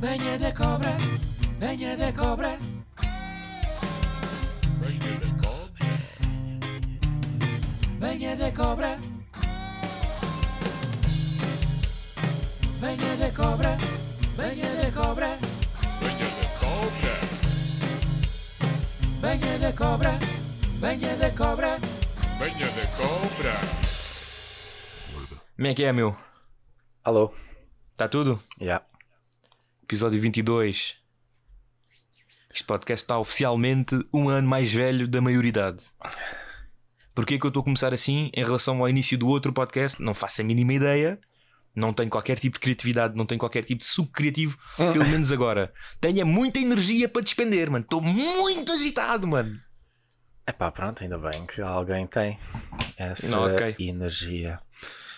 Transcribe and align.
Venha 0.00 0.38
da 0.38 0.52
cobra, 0.52 0.96
venha 1.58 1.96
da 1.96 2.12
cobra. 2.12 2.58
Venha 4.78 5.16
da 5.18 5.30
cobra. 5.42 5.88
Venha 7.98 8.36
da 8.36 8.52
cobra. 8.52 8.98
Venha 12.80 13.16
da 13.16 13.30
cobra, 13.32 13.76
venha 14.36 14.74
da 14.76 14.92
cobra. 14.92 15.38
Venha 16.00 16.28
da 16.30 16.48
cobra. 16.60 17.18
Venha 19.20 19.58
da 19.58 19.72
cobra, 19.72 20.18
venha 20.80 21.16
da 21.16 21.30
cobra. 21.32 21.78
Venha 22.38 22.66
da 22.70 22.86
cobra. 22.96 23.54
Como 25.56 25.66
é 25.66 25.74
que 25.74 25.82
é, 25.82 25.92
meu? 25.92 26.16
Alô? 27.02 27.34
Está 27.92 28.06
tudo? 28.08 28.40
Yeah. 28.60 28.87
Episódio 29.90 30.20
22. 30.20 30.96
Este 32.52 32.62
podcast 32.64 33.04
está 33.04 33.18
oficialmente 33.18 33.94
um 34.12 34.28
ano 34.28 34.46
mais 34.46 34.70
velho 34.70 35.08
da 35.08 35.18
maioridade. 35.22 35.82
Porquê 37.14 37.38
que 37.38 37.46
eu 37.46 37.48
estou 37.48 37.62
a 37.62 37.64
começar 37.64 37.94
assim 37.94 38.30
em 38.34 38.44
relação 38.44 38.80
ao 38.80 38.88
início 38.90 39.16
do 39.16 39.26
outro 39.26 39.50
podcast? 39.50 40.02
Não 40.02 40.12
faço 40.12 40.42
a 40.42 40.44
mínima 40.44 40.74
ideia. 40.74 41.18
Não 41.74 41.94
tenho 41.94 42.10
qualquer 42.10 42.38
tipo 42.38 42.56
de 42.56 42.60
criatividade, 42.60 43.16
não 43.16 43.24
tenho 43.24 43.38
qualquer 43.38 43.64
tipo 43.64 43.80
de 43.80 43.86
suco 43.86 44.12
criativo, 44.12 44.58
pelo 44.76 45.06
menos 45.06 45.32
agora. 45.32 45.72
Tenho 45.98 46.26
muita 46.26 46.58
energia 46.58 47.08
para 47.08 47.22
despender, 47.22 47.70
mano. 47.70 47.82
Estou 47.84 48.02
muito 48.02 48.70
agitado, 48.70 49.26
mano. 49.26 49.58
Epá, 50.46 50.70
pronto, 50.70 51.02
ainda 51.02 51.16
bem 51.16 51.46
que 51.46 51.62
alguém 51.62 52.06
tem 52.06 52.38
essa 52.98 53.26
Não, 53.28 53.44
ok. 53.54 53.74
energia. 53.78 54.60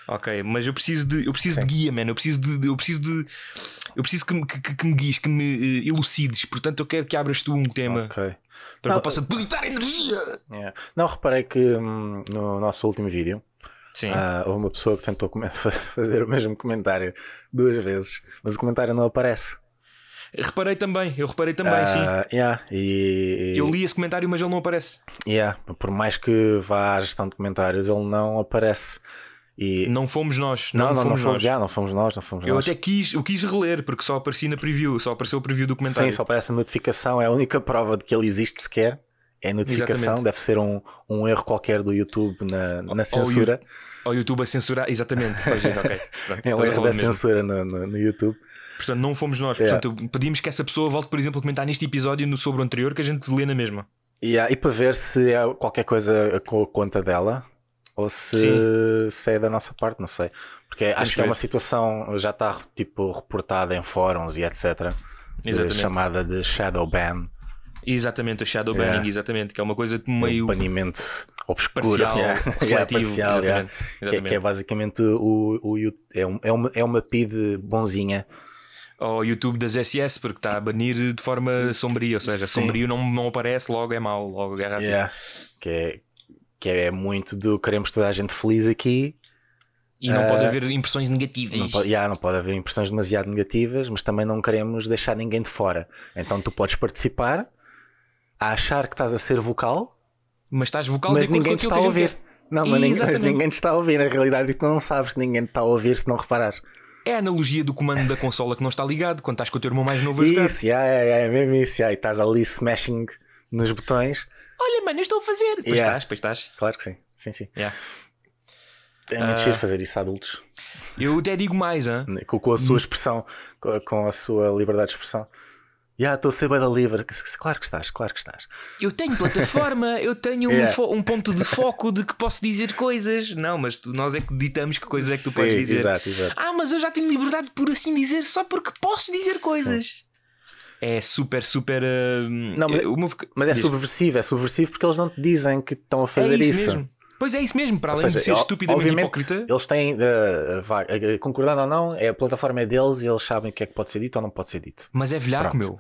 Ok, 0.09 0.43
mas 0.43 0.67
eu 0.67 0.73
preciso 0.75 1.07
de, 1.07 1.27
eu 1.27 1.33
preciso 1.33 1.61
Sim. 1.61 1.67
de 1.67 1.75
guia, 1.75 1.93
mano. 1.93 2.11
Eu 2.11 2.15
preciso 2.15 2.41
de, 2.41 2.67
eu 2.67 2.77
preciso 2.77 3.01
de, 3.01 3.27
eu 3.95 4.03
preciso 4.03 4.27
que, 4.27 4.35
me- 4.35 4.47
que, 4.47 4.61
que- 4.61 4.75
que 4.75 4.87
me 4.87 4.95
guies, 4.95 5.19
que 5.19 5.29
me 5.29 5.81
eh, 5.85 5.89
elucides. 5.89 6.45
Portanto, 6.47 6.81
eu 6.81 6.87
quero 6.87 7.07
que 7.07 7.17
abras 7.17 7.43
tu 7.43 7.55
um 7.55 7.65
tema 7.65 8.05
Ok. 8.05 8.15
para 8.17 8.35
que 8.83 8.89
Não, 8.89 8.97
eu 8.97 9.01
possa 9.03 9.21
depositar 9.21 9.65
energia. 9.65 10.19
Yeah. 10.51 10.75
Não, 10.97 11.07
reparei 11.07 11.45
que 11.45 11.59
hum, 11.61 12.25
no 12.33 12.59
nosso 12.59 12.87
último 12.87 13.09
vídeo 13.09 13.41
Sim. 13.95 14.11
ah, 14.11 14.43
houve 14.47 14.59
uma 14.59 14.71
pessoa 14.71 14.97
que 14.97 15.05
tentou 15.05 15.31
fazer 15.95 16.23
o 16.25 16.29
mesmo 16.29 16.57
comentário 16.57 17.15
duas 17.53 17.83
vezes, 17.85 18.21
mas 18.43 18.55
o 18.57 18.59
comentário 18.59 18.93
não 18.95 19.05
aparece. 19.05 19.57
Reparei 20.33 20.77
também, 20.77 21.13
eu 21.19 21.27
reparei 21.27 21.53
também, 21.55 21.85
sim. 21.87 21.99
Ah, 21.99 22.25
yeah, 22.33 22.63
e, 22.71 23.53
Eu 23.57 23.69
li 23.69 23.83
esse 23.83 23.95
comentário, 23.97 24.29
mas 24.29 24.41
ele 24.41 24.49
não 24.51 24.59
aparece. 24.59 24.99
yeah, 25.27 25.59
por 25.79 25.91
mais 25.91 26.17
que 26.17 26.59
vá 26.63 26.95
à 26.97 27.01
gestão 27.01 27.29
de 27.29 27.35
comentários, 27.35 27.89
ele 27.89 28.05
não 28.05 28.39
aparece. 28.39 29.01
E... 29.63 29.87
Não 29.89 30.09
fomos 30.09 30.39
nós, 30.39 30.71
não, 30.73 30.87
não, 30.87 30.89
não, 30.89 30.95
não 30.95 31.03
fomos 31.03 31.21
fomos, 31.21 31.35
nós. 31.35 31.43
já, 31.43 31.59
não 31.59 31.69
fomos 31.69 31.93
nós, 31.93 32.17
não 32.17 32.23
fomos 32.23 32.47
Eu 32.47 32.55
nós. 32.55 32.65
até 32.65 32.75
quis, 32.75 33.13
eu 33.13 33.23
quis 33.23 33.45
reler, 33.45 33.83
porque 33.83 34.03
só 34.03 34.17
aparecia 34.17 34.49
na 34.49 34.57
preview, 34.57 34.99
só 34.99 35.13
apareceu 35.13 35.39
o 35.39 35.43
preview 35.43 35.67
do 35.67 35.75
Sim, 35.75 35.79
comentário. 35.79 36.11
só 36.15 36.23
aparece 36.23 36.51
a 36.51 36.55
notificação, 36.55 37.21
é 37.21 37.27
a 37.27 37.31
única 37.31 37.61
prova 37.61 37.99
de 37.99 38.05
que 38.05 38.15
ele 38.15 38.27
existe 38.27 38.63
sequer. 38.63 38.99
É 39.43 39.51
a 39.51 39.55
notificação, 39.55 39.95
Exatamente. 40.03 40.25
deve 40.25 40.41
ser 40.41 40.59
um, 40.59 40.81
um 41.09 41.27
erro 41.29 41.43
qualquer 41.45 41.83
do 41.83 41.93
YouTube 41.95 42.37
na, 42.43 42.83
na 42.83 42.93
Ou- 42.93 43.05
censura. 43.05 43.61
Ao 44.05 44.15
YouTube 44.15 44.43
a 44.43 44.47
censurar, 44.47 44.91
exatamente. 44.91 45.41
Pois 45.45 45.63
é, 45.65 45.69
ok. 45.79 46.01
Pronto, 46.27 46.47
É 46.47 46.55
um 46.57 46.65
erro 46.65 46.75
da 46.77 46.81
mesmo. 46.93 47.01
censura 47.13 47.43
no, 47.43 47.65
no, 47.65 47.87
no 47.87 47.99
YouTube. 47.99 48.37
Portanto, 48.77 48.99
não 48.99 49.15
fomos 49.15 49.39
nós. 49.41 49.59
Yeah. 49.59 49.79
Portanto, 49.79 50.09
pedimos 50.11 50.41
que 50.41 50.49
essa 50.49 50.65
pessoa 50.65 50.89
volte, 50.89 51.09
por 51.09 51.19
exemplo, 51.19 51.39
a 51.39 51.43
comentar 51.43 51.67
neste 51.67 51.85
episódio 51.85 52.27
no, 52.27 52.37
sobre 52.39 52.61
o 52.63 52.65
anterior, 52.65 52.95
que 52.95 53.03
a 53.03 53.05
gente 53.05 53.31
lê 53.31 53.45
na 53.45 53.55
mesma. 53.55 53.87
E, 54.23 54.39
há- 54.39 54.51
e 54.51 54.57
para 54.57 54.71
ver 54.71 54.95
se 54.95 55.33
é 55.33 55.43
qualquer 55.55 55.85
coisa 55.85 56.43
com 56.47 56.63
a 56.63 56.67
conta 56.67 57.03
dela 57.03 57.45
ou 58.01 58.09
se, 58.09 58.37
Sim. 58.37 59.11
se 59.11 59.33
é 59.33 59.39
da 59.39 59.49
nossa 59.51 59.73
parte, 59.75 60.01
não 60.01 60.07
sei. 60.09 60.31
Porque 60.69 60.85
acho 60.87 61.11
que 61.11 61.17
que 61.17 61.21
é 61.23 61.25
uma 61.25 61.35
situação, 61.35 62.17
já 62.19 62.31
está 62.31 62.57
tipo 62.75 63.11
reportada 63.13 63.75
em 63.77 63.83
fóruns 63.83 64.37
e 64.37 64.43
etc. 64.43 64.93
Exatamente. 65.45 65.75
chamada 65.75 66.25
de 66.25 66.43
shadow 66.43 66.87
ban, 66.87 67.27
Exatamente, 67.87 68.43
o 68.43 68.47
shadow 68.47 68.75
Yeah. 68.75 68.97
banning, 68.99 69.09
exatamente, 69.09 69.55
que 69.55 69.61
é 69.61 69.65
uma 69.65 69.75
coisa 69.75 70.03
um 70.07 70.21
meio 70.21 70.47
banimento 70.47 71.03
obscuro, 71.47 71.87
parcial, 71.89 72.19
yeah. 72.19 72.41
Yeah, 72.63 72.87
parcial, 72.87 73.43
yeah. 73.43 73.61
exatamente, 73.63 73.75
Que, 73.99 74.17
é- 74.17 74.21
que 74.29 74.35
é 74.35 74.39
basicamente 74.39 75.03
o, 75.03 75.59
o, 75.63 75.77
é, 76.15 76.27
um- 76.27 76.39
é 76.43 76.53
uma, 76.53 76.71
é 76.75 76.85
uma 76.85 77.01
PID 77.01 77.57
bonzinha. 77.57 78.27
Ao 78.99 79.25
YouTube 79.25 79.59
das 79.59 79.77
SS, 79.77 80.21
porque 80.21 80.37
está 80.41 80.59
a 80.59 80.61
banir 80.61 81.15
de 81.15 81.23
forma 81.23 81.73
sombria, 81.73 82.19
ou 82.19 82.21
seja, 82.21 82.47
Sim. 82.47 82.61
sombrio 82.61 82.87
não, 82.87 83.11
não 83.11 83.29
aparece, 83.29 83.73
logo 83.73 83.95
é 83.95 83.99
mau, 83.99 84.29
logo 84.29 84.61
é 84.61 84.67
racista. 84.67 84.91
Yeah. 84.93 85.13
Que, 85.59 85.69
é, 85.71 86.01
que 86.61 86.69
é 86.69 86.91
muito 86.91 87.35
do 87.35 87.59
queremos 87.59 87.91
toda 87.91 88.07
a 88.07 88.13
gente 88.13 88.33
feliz 88.35 88.67
aqui. 88.67 89.17
E 90.01 90.11
não 90.11 90.23
Ah, 90.23 90.27
pode 90.27 90.45
haver 90.45 90.63
impressões 90.65 91.09
negativas. 91.09 91.59
Não 91.59 91.69
pode, 91.69 91.89
yeah, 91.89 92.09
não 92.09 92.17
pode 92.17 92.39
haver 92.39 92.55
impressões 92.55 92.89
demasiado 92.89 93.29
negativas, 93.29 93.89
mas 93.89 94.03
também 94.03 94.25
não 94.25 94.41
queremos 94.41 94.87
deixar 94.87 95.15
ninguém 95.17 95.43
de 95.43 95.49
fora. 95.49 95.89
Então 96.15 96.41
tu 96.41 96.51
podes 96.51 96.75
participar 96.77 97.47
a 98.39 98.53
achar 98.53 98.87
que 98.87 98.95
estás 98.95 99.13
a 99.13 99.19
ser 99.19 99.41
vocal, 99.41 99.99
Mas 100.51 100.69
estás 100.69 100.87
vocal 100.87 101.13
mas 101.13 101.27
de 101.27 101.33
ninguém 101.33 101.57
te 101.57 101.65
está 101.67 101.77
a 101.77 101.81
ouvir. 101.81 102.17
Não, 102.51 102.67
mas 102.67 102.81
ninguém, 102.81 102.99
mas 103.07 103.21
ninguém 103.21 103.49
te 103.49 103.53
está 103.53 103.71
a 103.71 103.75
ouvir. 103.77 103.99
Na 103.99 104.09
realidade, 104.09 104.53
tu 104.55 104.65
não 104.67 104.81
sabes 104.81 105.13
que 105.13 105.19
ninguém 105.21 105.45
te 105.45 105.49
está 105.49 105.61
a 105.61 105.65
ouvir 105.65 105.97
se 105.97 106.09
não 106.09 106.17
reparares. 106.17 106.61
É 107.07 107.15
a 107.15 107.19
analogia 107.19 107.63
do 107.63 107.73
comando 107.73 108.09
da 108.09 108.17
consola 108.17 108.57
que 108.57 108.63
não 108.63 108.69
está 108.71 108.85
ligado 108.85 109.23
quando 109.23 109.37
estás 109.37 109.49
com 109.51 109.59
o 109.59 109.61
teu 109.61 109.69
irmão 109.71 109.85
mais 109.85 110.03
novo 110.03 110.23
a 110.23 110.25
jogar. 110.27 110.47
Isso, 110.47 110.67
yeah, 110.67 110.85
yeah, 110.87 111.27
é 111.27 111.29
mesmo 111.29 111.55
isso. 111.55 111.81
yeah, 111.81 111.93
e 111.93 111.97
estás 111.97 112.19
ali 112.19 112.43
smashing 112.43 113.07
nos 113.53 113.71
botões. 113.71 114.27
Olha, 114.61 114.85
mano, 114.85 114.99
eu 114.99 115.03
estou 115.03 115.19
a 115.19 115.23
fazer. 115.23 115.55
Pois 115.57 115.67
Yeah. 115.67 115.87
estás, 115.87 116.05
pois 116.05 116.19
estás. 116.19 116.51
Claro 116.59 116.77
que 116.77 116.85
sim. 116.85 116.97
Sim, 117.17 117.33
sim. 117.33 117.49
Yeah. 117.57 117.75
É 119.11 119.19
muito 119.19 119.41
Ah. 119.41 119.45
giro 119.45 119.57
fazer 119.59 119.81
isso 119.81 119.99
a 119.99 120.03
adultos. 120.03 120.41
Eu 120.99 121.19
até 121.19 121.35
digo 121.35 121.55
mais, 121.55 121.89
hein? 121.89 122.05
Com, 122.27 122.39
com 122.39 122.51
a 122.53 122.55
Hum. 122.55 122.59
sua 122.59 122.77
expressão, 122.79 123.27
com 123.61 123.71
a, 123.73 123.81
com 123.81 124.07
a 124.07 124.13
sua 124.13 124.51
liberdade 124.57 124.89
de 124.89 124.93
expressão. 124.95 125.27
Já, 125.99 126.15
estou 126.15 126.31
a 126.31 126.33
ser 126.33 126.49
bem 126.49 126.59
da 126.61 126.67
livre. 126.69 127.05
Claro 127.39 127.59
que 127.59 127.67
estás, 127.67 127.91
claro 127.91 128.15
que 128.15 128.21
estás. 128.21 128.47
Eu 128.81 128.91
tenho 128.91 129.15
plataforma, 129.17 129.99
eu 130.01 130.15
tenho 130.15 130.49
um, 130.49 130.53
Yeah. 130.53 130.73
fo- 130.73 130.91
um 130.95 131.03
ponto 131.03 131.35
de 131.35 131.45
foco 131.45 131.93
de 131.93 132.05
que 132.07 132.15
posso 132.15 132.41
dizer 132.41 132.73
coisas. 132.75 133.35
Não, 133.35 133.59
mas 133.59 133.77
tu- 133.77 133.93
nós 133.93 134.15
é 134.15 134.21
que 134.21 134.35
ditamos 134.35 134.79
que 134.79 134.87
coisas 134.87 135.11
é 135.11 135.19
que 135.19 135.25
tu 135.25 135.33
podes 135.33 135.53
Sim, 135.55 135.59
dizer. 135.61 135.79
Exato, 135.81 136.09
exato. 136.09 136.35
Ah, 136.37 136.53
mas 136.55 136.73
eu 136.73 136.81
já 136.81 136.91
tenho 136.91 137.09
liberdade 137.09 137.51
por 137.55 137.69
assim 137.69 137.95
dizer, 137.95 138.23
só 138.25 138.45
porque 138.45 138.71
posso 138.81 139.11
dizer 139.13 139.41
coisas. 139.41 140.05
É 140.81 141.01
super, 141.01 141.43
super. 141.43 141.83
uh, 141.83 142.29
Não, 142.31 142.69
mas- 142.69 143.11
voca- 143.11 143.29
Mas 143.35 143.49
é 143.51 143.53
Diz. 143.53 143.61
subversivo, 143.61 144.19
é 144.19 144.23
subversivo 144.23 144.71
porque 144.71 144.87
eles 144.87 144.97
não 144.97 145.09
te 145.11 145.21
dizem 145.21 145.61
que 145.61 145.75
estão 145.75 146.01
a 146.01 146.05
É 146.05 146.07
fazer 146.07 146.41
isso, 146.41 146.59
isso. 146.59 146.71
mesmo. 146.71 146.89
Pois 147.19 147.35
é 147.35 147.41
isso 147.41 147.55
mesmo, 147.55 147.79
para 147.79 147.93
além 147.93 148.07
de 148.07 148.13
seja, 148.13 148.25
ser 148.25 148.33
o- 148.33 148.37
estupidamente 148.37 148.89
hipócrita. 148.95 149.45
Eles 149.47 149.67
têm, 149.67 149.93
uh, 149.95 149.97
uh, 149.99 151.19
concordando 151.19 151.61
ou 151.61 151.67
não, 151.67 151.95
é, 151.95 152.09
a 152.09 152.15
plataforma 152.15 152.63
é 152.63 152.67
deles 152.67 153.03
e 153.03 153.07
eles 153.07 153.23
sabem 153.23 153.51
o 153.51 153.53
que 153.55 153.63
é 153.63 153.67
que 153.67 153.75
pode 153.75 153.91
ser 153.91 154.01
dito 154.01 154.17
ou 154.17 154.23
não 154.23 154.31
pode 154.31 154.49
ser 154.49 154.61
dito. 154.61 154.89
Mas 154.91 155.13
é 155.13 155.19
velhaco, 155.19 155.55
meu. 155.55 155.79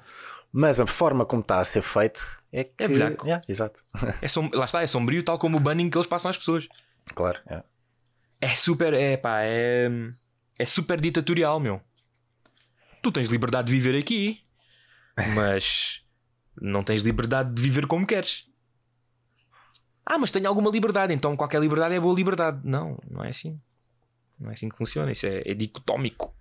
Mas 0.52 0.80
a 0.80 0.86
forma 0.86 1.24
como 1.24 1.40
está 1.40 1.60
a 1.60 1.64
ser 1.64 1.80
feito 1.80 2.20
é 2.52 2.64
que. 2.64 2.72
É 2.84 2.88
velhaco. 2.88 3.24
Yeah, 3.24 3.42
exato. 3.48 3.82
É 4.20 4.28
som... 4.28 4.50
Lá 4.52 4.66
está, 4.66 4.82
é 4.82 4.86
sombrio, 4.86 5.22
tal 5.22 5.38
como 5.38 5.56
o 5.56 5.60
banning 5.60 5.88
que 5.88 5.96
eles 5.96 6.06
passam 6.08 6.30
às 6.30 6.36
pessoas. 6.36 6.68
claro. 7.14 7.38
yeah. 7.46 7.64
É 8.42 8.54
super, 8.54 8.92
é 8.92 9.16
pá, 9.16 9.38
é. 9.42 9.88
É 10.58 10.66
super 10.66 11.00
ditatorial, 11.00 11.58
meu. 11.60 11.80
Tu 13.02 13.10
tens 13.12 13.28
liberdade 13.28 13.66
de 13.68 13.72
viver 13.72 13.98
aqui, 13.98 14.40
mas 15.28 16.02
não 16.60 16.82
tens 16.82 17.02
liberdade 17.02 17.52
de 17.54 17.62
viver 17.62 17.86
como 17.86 18.06
queres. 18.06 18.44
Ah, 20.04 20.18
mas 20.18 20.32
tenho 20.32 20.48
alguma 20.48 20.70
liberdade, 20.70 21.12
então 21.14 21.36
qualquer 21.36 21.60
liberdade 21.60 21.94
é 21.94 22.00
boa 22.00 22.14
liberdade. 22.14 22.60
Não, 22.64 22.98
não 23.08 23.24
é 23.24 23.28
assim. 23.28 23.60
Não 24.38 24.50
é 24.50 24.54
assim 24.54 24.68
que 24.68 24.76
funciona, 24.76 25.12
isso 25.12 25.26
é, 25.26 25.42
é 25.44 25.54
dicotómico. 25.54 26.34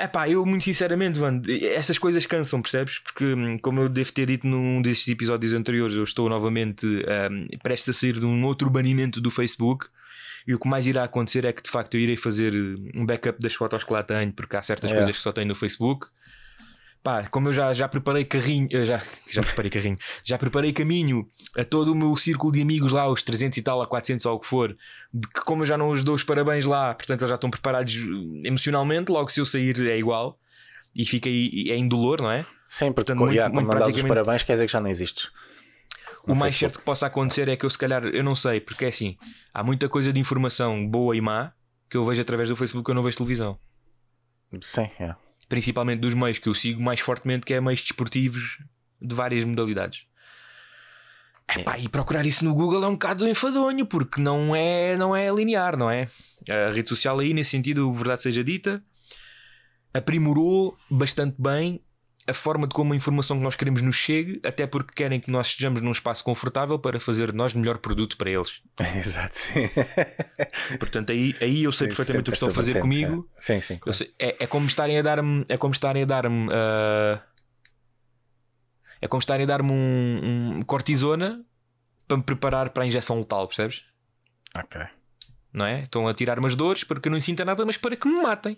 É 0.00 0.06
pá, 0.06 0.28
eu 0.28 0.44
muito 0.46 0.64
sinceramente, 0.64 1.18
mano, 1.18 1.42
essas 1.74 1.98
coisas 1.98 2.24
cansam, 2.24 2.62
percebes? 2.62 2.98
Porque, 3.00 3.24
hum, 3.24 3.58
como 3.58 3.80
eu 3.80 3.88
devo 3.88 4.12
ter 4.12 4.26
dito 4.26 4.46
num 4.46 4.80
destes 4.80 5.08
episódios 5.08 5.52
anteriores, 5.52 5.96
eu 5.96 6.04
estou 6.04 6.28
novamente 6.28 6.86
hum, 6.86 7.48
prestes 7.62 7.88
a 7.88 7.92
sair 7.98 8.18
de 8.18 8.24
um 8.26 8.44
outro 8.44 8.70
banimento 8.70 9.20
do 9.20 9.30
Facebook. 9.30 9.86
E 10.46 10.54
o 10.54 10.58
que 10.58 10.68
mais 10.68 10.86
irá 10.86 11.04
acontecer 11.04 11.44
é 11.44 11.52
que 11.52 11.62
de 11.62 11.68
facto 11.68 11.94
eu 11.94 12.00
irei 12.00 12.16
fazer 12.16 12.54
uh, 12.54 12.90
um 12.94 13.04
backup 13.04 13.38
das 13.40 13.54
fotos 13.54 13.82
que 13.84 13.92
lá 13.92 14.02
tenho, 14.02 14.32
porque 14.32 14.56
há 14.56 14.62
certas 14.62 14.90
É. 14.92 14.94
coisas 14.94 15.16
que 15.16 15.20
só 15.22 15.32
tenho 15.32 15.48
no 15.48 15.54
Facebook. 15.54 16.06
Pá, 17.08 17.26
como 17.30 17.48
eu 17.48 17.54
já, 17.54 17.72
já 17.72 17.88
preparei 17.88 18.22
carrinho, 18.22 18.68
eh, 18.70 18.84
já, 18.84 19.00
já 19.30 19.40
preparei 19.40 19.70
carrinho, 19.70 19.96
já 20.22 20.36
preparei 20.36 20.74
caminho 20.74 21.26
a 21.56 21.64
todo 21.64 21.92
o 21.92 21.94
meu 21.94 22.14
círculo 22.16 22.52
de 22.52 22.60
amigos 22.60 22.92
lá, 22.92 23.08
os 23.10 23.22
300 23.22 23.56
e 23.56 23.62
tal, 23.62 23.80
a 23.80 23.86
400 23.86 24.26
ou 24.26 24.36
o 24.36 24.38
que 24.38 24.46
for, 24.46 24.76
de 25.10 25.26
que 25.26 25.40
como 25.40 25.62
eu 25.62 25.66
já 25.66 25.78
não 25.78 25.88
os 25.88 26.04
dou 26.04 26.14
os 26.14 26.22
parabéns 26.22 26.66
lá, 26.66 26.92
portanto 26.92 27.22
eles 27.22 27.30
já 27.30 27.36
estão 27.36 27.48
preparados 27.48 27.94
uh, 27.96 28.42
emocionalmente, 28.44 29.10
logo 29.10 29.30
se 29.30 29.40
eu 29.40 29.46
sair 29.46 29.74
é 29.88 29.96
igual 29.96 30.38
e 30.94 31.02
fica 31.06 31.30
aí, 31.30 31.70
é 31.70 31.78
indolor, 31.78 32.20
não 32.20 32.30
é? 32.30 32.44
Sim, 32.68 32.92
porque 32.92 32.96
Portanto, 32.96 33.18
muito- 33.20 33.32
yeah, 33.32 33.50
muito 33.50 33.64
quando 33.68 33.74
mandas 33.78 33.88
os 33.88 33.94
praticamente- 33.94 34.24
parabéns 34.26 34.42
quer 34.42 34.52
dizer 34.52 34.66
que 34.66 34.72
já 34.72 34.80
não 34.82 34.90
existes. 34.90 35.30
O 36.24 36.34
mais 36.34 36.52
Facebook. 36.52 36.58
certo 36.58 36.78
que 36.80 36.84
possa 36.84 37.06
acontecer 37.06 37.48
é 37.48 37.56
que 37.56 37.64
eu, 37.64 37.70
se 37.70 37.78
calhar, 37.78 38.04
eu 38.04 38.22
não 38.22 38.34
sei, 38.34 38.60
porque 38.60 38.84
é 38.84 38.88
assim, 38.88 39.16
há 39.54 39.64
muita 39.64 39.88
coisa 39.88 40.12
de 40.12 40.20
informação 40.20 40.86
boa 40.86 41.16
e 41.16 41.22
má 41.22 41.52
que 41.88 41.96
eu 41.96 42.04
vejo 42.04 42.20
através 42.20 42.50
do 42.50 42.56
Facebook 42.56 42.84
que 42.84 42.90
eu 42.90 42.94
não 42.94 43.02
vejo 43.02 43.16
televisão. 43.16 43.58
Sim, 44.60 44.90
yeah. 45.00 45.16
Principalmente 45.48 46.00
dos 46.00 46.14
meios 46.14 46.38
que 46.38 46.48
eu 46.48 46.54
sigo 46.54 46.82
mais 46.82 47.00
fortemente, 47.00 47.46
que 47.46 47.54
é 47.54 47.60
meios 47.60 47.80
desportivos 47.80 48.58
de 49.00 49.14
várias 49.14 49.44
modalidades. 49.44 50.06
Epá, 51.56 51.78
e 51.78 51.88
procurar 51.88 52.26
isso 52.26 52.44
no 52.44 52.54
Google 52.54 52.84
é 52.84 52.88
um 52.88 52.92
bocado 52.92 53.26
enfadonho, 53.26 53.86
porque 53.86 54.20
não 54.20 54.54
é, 54.54 54.96
não 54.98 55.16
é 55.16 55.30
linear, 55.30 55.78
não 55.78 55.90
é? 55.90 56.06
A 56.48 56.70
rede 56.70 56.90
social 56.90 57.18
aí, 57.18 57.32
nesse 57.32 57.50
sentido, 57.50 57.90
verdade 57.92 58.22
seja 58.22 58.44
dita, 58.44 58.82
aprimorou 59.94 60.76
bastante 60.90 61.36
bem 61.38 61.80
a 62.28 62.34
forma 62.34 62.66
de 62.66 62.74
como 62.74 62.92
a 62.92 62.96
informação 62.96 63.38
que 63.38 63.42
nós 63.42 63.54
queremos 63.56 63.80
nos 63.82 63.96
chegue, 63.96 64.40
até 64.44 64.66
porque 64.66 64.92
querem 64.94 65.18
que 65.18 65.30
nós 65.30 65.48
estejamos 65.48 65.80
num 65.80 65.90
espaço 65.90 66.22
confortável 66.22 66.78
para 66.78 67.00
fazer 67.00 67.30
de 67.32 67.36
nós 67.36 67.54
o 67.54 67.58
melhor 67.58 67.78
produto 67.78 68.16
para 68.16 68.30
eles. 68.30 68.60
Exato, 68.96 69.38
sim. 69.38 69.68
Portanto, 70.78 71.10
aí, 71.10 71.34
aí 71.40 71.64
eu 71.64 71.72
sei 71.72 71.88
Tem 71.88 71.96
perfeitamente 71.96 72.28
o 72.28 72.32
que 72.32 72.36
estão 72.36 72.48
a 72.50 72.52
fazer 72.54 72.74
vertente, 72.74 72.82
comigo. 73.04 73.28
é. 73.36 73.40
Sim, 73.40 73.60
sim. 73.60 73.78
Claro. 73.78 73.96
sei- 73.96 74.12
é, 74.18 74.44
é 74.44 74.46
como 74.46 74.66
estarem 74.66 74.98
a 74.98 75.02
dar-me. 75.02 75.44
É 75.48 75.56
como 75.56 75.72
estarem 75.72 76.02
a 76.02 76.06
dar-me. 76.06 76.48
ah, 76.52 77.22
é 79.00 79.06
como 79.08 79.20
estarem 79.20 79.44
a 79.44 79.46
dar-me 79.46 79.70
um, 79.72 80.58
um 80.58 80.62
cortisona 80.62 81.44
para 82.06 82.16
me 82.16 82.22
preparar 82.22 82.70
para 82.70 82.82
a 82.82 82.86
injeção 82.86 83.18
letal, 83.18 83.46
percebes? 83.46 83.84
Ok. 84.58 84.80
Não 85.52 85.64
é? 85.64 85.82
Estão 85.82 86.06
a 86.06 86.14
tirar 86.14 86.38
umas 86.38 86.54
dores 86.56 86.84
para 86.84 87.00
que 87.00 87.08
eu 87.08 87.12
não 87.12 87.20
sinta 87.20 87.44
nada, 87.44 87.64
mas 87.64 87.76
para 87.76 87.96
que 87.96 88.08
me 88.08 88.20
matem. 88.20 88.56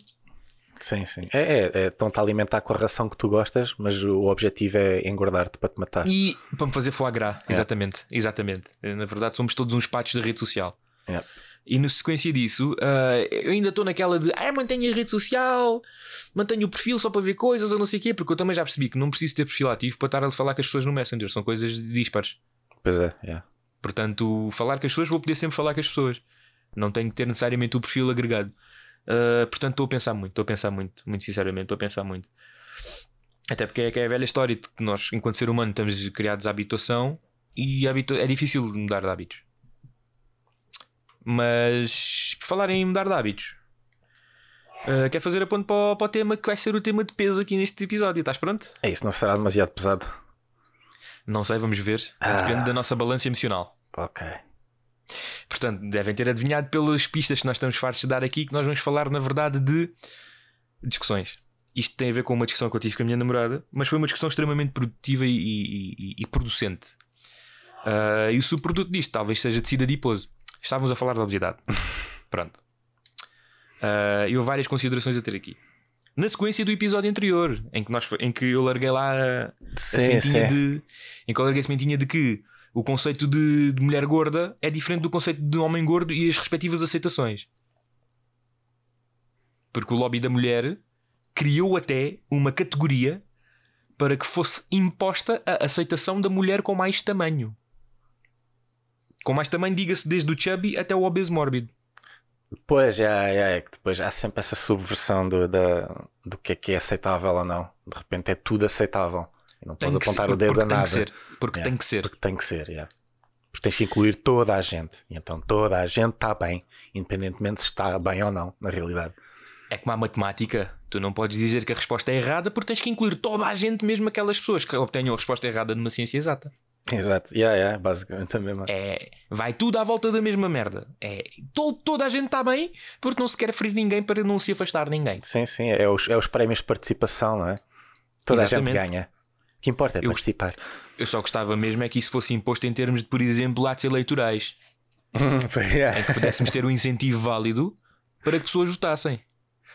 Sim, 0.80 1.06
sim. 1.06 1.28
É, 1.32 1.40
é, 1.40 1.70
é, 1.74 1.86
estão-te 1.88 2.18
a 2.18 2.22
alimentar 2.22 2.60
com 2.62 2.72
a 2.72 2.76
ração 2.76 3.08
que 3.08 3.16
tu 3.16 3.28
gostas, 3.28 3.74
mas 3.78 4.02
o 4.02 4.24
objetivo 4.24 4.78
é 4.78 5.06
engordar-te 5.06 5.58
para 5.58 5.68
te 5.68 5.78
matar. 5.78 6.06
E 6.06 6.36
para 6.56 6.66
me 6.66 6.72
fazer 6.72 6.90
foie 6.90 7.12
gras, 7.12 7.36
exatamente. 7.48 8.00
Exatamente. 8.10 8.64
Na 8.82 9.04
verdade, 9.04 9.36
somos 9.36 9.54
todos 9.54 9.74
uns 9.74 9.86
patos 9.86 10.14
da 10.14 10.20
rede 10.20 10.38
social. 10.38 10.78
Yeah. 11.08 11.26
E 11.66 11.78
na 11.78 11.88
sequência 11.88 12.32
disso, 12.32 12.74
ah, 12.80 13.18
eu 13.30 13.52
ainda 13.52 13.68
estou 13.68 13.84
naquela 13.84 14.18
de 14.18 14.32
ah, 14.34 14.52
mantenho 14.52 14.90
a 14.90 14.94
rede 14.94 15.10
social, 15.10 15.82
mantenho 16.34 16.66
o 16.66 16.70
perfil 16.70 16.98
só 16.98 17.10
para 17.10 17.20
ver 17.20 17.34
coisas 17.34 17.70
ou 17.70 17.78
não 17.78 17.86
sei 17.86 17.98
o 17.98 18.02
quê, 18.02 18.14
porque 18.14 18.32
eu 18.32 18.36
também 18.36 18.54
já 18.54 18.64
percebi 18.64 18.88
que 18.88 18.98
não 18.98 19.10
preciso 19.10 19.34
ter 19.34 19.44
perfil 19.44 19.70
ativo 19.70 19.98
para 19.98 20.06
estar 20.06 20.24
a 20.24 20.30
falar 20.30 20.54
com 20.54 20.60
as 20.60 20.66
pessoas 20.66 20.86
no 20.86 20.92
Messenger, 20.92 21.30
são 21.30 21.42
coisas 21.42 21.72
dispares. 21.72 22.38
Pois 22.82 22.96
é, 22.96 23.14
yeah. 23.22 23.44
Portanto, 23.82 24.48
falar 24.52 24.78
com 24.78 24.86
as 24.86 24.92
pessoas, 24.92 25.08
vou 25.08 25.20
poder 25.20 25.34
sempre 25.34 25.56
falar 25.56 25.74
com 25.74 25.80
as 25.80 25.88
pessoas. 25.88 26.20
Não 26.74 26.90
tenho 26.90 27.08
que 27.08 27.16
ter 27.16 27.26
necessariamente 27.26 27.76
o 27.76 27.80
perfil 27.80 28.10
agregado. 28.10 28.52
Uh, 29.06 29.46
portanto, 29.48 29.72
estou 29.72 29.86
a 29.86 29.88
pensar 29.88 30.14
muito, 30.14 30.32
estou 30.32 30.42
a 30.42 30.46
pensar 30.46 30.70
muito, 30.70 31.02
muito 31.06 31.24
sinceramente, 31.24 31.64
estou 31.64 31.74
a 31.74 31.78
pensar 31.78 32.04
muito. 32.04 32.28
Até 33.50 33.66
porque 33.66 33.80
é 33.80 33.92
é 33.98 34.04
a 34.04 34.08
velha 34.08 34.24
história 34.24 34.54
de 34.54 34.62
que 34.62 34.82
nós, 34.82 35.10
enquanto 35.12 35.36
ser 35.36 35.50
humano, 35.50 35.70
estamos 35.70 36.08
criados 36.10 36.46
à 36.46 36.50
habituação 36.50 37.18
e 37.56 37.88
habitu- 37.88 38.14
é 38.14 38.26
difícil 38.26 38.62
mudar 38.62 39.00
de 39.00 39.08
hábitos. 39.08 39.38
Mas, 41.24 42.36
por 42.40 42.46
falar 42.46 42.70
em 42.70 42.84
mudar 42.84 43.04
de 43.06 43.12
hábitos, 43.12 43.56
uh, 44.86 45.10
quer 45.10 45.20
fazer 45.20 45.42
a 45.42 45.46
ponto 45.46 45.66
para 45.66 45.74
o, 45.76 45.96
para 45.96 46.04
o 46.04 46.08
tema 46.08 46.36
que 46.36 46.46
vai 46.46 46.56
ser 46.56 46.74
o 46.74 46.80
tema 46.80 47.04
de 47.04 47.12
peso 47.12 47.40
aqui 47.40 47.56
neste 47.56 47.82
episódio? 47.84 48.20
Estás 48.20 48.38
pronto? 48.38 48.66
É 48.82 48.90
isso, 48.90 49.04
não 49.04 49.12
será 49.12 49.34
demasiado 49.34 49.70
pesado. 49.70 50.06
Não 51.26 51.44
sei, 51.44 51.58
vamos 51.58 51.78
ver. 51.78 52.02
Ah. 52.20 52.36
Depende 52.36 52.64
da 52.64 52.72
nossa 52.72 52.96
balança 52.96 53.28
emocional. 53.28 53.76
Ok. 53.96 54.26
Portanto, 55.48 55.80
devem 55.90 56.14
ter 56.14 56.28
adivinhado 56.28 56.68
pelas 56.68 57.06
pistas 57.06 57.40
que 57.40 57.46
nós 57.46 57.56
estamos 57.56 57.76
fartos 57.76 58.00
de 58.00 58.06
dar 58.06 58.22
aqui 58.24 58.46
que 58.46 58.52
nós 58.52 58.64
vamos 58.64 58.80
falar, 58.80 59.10
na 59.10 59.18
verdade, 59.18 59.58
de 59.58 59.90
discussões. 60.82 61.38
Isto 61.74 61.96
tem 61.96 62.10
a 62.10 62.12
ver 62.12 62.22
com 62.24 62.34
uma 62.34 62.46
discussão 62.46 62.68
que 62.68 62.76
eu 62.76 62.80
tive 62.80 62.96
com 62.96 63.02
a 63.02 63.06
minha 63.06 63.16
namorada, 63.16 63.64
mas 63.72 63.86
foi 63.88 63.96
uma 63.98 64.06
discussão 64.06 64.28
extremamente 64.28 64.72
produtiva 64.72 65.24
e, 65.24 65.30
e- 65.30 65.94
e- 65.98 66.14
e 66.18 66.26
producente. 66.26 66.88
Ah, 67.84 68.30
e 68.30 68.38
o 68.38 68.42
subproduto 68.42 68.90
disto 68.90 69.10
talvez 69.12 69.40
seja 69.40 69.60
tecido 69.62 69.84
adiposo. 69.84 70.28
Estávamos 70.62 70.90
a 70.90 70.96
falar 70.96 71.14
da 71.14 71.22
obesidade. 71.22 71.58
Pronto. 72.30 72.58
Ah, 73.82 74.26
e 74.28 74.36
houve 74.36 74.46
várias 74.46 74.66
considerações 74.66 75.16
a 75.16 75.22
ter 75.22 75.34
aqui. 75.34 75.56
Na 76.16 76.28
sequência 76.28 76.64
do 76.64 76.70
episódio 76.72 77.08
anterior, 77.08 77.62
em 77.72 77.84
que, 77.84 77.90
nós, 77.92 78.06
em 78.18 78.32
que 78.32 78.44
eu 78.46 78.62
larguei 78.62 78.90
lá 78.90 79.12
a, 79.14 79.44
a 79.46 79.52
Sim, 79.76 79.98
sementinha 80.20 80.48
sim. 80.48 80.54
de. 80.54 80.82
Em 81.28 81.32
que 81.32 81.40
eu 81.40 81.44
larguei 81.44 81.60
a 81.60 81.62
sementinha 81.62 81.96
de 81.96 82.04
que 82.04 82.42
o 82.72 82.84
conceito 82.84 83.26
de, 83.26 83.72
de 83.72 83.82
mulher 83.82 84.06
gorda 84.06 84.56
é 84.62 84.70
diferente 84.70 85.02
do 85.02 85.10
conceito 85.10 85.42
de 85.42 85.58
homem 85.58 85.84
gordo 85.84 86.12
e 86.12 86.28
as 86.28 86.38
respectivas 86.38 86.82
aceitações. 86.82 87.48
Porque 89.72 89.92
o 89.92 89.96
lobby 89.96 90.20
da 90.20 90.28
mulher 90.28 90.78
criou 91.34 91.76
até 91.76 92.18
uma 92.30 92.52
categoria 92.52 93.22
para 93.96 94.16
que 94.16 94.26
fosse 94.26 94.62
imposta 94.70 95.42
a 95.44 95.64
aceitação 95.64 96.20
da 96.20 96.28
mulher 96.28 96.62
com 96.62 96.74
mais 96.74 97.00
tamanho. 97.00 97.54
Com 99.24 99.34
mais 99.34 99.48
tamanho, 99.48 99.74
diga-se 99.74 100.08
desde 100.08 100.32
o 100.32 100.38
chubby 100.38 100.76
até 100.76 100.94
o 100.94 101.02
obeso 101.02 101.32
mórbido. 101.32 101.68
Pois, 102.66 102.98
é, 102.98 103.04
é, 103.04 103.56
é 103.56 103.60
que 103.60 103.72
depois 103.72 104.00
há 104.00 104.10
sempre 104.10 104.40
essa 104.40 104.56
subversão 104.56 105.28
do, 105.28 105.46
da, 105.46 106.04
do 106.24 106.38
que 106.38 106.52
é 106.52 106.56
que 106.56 106.72
é 106.72 106.76
aceitável 106.76 107.34
ou 107.34 107.44
não. 107.44 107.70
De 107.86 107.96
repente 107.96 108.30
é 108.30 108.34
tudo 108.34 108.64
aceitável. 108.64 109.28
Não 109.64 109.74
Tem 109.74 109.90
podes 109.90 109.98
que 110.08 110.12
ser, 110.14 110.20
apontar 110.22 110.34
o 110.34 110.36
dedo 110.36 110.52
a 110.60 110.66
tem 110.66 110.76
nada. 110.76 110.82
que 110.82 110.88
ser. 110.88 111.12
Porque 111.38 111.58
Yeah. 111.58 111.70
tem 111.70 111.76
que 111.78 111.84
ser. 111.84 112.02
Porque 112.02 112.16
tem 112.18 112.36
que 112.36 112.44
ser, 112.44 112.68
yeah. 112.68 112.90
Porque 113.52 113.62
tens 113.62 113.76
que 113.76 113.84
incluir 113.84 114.14
toda 114.14 114.54
a 114.54 114.60
gente. 114.60 114.98
E 115.10 115.16
então 115.16 115.40
toda 115.40 115.80
a 115.80 115.86
gente 115.86 116.14
está 116.14 116.34
bem, 116.34 116.64
independentemente 116.94 117.60
se 117.60 117.66
está 117.66 117.98
bem 117.98 118.22
ou 118.22 118.30
não, 118.32 118.54
na 118.60 118.70
realidade. 118.70 119.12
É 119.68 119.76
como 119.76 119.92
a 119.92 119.96
matemática. 119.96 120.72
Tu 120.88 120.98
não 120.98 121.12
podes 121.12 121.36
dizer 121.38 121.64
que 121.64 121.72
a 121.72 121.76
resposta 121.76 122.10
é 122.10 122.16
errada 122.16 122.50
porque 122.50 122.68
tens 122.68 122.80
que 122.80 122.90
incluir 122.90 123.14
toda 123.16 123.46
a 123.46 123.54
gente, 123.54 123.84
mesmo 123.84 124.08
aquelas 124.08 124.38
pessoas 124.40 124.64
que 124.64 124.74
obtenham 124.76 125.14
a 125.14 125.16
resposta 125.16 125.46
errada 125.46 125.74
numa 125.74 125.90
ciência 125.90 126.16
exata. 126.18 126.50
Exato, 126.90 127.32
yeah, 127.36 127.54
yeah, 127.56 127.78
basicamente 127.78 128.36
a 128.36 128.40
mesma. 128.40 128.64
É, 128.68 129.10
vai 129.30 129.52
tudo 129.52 129.78
à 129.78 129.84
volta 129.84 130.10
da 130.10 130.20
mesma 130.20 130.48
merda. 130.48 130.88
É, 131.00 131.22
to- 131.54 131.74
toda 131.84 132.04
a 132.04 132.08
gente 132.08 132.24
está 132.26 132.42
bem 132.42 132.72
porque 133.00 133.20
não 133.20 133.28
se 133.28 133.36
quer 133.36 133.52
ferir 133.52 133.74
ninguém 133.74 134.02
para 134.02 134.24
não 134.24 134.40
se 134.40 134.50
afastar 134.52 134.84
de 134.86 134.90
ninguém. 134.90 135.20
Sim, 135.22 135.44
sim, 135.46 135.68
é 135.70 135.88
os, 135.88 136.08
é 136.08 136.16
os 136.16 136.26
prémios 136.26 136.58
de 136.60 136.64
participação, 136.64 137.38
não 137.38 137.48
é? 137.50 137.58
Toda 138.24 138.40
a 138.40 138.44
Exatamente. 138.44 138.72
gente 138.76 138.88
ganha. 138.88 139.08
O 139.60 139.62
que 139.62 139.70
importa 139.70 139.98
é 139.98 140.00
Eu- 140.04 140.10
participar. 140.10 140.54
Eu 140.98 141.06
só 141.06 141.20
gostava 141.20 141.56
mesmo 141.56 141.82
é 141.82 141.88
que 141.88 141.98
isso 141.98 142.10
fosse 142.10 142.32
imposto 142.34 142.66
em 142.66 142.72
termos 142.72 143.02
de, 143.02 143.08
por 143.08 143.20
exemplo, 143.20 143.66
atos 143.66 143.84
eleitorais, 143.84 144.56
Yeah. 145.74 146.00
em 146.00 146.04
que 146.04 146.14
pudéssemos 146.14 146.50
ter 146.50 146.64
um 146.64 146.70
incentivo 146.70 147.20
válido 147.20 147.76
para 148.24 148.38
que 148.38 148.44
pessoas 148.44 148.70
votassem. 148.70 149.20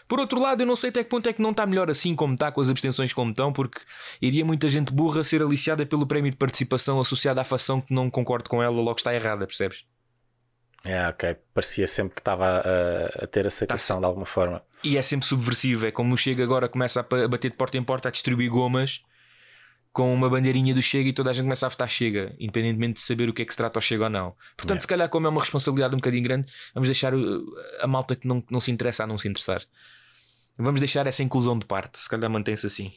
Por 0.07 0.19
outro 0.19 0.39
lado, 0.39 0.61
eu 0.61 0.67
não 0.67 0.75
sei 0.75 0.91
até 0.91 1.03
que 1.03 1.09
ponto 1.09 1.27
é 1.27 1.33
que 1.33 1.41
não 1.41 1.49
está 1.51 1.65
melhor 1.65 1.89
assim 1.89 2.15
como 2.15 2.33
está, 2.35 2.51
com 2.51 2.61
as 2.61 2.69
abstenções 2.69 3.11
como 3.11 3.31
estão, 3.31 3.51
porque 3.51 3.79
iria 4.21 4.45
muita 4.45 4.69
gente 4.69 4.93
burra 4.93 5.23
ser 5.23 5.41
aliciada 5.41 5.83
pelo 5.85 6.05
prémio 6.05 6.29
de 6.29 6.37
participação 6.37 6.99
associado 7.01 7.39
à 7.39 7.43
fação 7.43 7.81
que 7.81 7.91
não 7.93 8.09
concordo 8.09 8.47
com 8.49 8.61
ela, 8.61 8.75
logo 8.75 8.97
está 8.97 9.13
errada, 9.15 9.47
percebes? 9.47 9.83
Yeah, 10.85 11.09
ok. 11.09 11.35
Parecia 11.53 11.87
sempre 11.87 12.13
que 12.13 12.21
estava 12.21 12.45
a, 12.59 13.23
a 13.23 13.27
ter 13.27 13.47
aceitação 13.47 13.99
de 13.99 14.05
alguma 14.05 14.27
forma. 14.27 14.61
E 14.83 14.95
é 14.97 15.01
sempre 15.01 15.25
subversivo. 15.25 15.87
É 15.87 15.91
como 15.91 16.15
Chega 16.15 16.43
agora 16.43 16.69
começa 16.69 16.99
a 16.99 17.27
bater 17.27 17.49
de 17.49 17.57
porta 17.57 17.75
em 17.75 17.83
porta 17.83 18.07
a 18.09 18.11
distribuir 18.11 18.51
gomas 18.51 19.01
com 19.95 20.13
uma 20.13 20.29
bandeirinha 20.29 20.75
do 20.75 20.81
Chega 20.81 21.09
e 21.09 21.13
toda 21.13 21.29
a 21.29 21.33
gente 21.33 21.45
começa 21.45 21.65
a 21.65 21.69
votar 21.69 21.89
Chega, 21.89 22.35
independentemente 22.37 22.95
de 22.95 23.01
saber 23.01 23.29
o 23.29 23.33
que 23.33 23.41
é 23.41 23.45
que 23.45 23.51
se 23.51 23.57
trata 23.57 23.79
ao 23.79 23.81
Chega 23.81 24.03
ou 24.03 24.09
não. 24.09 24.35
Portanto, 24.57 24.81
se 24.81 24.87
calhar, 24.87 25.07
como 25.07 25.25
é 25.25 25.29
uma 25.29 25.39
responsabilidade 25.39 25.95
um 25.95 25.97
bocadinho 25.97 26.21
grande, 26.21 26.51
vamos 26.73 26.89
deixar 26.89 27.15
uh, 27.15 27.45
a 27.79 27.87
malta 27.87 28.13
que 28.13 28.27
não, 28.27 28.43
não 28.51 28.59
se 28.59 28.69
interessa 28.71 29.05
a 29.05 29.07
não 29.07 29.17
se 29.17 29.29
interessar. 29.29 29.63
Vamos 30.57 30.81
deixar 30.81 31.07
essa 31.07 31.23
inclusão 31.23 31.57
de 31.57 31.65
parte. 31.65 31.97
Se 31.97 32.09
calhar 32.09 32.29
mantém-se 32.29 32.67
assim. 32.67 32.91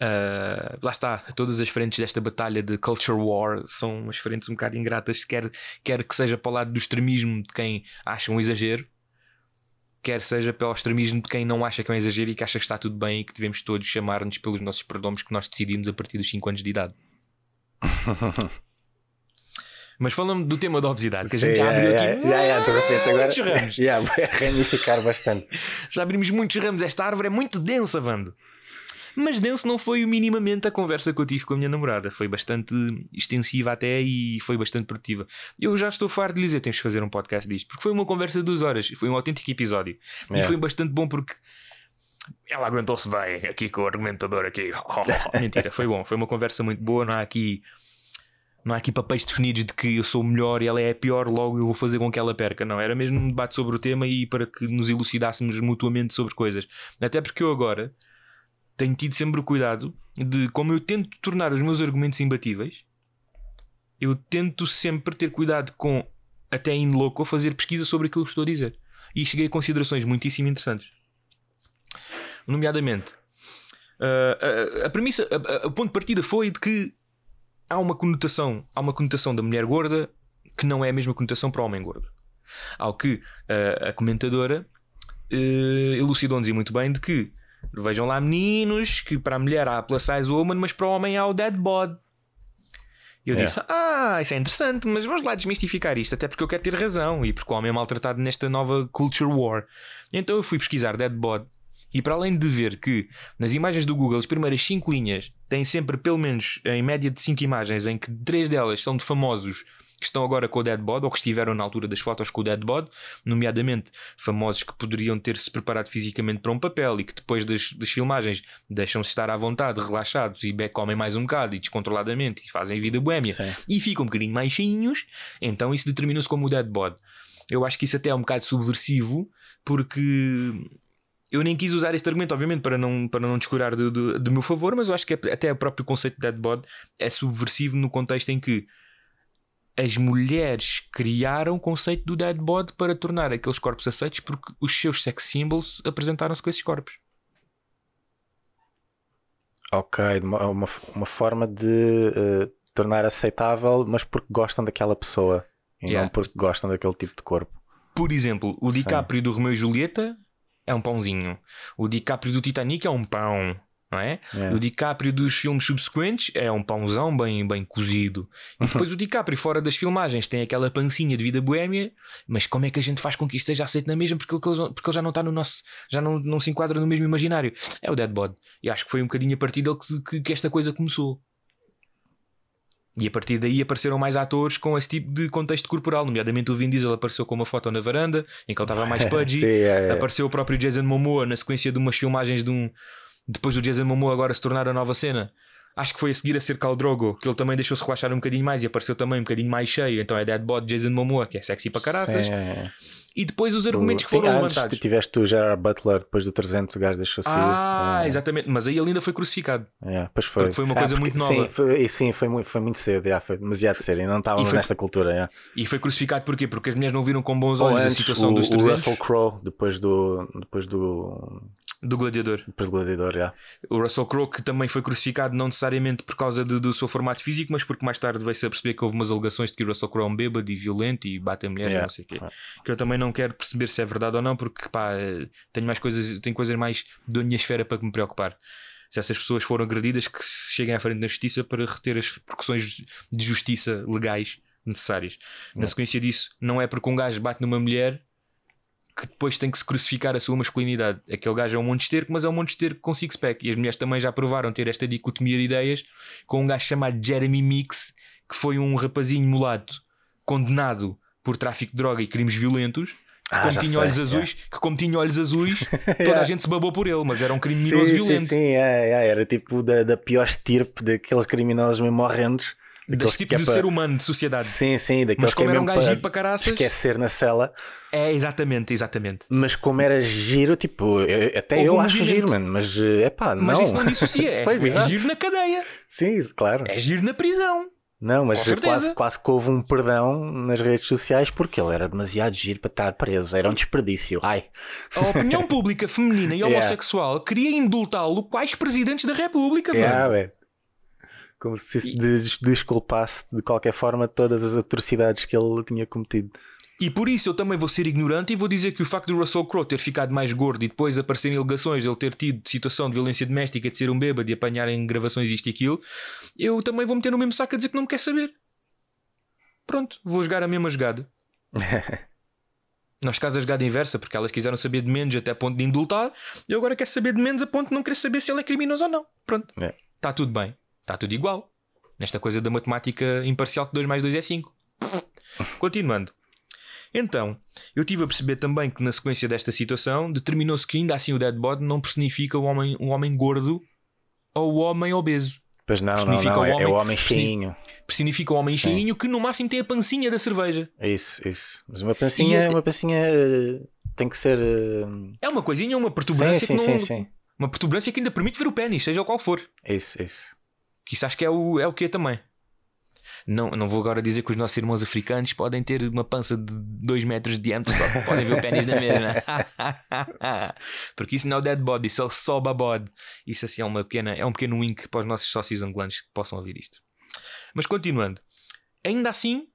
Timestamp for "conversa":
30.70-31.12, 38.04-38.38, 46.26-46.62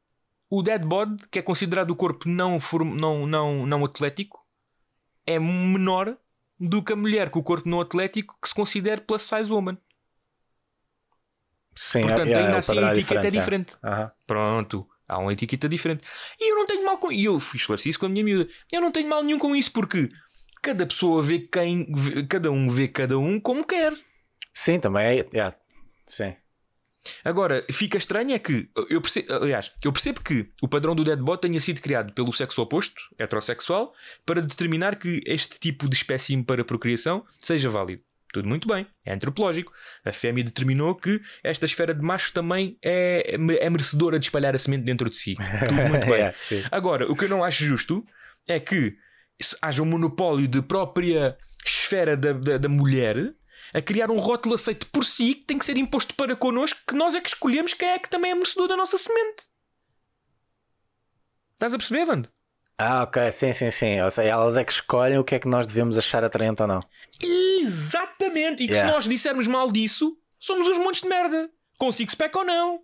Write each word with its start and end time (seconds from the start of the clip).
o 0.49 0.61
dead 0.61 0.83
body, 0.83 1.27
que 1.29 1.39
é 1.39 1.41
considerado 1.41 1.91
o 1.91 1.95
corpo 1.95 2.27
não, 2.29 2.59
form- 2.59 2.95
não, 2.95 3.25
não, 3.27 3.65
não 3.65 3.85
atlético, 3.85 4.39
é 5.25 5.37
menor 5.39 6.17
do 6.59 6.83
que 6.83 6.93
a 6.93 6.95
mulher 6.95 7.29
com 7.29 7.39
o 7.39 7.43
corpo 7.43 7.69
não 7.69 7.81
atlético 7.81 8.37
que 8.41 8.49
se 8.49 8.55
considera 8.55 9.01
plus 9.01 9.23
size 9.23 9.51
woman. 9.51 9.77
Sim, 11.75 12.01
Portanto, 12.01 12.29
é- 12.29 12.33
é, 12.33 12.37
ainda 12.37 12.55
o 12.55 12.57
assim 12.57 12.79
a 12.79 12.91
etiqueta 12.91 13.27
é 13.27 13.31
diferente. 13.31 13.73
Aham. 13.83 14.11
Pronto, 14.27 14.87
há 15.07 15.17
uma 15.17 15.33
etiqueta 15.33 15.69
diferente. 15.69 16.05
E 16.39 16.51
eu 16.51 16.55
não 16.55 16.65
tenho 16.65 16.83
mal 16.85 16.97
com 16.97 17.11
E 17.11 17.25
eu 17.25 17.39
fui 17.39 17.57
esclareci 17.57 17.89
isso 17.89 17.99
com 17.99 18.05
a 18.05 18.09
minha 18.09 18.23
miúda. 18.23 18.49
Eu 18.71 18.81
não 18.81 18.91
tenho 18.91 19.07
mal 19.09 19.23
nenhum 19.23 19.39
com 19.39 19.55
isso 19.55 19.71
porque 19.71 20.09
cada 20.61 20.85
pessoa 20.85 21.21
vê 21.21 21.39
quem. 21.39 21.87
Cada 22.27 22.51
um 22.51 22.69
vê 22.69 22.87
cada 22.87 23.17
um 23.17 23.39
como 23.39 23.65
quer. 23.65 23.93
Sim, 24.53 24.79
também 24.79 25.03
é. 25.03 25.39
é, 25.39 25.53
Sim. 26.05 26.35
Agora, 27.23 27.65
fica 27.71 27.97
estranho 27.97 28.33
é 28.33 28.39
que, 28.39 28.69
eu 28.89 29.01
percebo, 29.01 29.33
aliás, 29.33 29.71
eu 29.83 29.91
percebo 29.91 30.21
que 30.21 30.49
o 30.61 30.67
padrão 30.67 30.93
do 30.93 31.03
deadbot 31.03 31.39
tenha 31.39 31.59
sido 31.61 31.81
criado 31.81 32.11
pelo 32.13 32.33
sexo 32.33 32.61
oposto, 32.61 33.01
heterossexual, 33.17 33.93
para 34.25 34.41
determinar 34.41 34.97
que 34.97 35.21
este 35.25 35.57
tipo 35.59 35.87
de 35.87 35.95
espécime 35.95 36.43
para 36.43 36.65
procriação 36.65 37.25
seja 37.39 37.69
válido. 37.69 38.03
Tudo 38.31 38.47
muito 38.47 38.67
bem, 38.67 38.85
é 39.03 39.13
antropológico. 39.13 39.73
A 40.05 40.11
fêmea 40.11 40.43
determinou 40.43 40.93
que 40.93 41.19
esta 41.43 41.65
esfera 41.65 41.93
de 41.93 42.01
macho 42.01 42.31
também 42.31 42.77
é, 42.83 43.35
é 43.35 43.69
merecedora 43.69 44.19
de 44.19 44.25
espalhar 44.25 44.53
a 44.53 44.57
semente 44.57 44.83
dentro 44.83 45.09
de 45.09 45.17
si. 45.17 45.35
Tudo 45.67 45.81
muito 45.87 46.05
bem. 46.07 46.21
É. 46.21 46.33
Agora, 46.71 47.11
o 47.11 47.15
que 47.15 47.25
eu 47.25 47.29
não 47.29 47.43
acho 47.43 47.63
justo 47.63 48.05
é 48.47 48.59
que 48.59 48.95
haja 49.61 49.81
um 49.81 49.85
monopólio 49.85 50.47
de 50.47 50.61
própria 50.61 51.37
esfera 51.65 52.15
da, 52.15 52.33
da, 52.33 52.57
da 52.57 52.69
mulher 52.69 53.33
a 53.73 53.81
criar 53.81 54.11
um 54.11 54.17
rótulo 54.17 54.55
aceito 54.55 54.87
por 54.87 55.03
si 55.03 55.35
que 55.35 55.45
tem 55.45 55.57
que 55.57 55.65
ser 55.65 55.77
imposto 55.77 56.13
para 56.15 56.35
connosco, 56.35 56.79
que 56.87 56.95
nós 56.95 57.15
é 57.15 57.21
que 57.21 57.29
escolhemos 57.29 57.73
quem 57.73 57.89
é 57.89 57.99
que 57.99 58.09
também 58.09 58.31
é 58.31 58.35
merecedor 58.35 58.67
da 58.67 58.77
nossa 58.77 58.97
semente. 58.97 59.43
Estás 61.53 61.73
a 61.73 61.77
perceber, 61.77 62.05
Vando? 62.05 62.29
Ah, 62.77 63.03
ok, 63.03 63.29
sim, 63.31 63.51
sim, 63.51 63.69
sim. 63.69 63.99
Ou 63.99 64.09
seja, 64.09 64.29
elas 64.29 64.55
é 64.55 64.63
que 64.63 64.71
escolhem 64.71 65.17
o 65.17 65.23
que 65.23 65.35
é 65.35 65.39
que 65.39 65.47
nós 65.49 65.67
devemos 65.67 65.97
achar 65.97 66.23
atraente 66.23 66.61
ou 66.61 66.67
não. 66.67 66.79
Exatamente! 67.21 68.63
E 68.63 68.67
que 68.67 68.73
Yeah. 68.73 68.89
se 68.91 68.95
nós 68.95 69.05
dissermos 69.07 69.47
mal 69.47 69.71
disso, 69.71 70.15
somos 70.39 70.67
uns 70.67 70.77
montes 70.77 71.01
de 71.01 71.07
merda. 71.09 71.49
Com 71.77 71.91
six-pack 71.91 72.37
ou 72.37 72.43
não. 72.45 72.79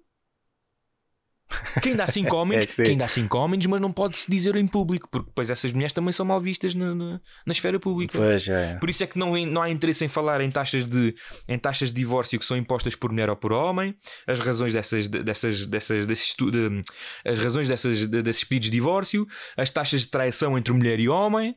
Quem 1.82 1.96
dá 1.96 2.08
5 2.08 2.34
homens, 2.36 2.64
É, 2.66 2.68
sim. 2.68 2.84
quem 2.84 2.98
dá 2.98 3.08
cinco 3.08 3.38
homens, 3.38 3.66
mas 3.68 3.80
não 3.80 3.92
pode-se 3.92 4.30
dizer 4.30 4.56
em 4.56 4.66
público, 4.66 5.08
porque 5.12 5.28
depois 5.30 5.50
essas 5.52 5.72
mulheres 5.72 5.94
também 5.94 6.12
são 6.12 6.26
mal 6.26 6.42
vistas 6.42 6.74
na, 6.74 6.96
na, 6.96 7.22
na 7.46 7.52
esfera 7.52 7.80
pública. 7.80 8.18
Pois 8.18 8.48
é. 8.48 8.76
Por 8.78 8.90
isso 8.90 9.04
é 9.04 9.08
que 9.08 9.20
não, 9.20 9.38
não 9.46 9.62
há 9.62 9.70
interesse 9.70 10.04
em 10.04 10.08
falar 10.08 10.42
em 10.42 10.50
taxas, 10.50 10.88
de, 10.88 11.14
em 11.48 11.60
taxas 11.60 11.90
de 11.90 11.96
divórcio 11.96 12.40
que 12.40 12.46
são 12.46 12.58
impostas 12.58 12.96
por 12.96 13.12
mulher 13.12 13.30
ou 13.30 13.36
por 13.36 13.54
homem, 13.54 13.96
as 14.26 14.40
razões 14.40 14.74
dessas, 14.74 15.08
dessas, 15.08 15.66
dessas, 15.68 16.06
desses, 16.08 16.28
estu- 16.30 16.50
de- 16.52 16.82
as 17.24 17.38
razões 17.38 17.68
dessas, 17.68 18.00
de- 18.00 18.22
desses 18.24 18.44
pedidos 18.44 18.66
de 18.66 18.72
divórcio, 18.72 19.28
as 19.56 19.70
taxas 19.70 20.02
de 20.02 20.08
traição 20.08 20.58
entre 20.58 20.74
mulher 20.74 21.00
e 21.00 21.08
homem, 21.08 21.56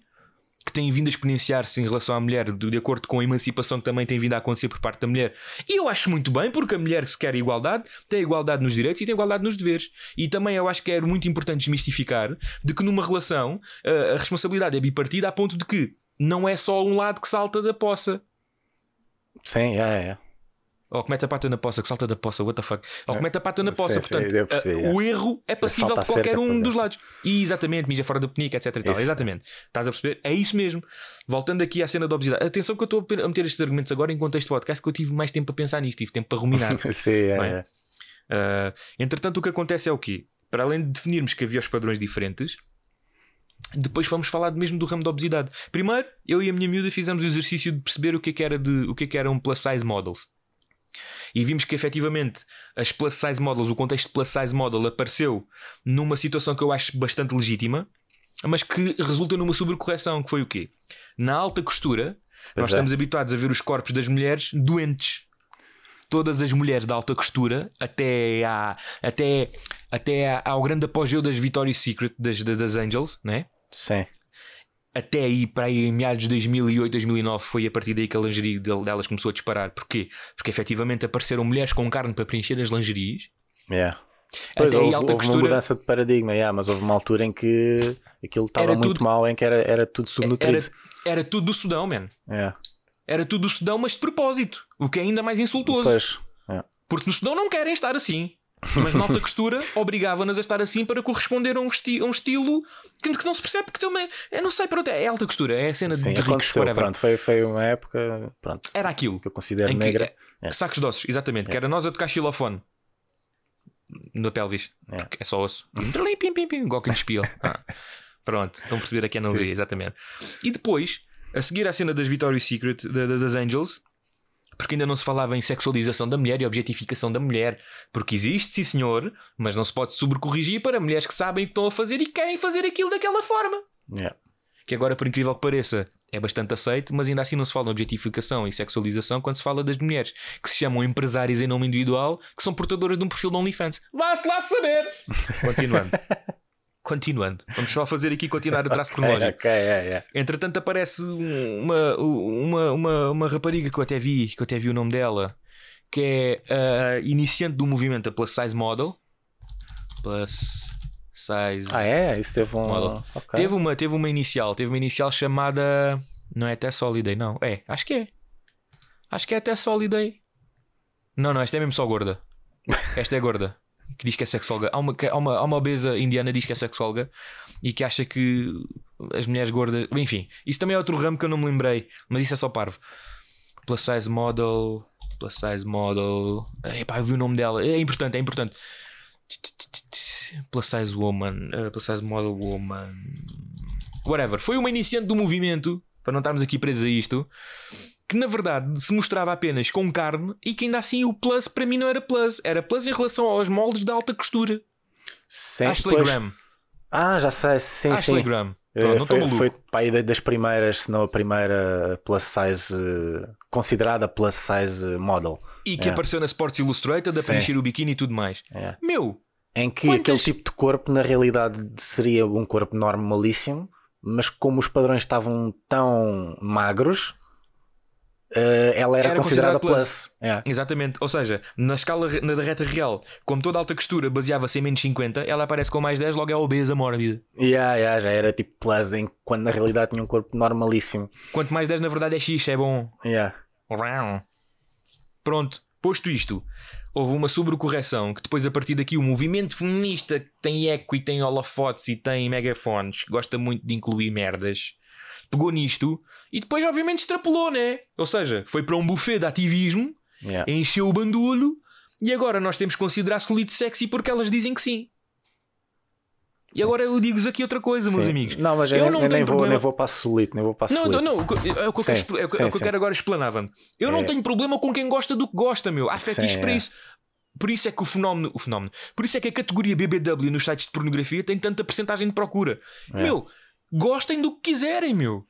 que 0.65 0.73
têm 0.73 0.91
vindo 0.91 1.07
a 1.07 1.11
exponenciar-se 1.11 1.81
em 1.81 1.85
relação 1.85 2.15
à 2.15 2.21
mulher, 2.21 2.53
de, 2.53 2.71
de 2.71 2.77
acordo 2.77 3.09
com 3.09 3.21
a 3.21 3.25
emancipação 3.25 3.79
que 3.79 3.85
também 3.85 4.05
tem 4.05 4.19
vindo 4.19 4.35
a 4.35 4.39
acontecer 4.39 4.69
por 4.69 4.81
parte 4.81 5.01
da 5.01 5.07
mulher. 5.07 5.35
E 5.69 5.79
eu 5.79 5.89
acho 5.89 6.11
muito 6.11 6.31
bem, 6.31 6.51
porque 6.51 6.75
a 6.75 6.79
mulher, 6.79 7.07
se 7.07 7.17
quer 7.17 7.35
igualdade, 7.35 7.85
tem 8.09 8.21
igualdade 8.21 8.63
nos 8.63 8.75
direitos 8.75 9.01
e 9.01 9.07
tem 9.07 9.13
igualdade 9.13 9.43
nos 9.43 9.57
deveres. 9.57 9.91
E 10.17 10.29
também 10.29 10.57
eu 10.57 10.69
acho 10.69 10.83
que 10.83 10.93
é 10.93 11.01
muito 11.01 11.29
importante 11.29 11.61
desmistificar 11.61 12.37
de 12.65 12.75
que 12.75 12.83
numa 12.83 13.05
relação 13.05 13.61
a, 13.85 14.15
a 14.15 14.19
responsabilidade 14.19 14.77
é 14.77 14.81
bipartida 14.81 15.29
a 15.29 15.33
ponto 15.33 15.57
de 15.57 15.65
que 15.65 15.95
não 16.19 16.49
é 16.49 16.57
só 16.57 16.85
um 16.85 16.97
lado 16.97 17.21
que 17.21 17.29
salta 17.29 17.63
da 17.63 17.73
poça. 17.73 18.21
Sim, 19.45 19.79
é, 19.79 20.11
é. 20.11 20.28
Ou 20.91 21.05
que 21.05 21.11
mete 21.11 21.25
a 21.25 21.29
pata 21.29 21.49
na 21.51 21.59
poça, 21.59 21.83
que 21.83 21.89
salta 21.89 22.07
da 22.07 22.17
poça, 22.17 22.43
what 22.43 22.57
the 22.57 22.63
fuck. 22.63 22.83
Ou 23.07 23.15
que 23.15 23.23
mete 23.23 23.37
a 23.37 23.41
pata 23.41 23.63
na 23.63 23.73
Sim, 23.73 23.77
poça, 23.77 24.01
sim, 24.01 24.09
portanto, 24.09 24.35
eu 24.35 24.47
percebi, 24.47 24.75
a- 24.75 24.89
é. 24.89 24.93
o 24.93 25.03
erro 25.03 25.43
é 25.47 25.55
passível 25.55 25.99
de 25.99 26.07
qualquer 26.07 26.39
um 26.39 26.47
dos 26.49 26.69
exemplo. 26.69 26.77
lados. 26.77 26.99
E 27.23 27.43
exatamente, 27.43 27.87
mija 27.89 28.03
fora 28.05 28.19
da 28.19 28.27
penica, 28.27 28.57
etc. 28.57 28.75
E 28.75 28.83
tal. 28.83 28.99
Exatamente. 28.99 29.45
Estás 29.67 29.87
a 29.87 29.91
perceber? 29.91 30.19
É 30.25 30.33
isso 30.33 30.57
mesmo. 30.57 30.83
Voltando 31.27 31.61
aqui 31.61 31.83
à 31.83 31.89
cena 31.89 32.09
da 32.09 32.15
obesidade. 32.15 32.43
Atenção 32.43 32.75
que 32.75 32.83
eu 32.83 32.87
estou 32.87 33.07
a 33.23 33.29
meter 33.29 33.45
estes 33.45 33.61
argumentos 33.61 33.93
agora 33.93 34.11
em 34.13 34.17
contexto 34.17 34.49
podcast, 34.49 34.83
que 34.83 34.89
eu 34.89 34.93
tive 34.93 35.13
mais 35.13 35.31
tempo 35.31 35.47
para 35.47 35.55
pensar 35.57 35.81
nisto, 35.83 35.99
tive 35.99 36.11
tempo 36.11 36.27
para 36.29 36.39
ruminar. 36.39 36.73
Sim, 36.93 37.11
é, 37.11 37.37
é? 37.37 37.65
é. 38.31 38.71
Uh, 38.71 38.75
entretanto, 38.99 39.37
o 39.39 39.43
que 39.43 39.49
acontece 39.51 39.89
é 39.91 39.93
o 39.93 39.99
quê? 39.99 40.27
Para 40.51 40.63
além 40.63 40.83
de 40.83 40.91
definirmos 40.91 41.35
que 41.35 41.45
havia 41.45 41.61
os 41.61 41.69
padrões 41.69 41.99
diferentes, 41.99 42.57
depois 43.75 44.07
vamos 44.07 44.29
falar 44.29 44.53
mesmo 44.53 44.79
do 44.79 44.87
ramo 44.87 45.03
da 45.03 45.11
obesidade. 45.11 45.51
Primeiro, 45.71 46.09
eu 46.27 46.43
e 46.43 46.49
a 46.49 46.53
minha 46.53 46.69
miúda 46.69 46.91
fizemos 46.91 47.25
o 47.25 47.27
exercício 47.27 47.73
de 47.73 47.81
perceber 47.81 48.15
o 48.15 48.21
que 48.21 48.31
é 48.31 48.33
que 48.33 48.43
era, 48.43 48.59
de, 48.59 48.87
o 48.89 48.95
que 48.95 49.05
é 49.05 49.07
que 49.07 49.19
era 49.19 49.31
um 49.31 49.39
plus 49.39 49.59
size 49.59 49.85
models. 49.85 50.27
E 51.35 51.45
vimos 51.45 51.65
que 51.65 51.75
efetivamente 51.75 52.45
as 52.77 52.91
plus 52.93 53.15
size 53.15 53.41
models, 53.41 53.71
o 53.71 53.75
contexto 53.75 54.07
de 54.07 54.13
plus 54.13 54.29
size 54.29 54.55
model 54.55 54.87
apareceu 54.87 55.47
numa 55.85 56.17
situação 56.17 56.55
que 56.55 56.63
eu 56.63 56.73
acho 56.73 56.97
bastante 56.99 57.35
legítima, 57.35 57.89
mas 58.45 58.63
que 58.63 58.95
resulta 58.99 59.37
numa 59.37 59.53
sobrecorreção, 59.53 60.23
que 60.23 60.31
foi 60.31 60.43
o 60.43 60.47
quê? 60.47 60.71
Na 61.19 61.35
alta 61.35 61.63
costura, 61.63 62.17
Pois 62.55 62.57
nós 62.57 62.69
é. 62.69 62.71
estamos 62.71 62.93
habituados 62.93 63.35
a 63.35 63.37
ver 63.37 63.51
os 63.51 63.61
corpos 63.61 63.93
das 63.93 64.09
mulheres 64.09 64.51
doentes. 64.55 65.23
Todas 66.09 66.41
as 66.41 66.53
mulheres 66.55 66.87
de 66.87 66.93
alta 66.93 67.15
costura, 67.15 67.71
até, 67.79 68.43
à, 68.45 68.79
até, 69.03 69.51
até 69.91 70.31
à- 70.37 70.43
ao 70.47 70.63
grande 70.63 70.87
apogeu 70.87 71.21
das 71.21 71.37
Victoria's 71.37 71.79
Secret, 71.79 72.15
das, 72.19 72.41
das 72.43 72.57
das 72.57 72.77
Angels, 72.77 73.19
né? 73.23 73.47
Sim. 73.71 74.07
Até 74.95 75.21
aí, 75.25 75.47
para 75.47 75.67
aí 75.67 75.87
em 75.87 75.93
meados 75.93 76.23
de 76.25 76.29
2008, 76.31 76.91
2009, 76.93 77.45
foi 77.45 77.67
a 77.67 77.71
partir 77.71 77.95
daí 77.95 78.09
que 78.09 78.17
a 78.17 78.21
lingerie 78.21 78.59
del- 78.59 78.85
delas 78.85 79.07
começou 79.07 79.31
a 79.31 79.33
disparar. 79.33 79.71
Porquê? 79.71 80.09
Porque 80.37 80.51
efetivamente 80.51 81.05
apareceram 81.07 81.45
mulheres 81.45 81.73
com 81.73 81.89
carne 81.91 82.13
para 82.15 82.25
preencher 82.27 82.61
as 82.61 82.71
lingeries. 82.71 83.29
Yeah. 83.71 83.99
Pois, 84.57 84.69
até 84.75 84.79
houve, 84.83 84.95
alta 84.95 85.13
houve 85.13 85.13
uma 85.13 85.19
costura. 85.19 85.43
mudança 85.45 85.75
de 85.75 85.83
paradigma, 85.85 86.33
yeah, 86.35 86.53
mas 86.53 86.69
houve 86.69 86.83
uma 86.83 86.95
altura 86.95 87.25
em 87.25 87.33
que 87.33 87.97
aquilo 88.25 88.47
estava 88.47 88.67
muito 88.69 88.83
tudo- 88.89 89.05
mal, 89.05 89.27
em 89.27 89.35
que 89.35 89.45
era, 89.45 89.57
era 89.63 89.87
tudo 89.87 90.09
subnutrido. 90.09 90.57
Era, 90.57 90.71
era 91.07 91.25
tudo 91.25 91.47
do 91.47 91.55
Sudão, 91.55 91.87
man. 91.87 92.09
Yeah. 92.29 92.57
Era 93.07 93.25
tudo 93.25 93.43
do 93.43 93.49
Sudão, 93.49 93.79
mas 93.79 93.93
de 93.93 93.99
propósito. 93.99 94.63
O 94.79 94.89
que 94.89 94.99
é 94.99 95.03
ainda 95.03 95.23
mais 95.23 95.39
insultuoso. 95.39 95.89
Pois, 95.89 96.19
yeah. 96.49 96.67
Porque 96.89 97.07
no 97.07 97.13
Sudão 97.13 97.35
não 97.35 97.49
querem 97.49 97.73
estar 97.73 97.95
assim. 97.97 98.33
Mas 98.77 98.95
na 98.95 99.03
alta 99.03 99.21
costura 99.21 99.63
obrigava-nas 99.75 100.37
a 100.37 100.41
estar 100.41 100.61
assim 100.61 100.85
para 100.85 101.03
corresponder 101.03 101.57
a 101.57 101.61
um, 101.61 101.69
esti- 101.69 102.01
a 102.01 102.05
um 102.05 102.11
estilo 102.11 102.63
que, 103.03 103.17
que 103.17 103.25
não 103.25 103.35
se 103.35 103.41
percebe 103.43 103.71
que 103.73 103.79
também. 103.79 104.09
Eu 104.31 104.43
não 104.43 104.51
sei, 104.51 104.67
pronto, 104.67 104.89
é 104.89 105.07
alta 105.07 105.25
costura, 105.27 105.55
é 105.55 105.71
a 105.71 105.75
cena 105.75 105.95
Sim, 105.97 106.13
de 106.13 106.21
ricos, 106.21 106.53
pronto, 106.53 106.99
foi, 106.99 107.17
foi 107.17 107.43
uma 107.45 107.65
época 107.65 108.33
pronto, 108.43 108.69
Era 108.75 108.89
aquilo. 108.89 109.21
que 109.21 109.29
eu 109.29 109.33
considero 109.33 109.69
que- 109.71 109.75
negra. 109.79 110.13
é, 110.43 110.51
Sacos 110.53 110.79
de 110.79 110.85
ossos, 110.87 111.05
exatamente. 111.09 111.51
Que 111.51 111.57
era 111.57 111.69
nós 111.69 111.87
a 111.87 111.93
tocar 111.93 112.09
xilofone 112.09 112.61
na 114.15 114.31
pelvis. 114.31 114.71
É. 114.93 114.97
É 115.21 115.25
só 115.25 115.41
osso. 115.43 115.69
Pim, 115.75 116.17
pim, 116.17 116.33
pim, 116.33 116.49
pim, 116.49 116.69
Glockenspiel. 116.69 117.23
Ah, 117.43 117.61
pronto, 118.25 118.57
estão 118.59 118.77
a 118.77 118.81
perceber 118.81 119.07
aqui 119.07 119.17
a 119.19 119.21
analogia, 119.23 119.51
exatamente. 119.51 119.95
E 120.43 120.51
depois, 120.51 121.01
a 121.35 121.41
seguir 121.41 121.67
à 121.67 121.73
cena 121.73 121.95
das 121.95 122.07
Victoria's 122.07 122.45
Secret, 122.45 122.87
da- 122.87 123.07
da- 123.07 123.17
das 123.17 123.35
Angels, 123.37 123.81
porque 124.59 124.75
ainda 124.75 124.85
não 124.87 124.97
se 124.97 125.05
falava 125.05 125.37
em 125.37 125.41
sexualização 125.41 126.09
da 126.09 126.19
mulher 126.19 126.43
e 126.43 126.47
objetificação 126.47 127.11
da 127.13 127.21
mulher. 127.21 127.61
Porque 127.93 128.15
existe, 128.17 128.55
sim 128.55 128.65
senhor, 128.65 129.13
mas 129.39 129.55
não 129.55 129.63
se 129.65 129.73
pode 129.73 129.93
sobrecorrigir 129.95 130.61
para 130.61 130.81
mulheres 130.81 131.07
que 131.07 131.15
sabem 131.15 131.45
o 131.45 131.47
que 131.47 131.53
estão 131.53 131.67
a 131.67 131.71
fazer 131.71 132.01
e 132.01 132.07
querem 132.07 132.37
fazer 132.37 132.65
aquilo 132.67 132.91
daquela 132.91 133.23
forma 133.23 133.57
Yeah. 133.91 134.15
que 134.67 134.75
agora, 134.75 134.95
por 134.95 135.07
incrível 135.07 135.35
que 135.35 135.41
pareça, 135.41 135.89
é 136.13 136.21
bastante 136.21 136.53
aceito, 136.53 136.95
mas 136.95 137.09
ainda 137.09 137.23
assim 137.23 137.37
não 137.37 137.45
se 137.45 137.53
fala 137.53 137.67
de 137.67 137.71
objetificação 137.71 138.47
e 138.47 138.53
sexualização 138.53 139.21
quando 139.21 139.37
se 139.37 139.43
fala 139.43 139.63
das 139.65 139.79
mulheres 139.79 140.13
que 140.43 140.51
se 140.51 140.57
chamam 140.57 140.83
empresárias 140.85 141.41
em 141.41 141.47
nome 141.47 141.67
individual, 141.67 142.19
que 142.37 142.43
são 142.43 142.53
portadoras 142.53 142.99
de 142.99 143.05
um 143.05 143.09
perfil 143.09 143.31
de 143.31 143.37
OnlyFans. 143.37 143.81
Vá-se 143.93 144.27
lá 144.27 144.43
saber! 144.43 144.87
Continuando. 145.41 145.91
Continuando. 146.89 147.45
Vamos 147.55 147.71
só 147.71 147.85
fazer 147.85 148.11
aqui 148.13 148.29
continuar 148.29 148.67
o 148.67 148.71
traço 148.71 148.93
cronológico. 148.95 149.39
ok, 149.39 149.51
é, 149.51 149.55
é. 149.55 150.05
Entretanto, 150.15 150.57
aparece 150.57 151.03
uma, 151.03 151.97
uma, 151.99 152.73
uma, 152.73 153.11
uma 153.11 153.29
rapariga 153.29 153.69
que 153.71 153.79
eu 153.79 153.83
até 153.83 153.99
vi, 153.99 154.29
que 154.29 154.41
eu 154.41 154.45
até 154.45 154.59
vi 154.59 154.71
o 154.71 154.75
nome 154.75 154.91
dela, 154.91 155.37
que 155.91 156.41
é 156.49 156.55
a 156.55 156.99
iniciante 157.01 157.57
do 157.57 157.67
movimento 157.67 158.05
da 158.05 158.13
Plus 158.13 158.31
Size 158.31 158.57
Model. 158.57 158.97
Plus 160.03 160.65
Size 161.13 161.69
Ah, 161.71 161.83
é? 161.83 162.19
Isso 162.19 162.33
teve 162.33 162.57
um. 162.57 162.67
Model. 162.67 163.05
ok. 163.15 163.37
Teve 163.37 163.53
uma, 163.53 163.77
teve 163.77 163.95
uma 163.95 164.09
inicial, 164.09 164.55
teve 164.55 164.71
uma 164.71 164.77
inicial 164.79 165.13
chamada. 165.13 166.01
Não 166.35 166.47
é 166.47 166.53
até 166.53 166.71
Soliday, 166.71 167.17
não. 167.17 167.37
É, 167.43 167.63
acho 167.69 167.85
que 167.85 167.93
é. 167.95 168.09
Acho 169.11 169.29
que 169.29 169.35
é 169.35 169.39
até 169.39 169.55
Soliday. 169.55 170.21
Não, 171.15 171.35
não, 171.35 171.43
esta 171.43 171.57
é 171.59 171.61
mesmo 171.61 171.73
só 171.75 171.85
gorda. 171.85 172.19
Esta 172.97 173.17
é 173.17 173.21
gorda. 173.21 173.57
Que 173.97 174.05
diz 174.05 174.17
que 174.17 174.23
é 174.23 174.27
sexóloga. 174.27 174.71
Há 174.73 174.79
uma, 174.79 174.95
que- 174.95 175.07
há 175.07 175.17
uma, 175.17 175.37
há 175.37 175.43
uma 175.45 175.57
obesa 175.57 175.97
indiana 175.99 176.31
que 176.31 176.35
diz 176.39 176.45
que 176.47 176.53
é 176.53 176.57
sexóloga 176.57 177.11
e 177.63 177.73
que 177.73 177.83
acha 177.83 178.05
que 178.05 178.53
as 179.15 179.27
mulheres 179.27 179.51
gordas. 179.51 179.89
Enfim, 179.93 180.29
isso 180.47 180.59
também 180.59 180.75
é 180.75 180.79
outro 180.79 180.97
ramo 180.97 181.17
que 181.19 181.25
eu 181.25 181.29
não 181.29 181.39
me 181.39 181.47
lembrei, 181.47 181.89
mas 182.09 182.23
isso 182.23 182.35
é 182.35 182.37
só 182.37 182.49
parvo. 182.49 182.79
Plus 183.67 183.81
size 183.81 184.09
model. 184.09 184.85
Plus 185.19 185.35
size 185.35 185.67
model. 185.67 186.47
Epá, 186.79 186.99
eu 186.99 187.05
vi 187.05 187.15
o 187.15 187.17
nome 187.17 187.37
dela. 187.37 187.65
É 187.67 187.79
importante, 187.79 188.17
é 188.17 188.21
importante. 188.21 188.57
Plus 190.51 190.67
size 190.67 190.95
woman. 190.95 191.51
eh, 191.53 191.71
plus 191.71 191.85
size 191.85 192.03
model 192.03 192.39
woman. 192.41 192.95
Whatever. 194.07 194.39
Foi 194.39 194.57
uma 194.57 194.69
iniciante 194.71 195.07
do 195.07 195.15
movimento, 195.17 195.83
para 196.05 196.13
não 196.13 196.21
estarmos 196.21 196.43
aqui 196.43 196.59
presos 196.59 196.85
a 196.85 196.89
isto, 196.89 197.29
que 198.09 198.17
na 198.17 198.27
verdade 198.27 198.81
se 198.83 198.93
mostrava 198.95 199.33
apenas 199.33 199.71
com 199.71 199.93
carne 199.93 200.35
e 200.45 200.55
que 200.55 200.65
ainda 200.65 200.79
assim 200.79 201.05
o 201.05 201.13
plus 201.13 201.47
para 201.49 201.67
mim 201.67 201.77
não 201.79 201.89
era 201.89 202.01
plus. 202.01 202.41
Era 202.43 202.63
plus 202.63 202.87
em 202.87 202.93
relação 202.93 203.27
aos 203.27 203.49
moldes 203.49 203.85
de 203.85 203.93
alta 203.93 204.15
costura. 204.15 204.61
Sim, 205.29 205.67
Ashley 205.67 205.95
pois- 205.97 206.09
Graham. 206.09 206.33
Ah, 206.91 207.19
já 207.21 207.31
sei, 207.31 207.61
sim, 207.61 207.91
Ashley 207.91 208.19
sim. 208.19 208.25
Graham. 208.25 208.57
Pronto, 208.73 209.17
não 209.17 209.29
foi, 209.29 209.51
foi 209.71 209.91
da- 209.91 210.03
das 210.03 210.21
primeiras, 210.21 210.83
se 210.83 210.91
não 210.91 211.03
a 211.03 211.09
primeira 211.09 212.01
plus 212.05 212.23
size, 212.23 212.73
eh, 212.75 213.29
considerada 213.51 214.07
plus 214.07 214.35
size 214.37 214.87
model. 214.99 215.43
E 215.67 215.77
que 215.77 215.89
É. 215.89 215.93
apareceu 215.93 216.21
na 216.21 216.27
Sports 216.27 216.61
Illustrated 216.61 217.19
a 217.19 217.23
preencher 217.23 217.57
o 217.59 217.63
biquíni 217.63 217.93
e 217.93 217.95
tudo 217.97 218.15
mais. 218.15 218.43
É. 218.55 218.77
Meu, 218.83 219.21
Em 219.57 219.69
que 219.69 219.89
Quantas- 219.89 220.01
aquele 220.01 220.19
tipo 220.19 220.51
de 220.51 220.57
corpo, 220.57 220.93
na 220.93 221.03
realidade, 221.03 221.59
seria 221.79 222.25
um 222.25 222.45
corpo 222.47 222.77
normalíssimo, 222.77 223.69
mas 224.01 224.29
como 224.29 224.61
os 224.61 224.69
padrões 224.69 225.03
estavam 225.03 225.53
tão 225.69 226.37
magros, 226.41 227.15
eh, 228.35 228.75
ela 228.77 228.99
era, 228.99 229.09
Era 229.09 229.17
considerada 229.17 229.59
considerada 229.59 229.59
plus. 229.59 230.11
É. 230.21 230.43
exatamente. 230.45 230.99
Ou 231.01 231.09
seja, 231.09 231.41
na 231.57 231.75
escala 231.75 232.09
na 232.23 232.35
da 232.35 232.43
reta 232.43 232.65
real, 232.65 233.03
como 233.25 233.41
toda 233.41 233.59
alta 233.59 233.75
costura 233.75 234.11
baseava-se 234.11 234.59
em 234.59 234.63
menos 234.63 234.81
50, 234.81 235.23
ela 235.23 235.45
aparece 235.45 235.71
com 235.71 235.81
mais 235.81 235.99
10, 235.99 236.17
logo 236.17 236.31
é 236.31 236.37
obesa 236.37 236.75
mórbida. 236.75 237.23
Yeah, 237.39 237.77
yeah, 237.77 238.01
já 238.01 238.11
era 238.11 238.33
tipo 238.33 238.53
plus, 238.61 238.93
em, 238.93 239.09
quando 239.25 239.43
na 239.43 239.51
realidade 239.51 239.93
tinha 239.93 240.03
um 240.03 240.07
corpo 240.07 240.37
normalíssimo. 240.37 241.11
Quanto 241.33 241.53
mais 241.53 241.69
10, 241.69 241.81
na 241.81 241.89
verdade, 241.89 242.17
é 242.17 242.21
X, 242.21 242.49
é 242.49 242.57
bom. 242.57 242.91
Yeah. 243.05 243.35
Pronto, 245.23 245.63
posto 245.81 246.11
isto, 246.11 246.43
houve 246.95 247.15
uma 247.15 247.29
sobrecorreção 247.29 248.15
que 248.15 248.23
depois, 248.23 248.45
a 248.47 248.51
partir 248.51 248.75
daqui, 248.75 248.97
o 248.97 249.03
movimento 249.03 249.57
feminista 249.57 250.21
que 250.21 250.31
tem 250.43 250.69
eco 250.69 250.97
e 250.97 251.01
tem 251.01 251.23
holofotes 251.23 251.89
e 251.89 251.97
tem 251.97 252.29
megafones, 252.29 253.05
gosta 253.09 253.39
muito 253.39 253.67
de 253.67 253.75
incluir 253.75 254.11
merdas, 254.11 254.75
pegou 255.31 255.51
nisto 255.51 256.01
e 256.33 256.41
depois, 256.41 256.65
obviamente, 256.65 257.01
extrapolou, 257.01 257.51
né? 257.51 257.81
Ou 257.97 258.07
seja, 258.07 258.45
foi 258.49 258.63
para 258.63 258.77
um 258.77 258.87
buffet 258.87 259.19
de 259.19 259.27
ativismo, 259.27 259.95
Yeah. 260.23 260.51
encheu 260.51 260.89
o 260.89 260.93
bandulho 260.93 261.57
e 262.03 262.13
agora 262.13 262.41
nós 262.41 262.57
temos 262.57 262.75
que 262.75 262.81
considerar 262.81 263.21
solito 263.21 263.53
sexy 263.53 263.87
porque 263.87 264.11
elas 264.11 264.29
dizem 264.31 264.53
que 264.53 264.61
sim. 264.61 264.89
E 266.55 266.63
agora 266.63 266.83
eu 266.83 266.99
digo-vos 266.99 267.27
aqui 267.27 267.43
outra 267.43 267.61
coisa, 267.61 267.91
meus 267.91 268.05
Sim. 268.07 268.11
amigos. 268.11 268.37
Não, 268.37 268.57
mas 268.57 268.73
Eu 268.73 268.79
eu, 268.79 268.91
não 268.91 269.01
nem, 269.01 269.09
tenho 269.11 269.27
vou, 269.27 269.37
problema- 269.37 269.51
nem 269.55 269.59
vou 269.61 269.73
para 269.73 269.85
a 269.85 269.89
solito, 269.89 270.35
nem 270.35 270.43
vou 270.43 270.55
para 270.55 270.73
a 270.73 270.75
Não, 270.75 270.85
solito. 270.85 271.03
não, 271.03 271.17
não. 271.17 271.23
o 271.23 271.27
que- 271.27 271.49
É 271.51 271.69
o 271.69 271.73
que 271.73 271.81
eu 271.81 271.85
Sim, 271.85 271.93
quero, 272.05 272.19
é 272.19 272.25
o 272.25 272.29
que- 272.29 272.37
sim, 272.39 272.43
é 272.43 272.47
eu 272.47 272.53
quero 272.59 272.77
agora 272.77 272.93
explanar, 272.93 273.31
Van. 273.31 273.49
Eu 273.79 273.93
não 273.93 274.01
É. 274.01 274.05
tenho 274.05 274.23
problema 274.23 274.59
com 274.59 274.73
quem 274.73 274.89
gosta 274.89 275.15
do 275.15 275.29
que 275.29 275.37
gosta, 275.37 275.71
meu. 275.71 275.91
Há 275.91 275.99
fetiches 275.99 276.37
para 276.37 276.51
é. 276.53 276.57
isso. 276.57 276.71
Por 277.39 277.51
isso 277.51 277.69
é 277.69 277.71
que 277.71 277.83
o 277.83 277.85
fenómeno, 277.85 278.31
o 278.35 278.39
fenómeno, 278.39 278.73
por 278.97 279.05
isso 279.05 279.17
é 279.17 279.21
que 279.21 279.29
a 279.29 279.33
categoria 279.33 279.77
BBW 279.77 280.31
nos 280.31 280.45
sites 280.45 280.67
de 280.67 280.73
pornografia 280.73 281.23
tem 281.23 281.37
tanta 281.39 281.63
percentagem 281.63 282.09
de 282.09 282.15
procura. 282.15 282.59
É. 282.95 283.03
Meu, 283.03 283.27
gostem 283.73 284.21
do 284.21 284.35
que 284.37 284.51
quiserem, 284.53 284.95
meu. 284.95 285.27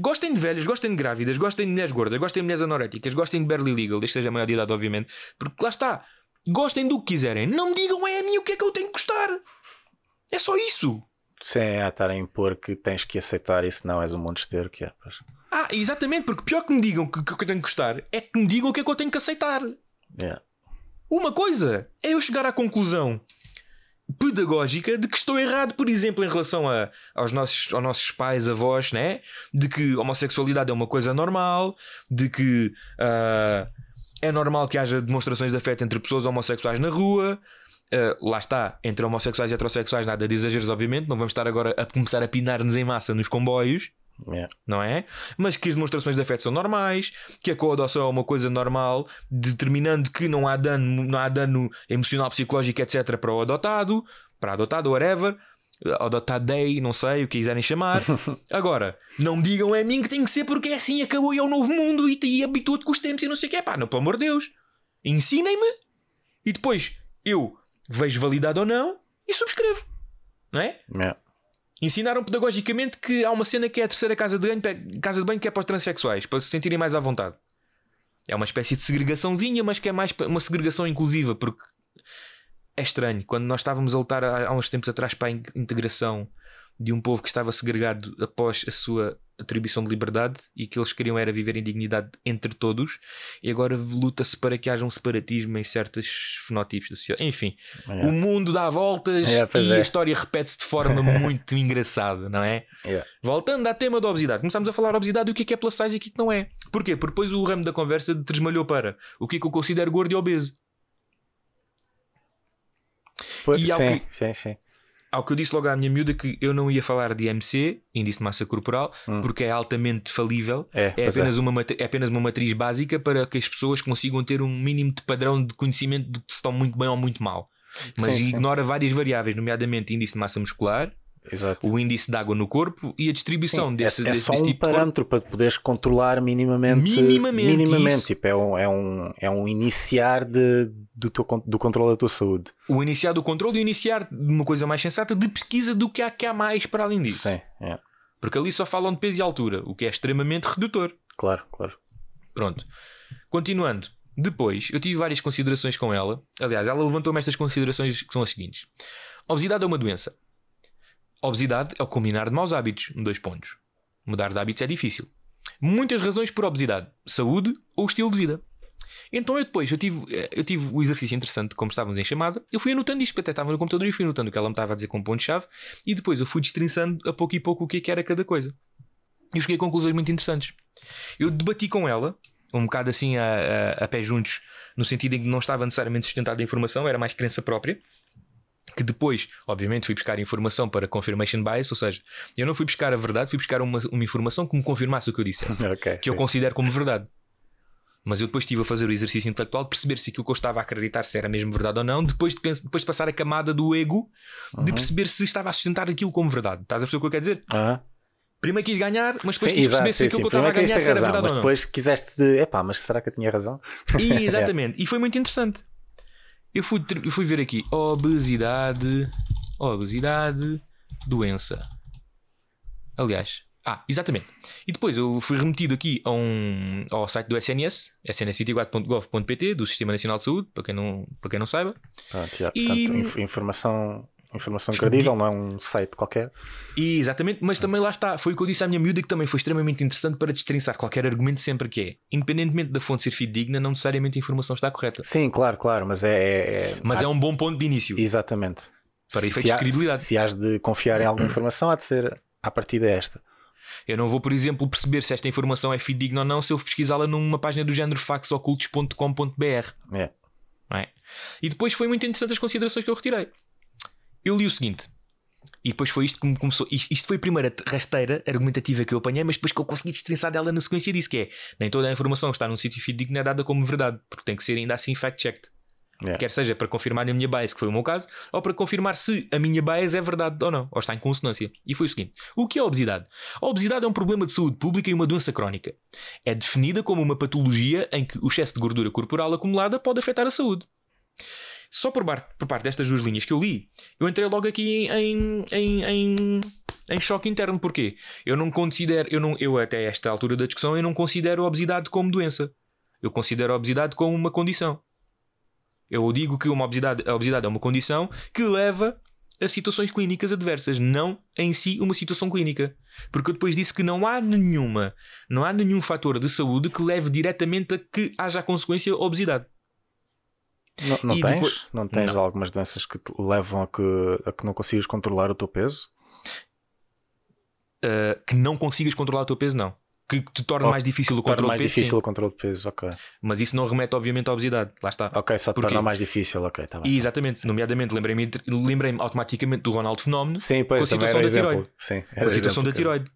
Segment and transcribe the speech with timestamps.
[0.00, 3.42] Gostem de velhos, gostem de grávidas, gostem de mulheres gordas, gostem de mulheres anoréticas, gostem
[3.42, 5.12] de barely legal, desde que seja a maior de idade, obviamente.
[5.38, 6.04] Porque lá está.
[6.48, 7.46] Gostem do que quiserem.
[7.46, 9.28] Não me digam é a mim o que é que eu tenho que gostar.
[10.32, 11.00] É só isso.
[11.40, 14.84] Sim, a estar a impor que tens que aceitar isso, não és um monstro que
[14.84, 14.92] é.
[15.02, 15.16] Pois.
[15.50, 18.38] Ah, exatamente, porque pior que me digam que, que eu tenho que gostar é que
[18.38, 19.60] me digam o que é que eu tenho que aceitar.
[20.18, 20.42] Yeah.
[21.08, 23.20] Uma coisa é eu chegar à conclusão
[24.18, 28.48] pedagógica de que estou errado, por exemplo, em relação a, aos, nossos, aos nossos pais,
[28.48, 29.20] avós, né?
[29.52, 31.76] de que homossexualidade é uma coisa normal,
[32.10, 33.68] de que ah,
[34.22, 37.38] é normal que haja demonstrações de afeto entre pessoas homossexuais na rua.
[37.92, 41.08] Ah, lá está, entre homossexuais e heterossexuais, nada de exageros, obviamente.
[41.08, 43.90] Não vamos estar agora a começar a pinar-nos em massa nos comboios
[44.28, 44.48] Yeah.
[44.66, 45.04] não é?
[45.36, 49.08] Mas que as demonstrações de afeto são normais, que a coadoção é uma coisa normal,
[49.30, 53.16] determinando que não há dano, não há dano emocional, psicológico, etc.
[53.16, 54.04] para o adotado,
[54.40, 55.36] para a adotada, whatever.
[55.98, 58.02] Adotado day, não sei o que quiserem chamar.
[58.50, 61.34] Agora, não me digam é a mim que tem que ser porque é assim, acabou
[61.34, 63.50] e é o novo mundo e, e habitua-te com os tempos e não sei o
[63.50, 63.62] que é.
[63.62, 64.52] Pá, não, pelo amor de Deus,
[65.04, 65.66] ensinem-me
[66.46, 69.84] e depois eu vejo validade ou não e subscrevo,
[70.52, 70.80] não é?
[70.94, 71.18] Yeah.
[71.84, 75.26] Ensinaram pedagogicamente que há uma cena que é a terceira casa de banho, casa de
[75.26, 77.36] banho que é para os transexuais, para se sentirem mais à vontade.
[78.26, 81.62] É uma espécie de segregaçãozinha, mas que é mais uma segregação inclusiva, porque
[82.76, 83.22] é estranho.
[83.26, 86.26] Quando nós estávamos a lutar há uns tempos atrás para a in- integração
[86.80, 90.92] de um povo que estava segregado após a sua atribuição de liberdade e que eles
[90.92, 92.98] queriam era viver em dignidade entre todos,
[93.42, 97.26] e agora luta-se para que haja um separatismo em certos fenotipos da sociedade.
[97.28, 97.56] Enfim,
[97.88, 98.08] Yeah.
[98.08, 99.76] o mundo dá voltas É, pois e é.
[99.76, 102.64] a história repete-se de forma muito engraçada, não é?
[102.84, 103.06] Yeah.
[103.22, 105.54] Voltando ao tema da obesidade, começámos a falar de obesidade e o que é que
[105.54, 106.48] é plus size e o que é que não é.
[106.72, 106.96] Porquê?
[106.96, 110.12] Porque depois o ramo da conversa tresmalhou para o que é que eu considero gordo
[110.12, 110.56] e obeso.
[113.44, 114.56] Pois, E sim, que- sim, sim.
[115.14, 117.80] Ao que eu disse logo à minha miúda que eu não ia falar de IMC,
[117.94, 119.20] índice de massa corporal, Hum.
[119.20, 120.68] porque é altamente falível.
[120.74, 123.80] É, É pois apenas, uma, matri- é apenas uma matriz básica para que as pessoas
[123.80, 127.22] consigam ter um mínimo de padrão de conhecimento de se estão muito bem ou muito
[127.22, 127.48] mal.
[127.96, 128.28] Mas Sim, sim.
[128.30, 130.92] ignora várias variáveis, nomeadamente índice de massa muscular,
[131.30, 131.66] Exato.
[131.66, 134.32] o índice de água no corpo e a distribuição Sim, desse, é, é desse, só
[134.32, 134.74] desse um tipo de corpo.
[134.74, 136.82] parâmetro para poderes controlar minimamente.
[136.82, 141.92] Minimamente, minimamente tipo, é, um, é, um, é um iniciar de, do, teu, do controle
[141.92, 142.50] da tua saúde.
[142.68, 145.88] O iniciar do controle e o iniciar de uma coisa mais sensata de pesquisa do
[145.88, 147.20] que há que há mais para além disso.
[147.20, 147.78] Sim, é,
[148.20, 150.92] Porque ali só falam de peso e altura, o que é extremamente redutor.
[151.16, 151.72] claro, claro.
[152.34, 152.66] Pronto.
[153.30, 153.88] Continuando.
[154.16, 156.22] Depois, eu tive várias considerações com ela.
[156.40, 158.66] Aliás, ela levantou-me estas considerações que são as seguintes:
[159.26, 160.16] Obesidade é uma doença.
[161.26, 162.92] Obesidade é o combinar de maus hábitos.
[162.94, 163.56] Dois pontos.
[164.04, 165.08] Mudar de hábitos é difícil.
[165.58, 168.42] Muitas razões por obesidade: saúde ou estilo de vida.
[169.10, 172.44] Então eu depois, eu tive, eh, eu tive o exercício interessante, como estávamos em chamada,
[172.52, 174.52] eu fui anotando isto, até estava no computador e fui anotando o que ela me
[174.52, 175.46] estava a dizer como ponto-chave,
[175.86, 178.22] e depois eu fui destrinçando a pouco e pouco o que é que era cada
[178.22, 178.54] coisa.
[179.34, 180.52] E eu cheguei a conclusões muito interessantes.
[181.18, 182.18] Eu debati com ela,
[182.52, 184.42] um bocado assim a, a, a pé juntos,
[184.76, 187.80] no sentido em que não estava necessariamente sustentada a informação, era mais crença própria.
[188.76, 192.00] Que depois, obviamente, fui buscar informação para confirmation bias, ou seja,
[192.36, 195.12] eu não fui buscar a verdade, fui buscar uma, uma informação que me confirmasse o
[195.12, 196.18] que eu dissesse, Ok, que eu sim.
[196.18, 197.06] considero como verdade.
[198.06, 200.34] Mas eu depois estive a fazer o exercício intelectual de perceber se aquilo que eu
[200.34, 203.12] estava a acreditar se era mesmo verdade ou não, depois de, depois de passar a
[203.12, 204.10] camada do ego,
[204.52, 204.74] de Uhum.
[204.74, 206.62] perceber se estava a sustentar aquilo como verdade.
[206.62, 207.44] Estás a perceber o que eu quero dizer?
[207.50, 207.80] Aham.
[208.42, 210.28] Primeiro quis ganhar, mas depois Sim, quis exato, perceber se aquilo sim.
[210.28, 211.36] que eu estava a ganhar era verdade mas ou não.
[211.36, 212.40] depois quiseste de.
[212.40, 213.58] Epá, mas será que eu tinha razão?
[213.98, 214.82] E, exatamente.
[214.82, 215.64] E foi muito interessante.
[216.54, 219.10] Eu fui, eu fui ver aqui obesidade,
[219.58, 220.62] obesidade,
[221.06, 221.68] doença.
[222.96, 223.42] Aliás.
[223.66, 224.26] Ah, exatamente.
[224.68, 229.90] E depois eu fui remetido aqui a um, ao site do SNS, sns24.gov.pt, do Sistema
[229.92, 231.74] Nacional de Saúde, para quem não, para quem não saiba.
[232.10, 234.06] Pronto, já, E- portanto, inf- informação,
[234.36, 236.30] informação credível, não é um site qualquer.
[236.76, 239.08] E, exatamente, mas também lá está, foi o que eu disse à minha miúda que
[239.08, 243.10] também foi extremamente interessante para destrinçar qualquer argumento sempre que é, independentemente da fonte ser
[243.10, 245.02] fidedigna, não necessariamente a informação está correta.
[245.04, 246.10] Sim, claro, claro, mas é.
[246.12, 247.98] é- é- Mas há- é um bom ponto de início.
[247.98, 248.62] Exatamente.
[249.12, 250.02] Para efeitos de credibilidade.
[250.02, 253.20] Se, se has de confiar em alguma informação, há de ser a partir desta.
[253.86, 256.58] Eu não vou, por exemplo, perceber se esta informação é fidedigna ou não se eu
[256.58, 259.72] pesquisá-la numa página do género factsocultos.com.br.
[259.92, 260.10] É.
[260.72, 260.88] é?
[261.42, 263.28] E depois foi muito interessante as considerações que eu retirei.
[264.24, 264.88] Eu li o seguinte,
[265.64, 266.66] e depois foi isto que me começou.
[266.70, 269.92] Isto, isto foi a primeira rasteira argumentativa que eu apanhei, mas depois que eu consegui
[269.92, 272.82] destrinçar dela na sequência disso, que é nem toda a informação que está num sítio
[272.82, 275.48] fidedigno é dada como verdade, porque tem que ser ainda assim fact-checked.
[276.04, 276.18] É.
[276.18, 278.96] Quer seja para confirmar a minha bias, que foi o meu caso, ou para confirmar
[278.96, 281.50] se a minha bias é verdade ou não, ou está em consonância.
[281.64, 283.06] E foi o seguinte: o que é a obesidade?
[283.40, 285.74] A obesidade é um problema de saúde pública e uma doença crónica.
[286.24, 290.26] É definida como uma patologia em que o excesso de gordura corporal acumulada pode afetar
[290.26, 290.66] a saúde.
[291.76, 294.86] Só por, bar- por parte destas duas linhas que eu li, eu entrei logo aqui
[294.86, 296.40] em, em, em,
[296.88, 297.58] em choque interno.
[297.58, 297.96] Porquê?
[298.24, 301.48] Eu não considero, eu, não, eu até esta altura da discussão, eu não considero a
[301.48, 302.52] obesidade como doença.
[303.02, 304.80] Eu considero a obesidade como uma condição.
[305.90, 308.96] Eu digo que uma obesidade, a obesidade é uma condição que leva
[309.42, 312.76] a situações clínicas adversas, não em si uma situação clínica.
[313.10, 314.94] Porque eu depois disse que não há nenhuma,
[315.28, 319.44] não há nenhum fator de saúde que leve diretamente a que haja a consequência obesidade.
[320.82, 321.32] Não, não tens?
[321.34, 322.22] depois- Não tens Não.
[322.22, 323.82] algumas doenças que te levam a que,
[324.26, 325.88] a que não consigas controlar o teu peso?
[327.84, 329.74] Uh, que não consigas controlar o teu peso, não.
[330.08, 331.96] Que te torne Ou mais difícil o Torna controle mais do peso, difícil sim.
[331.98, 332.90] o controle de peso, ok.
[333.22, 334.70] Mas isso não remete, obviamente, à obesidade.
[334.82, 335.10] Lá está.
[335.14, 335.68] Ok, só te Porquê?
[335.68, 336.92] torna mais difícil, ok, tá bem.
[336.92, 341.26] E exatamente, nomeadamente, lembrei-me lembrei automaticamente do Ronaldo Fenómeno Sim, com a pois situação da
[341.26, 341.50] exemplo.
[341.50, 341.70] tiroide.
[341.78, 343.10] Sim, com a situação da tiroide.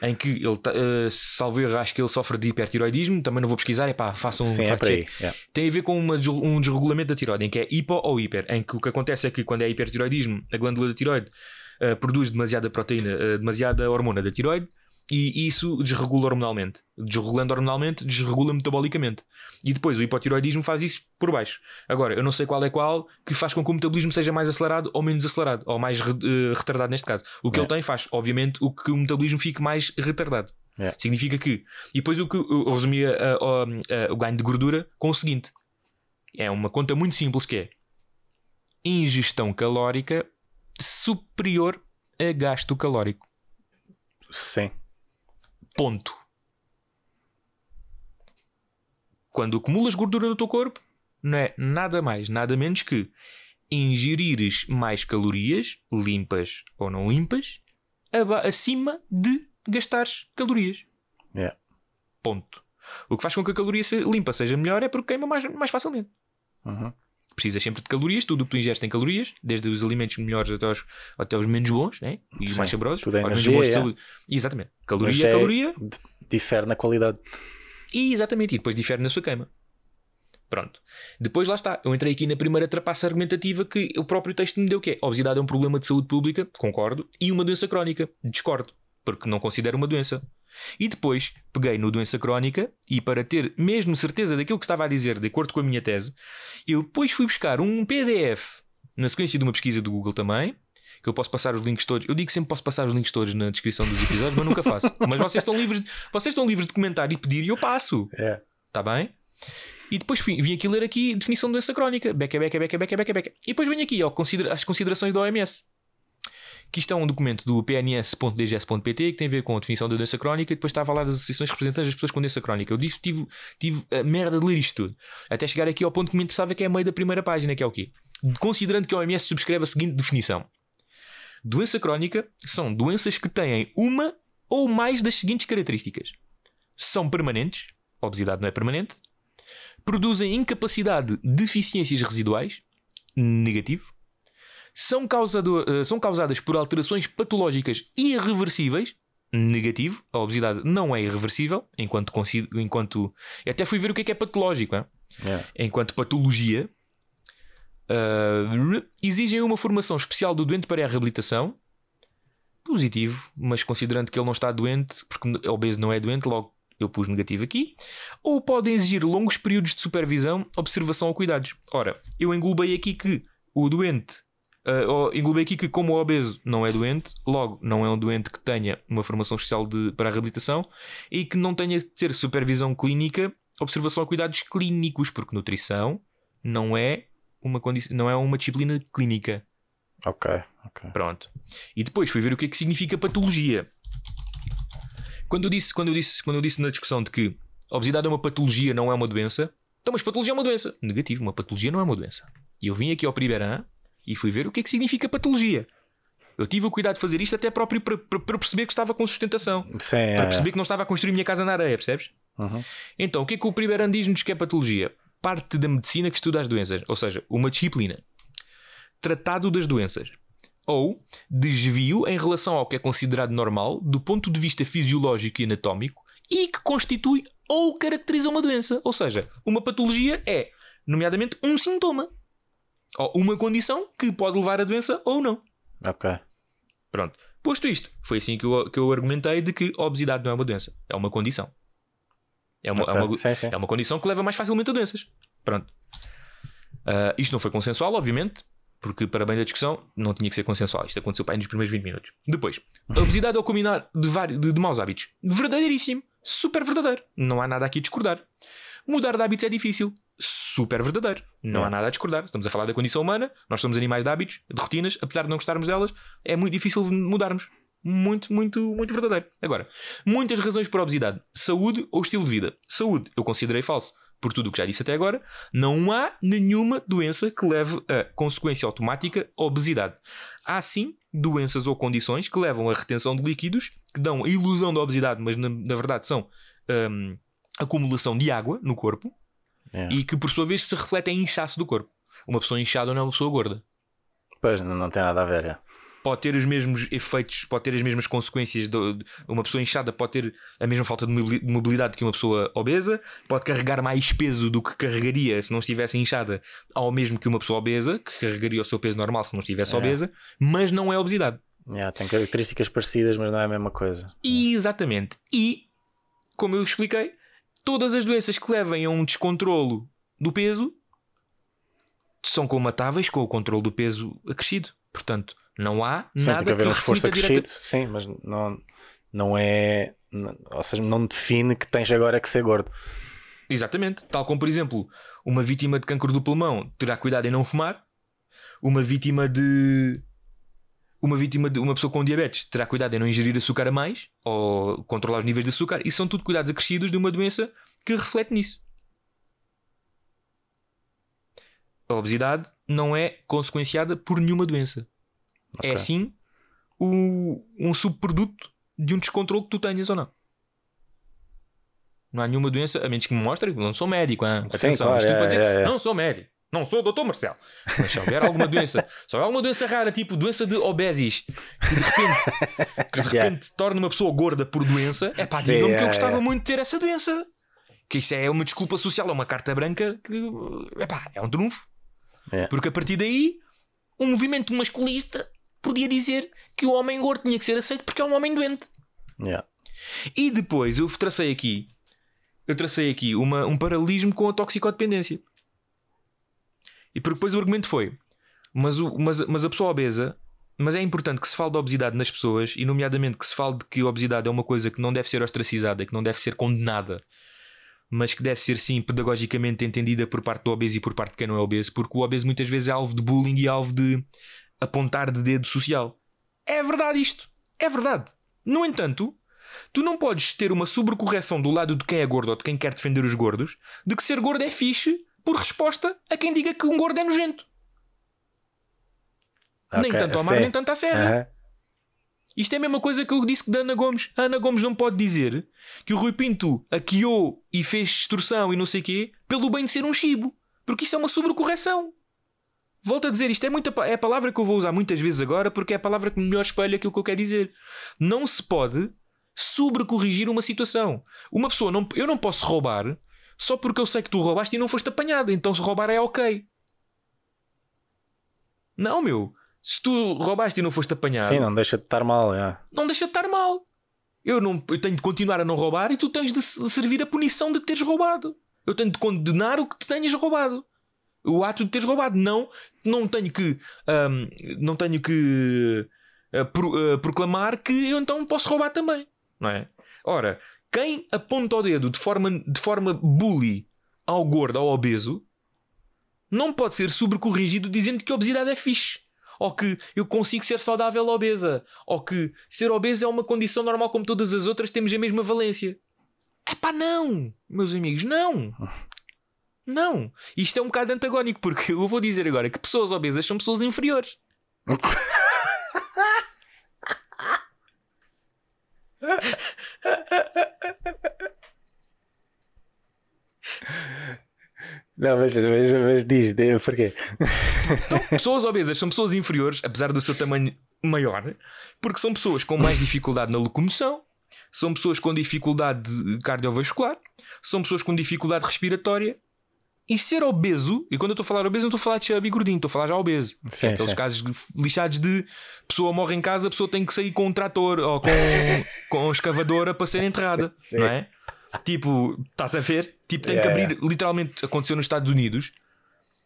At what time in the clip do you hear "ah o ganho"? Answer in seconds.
32.68-34.36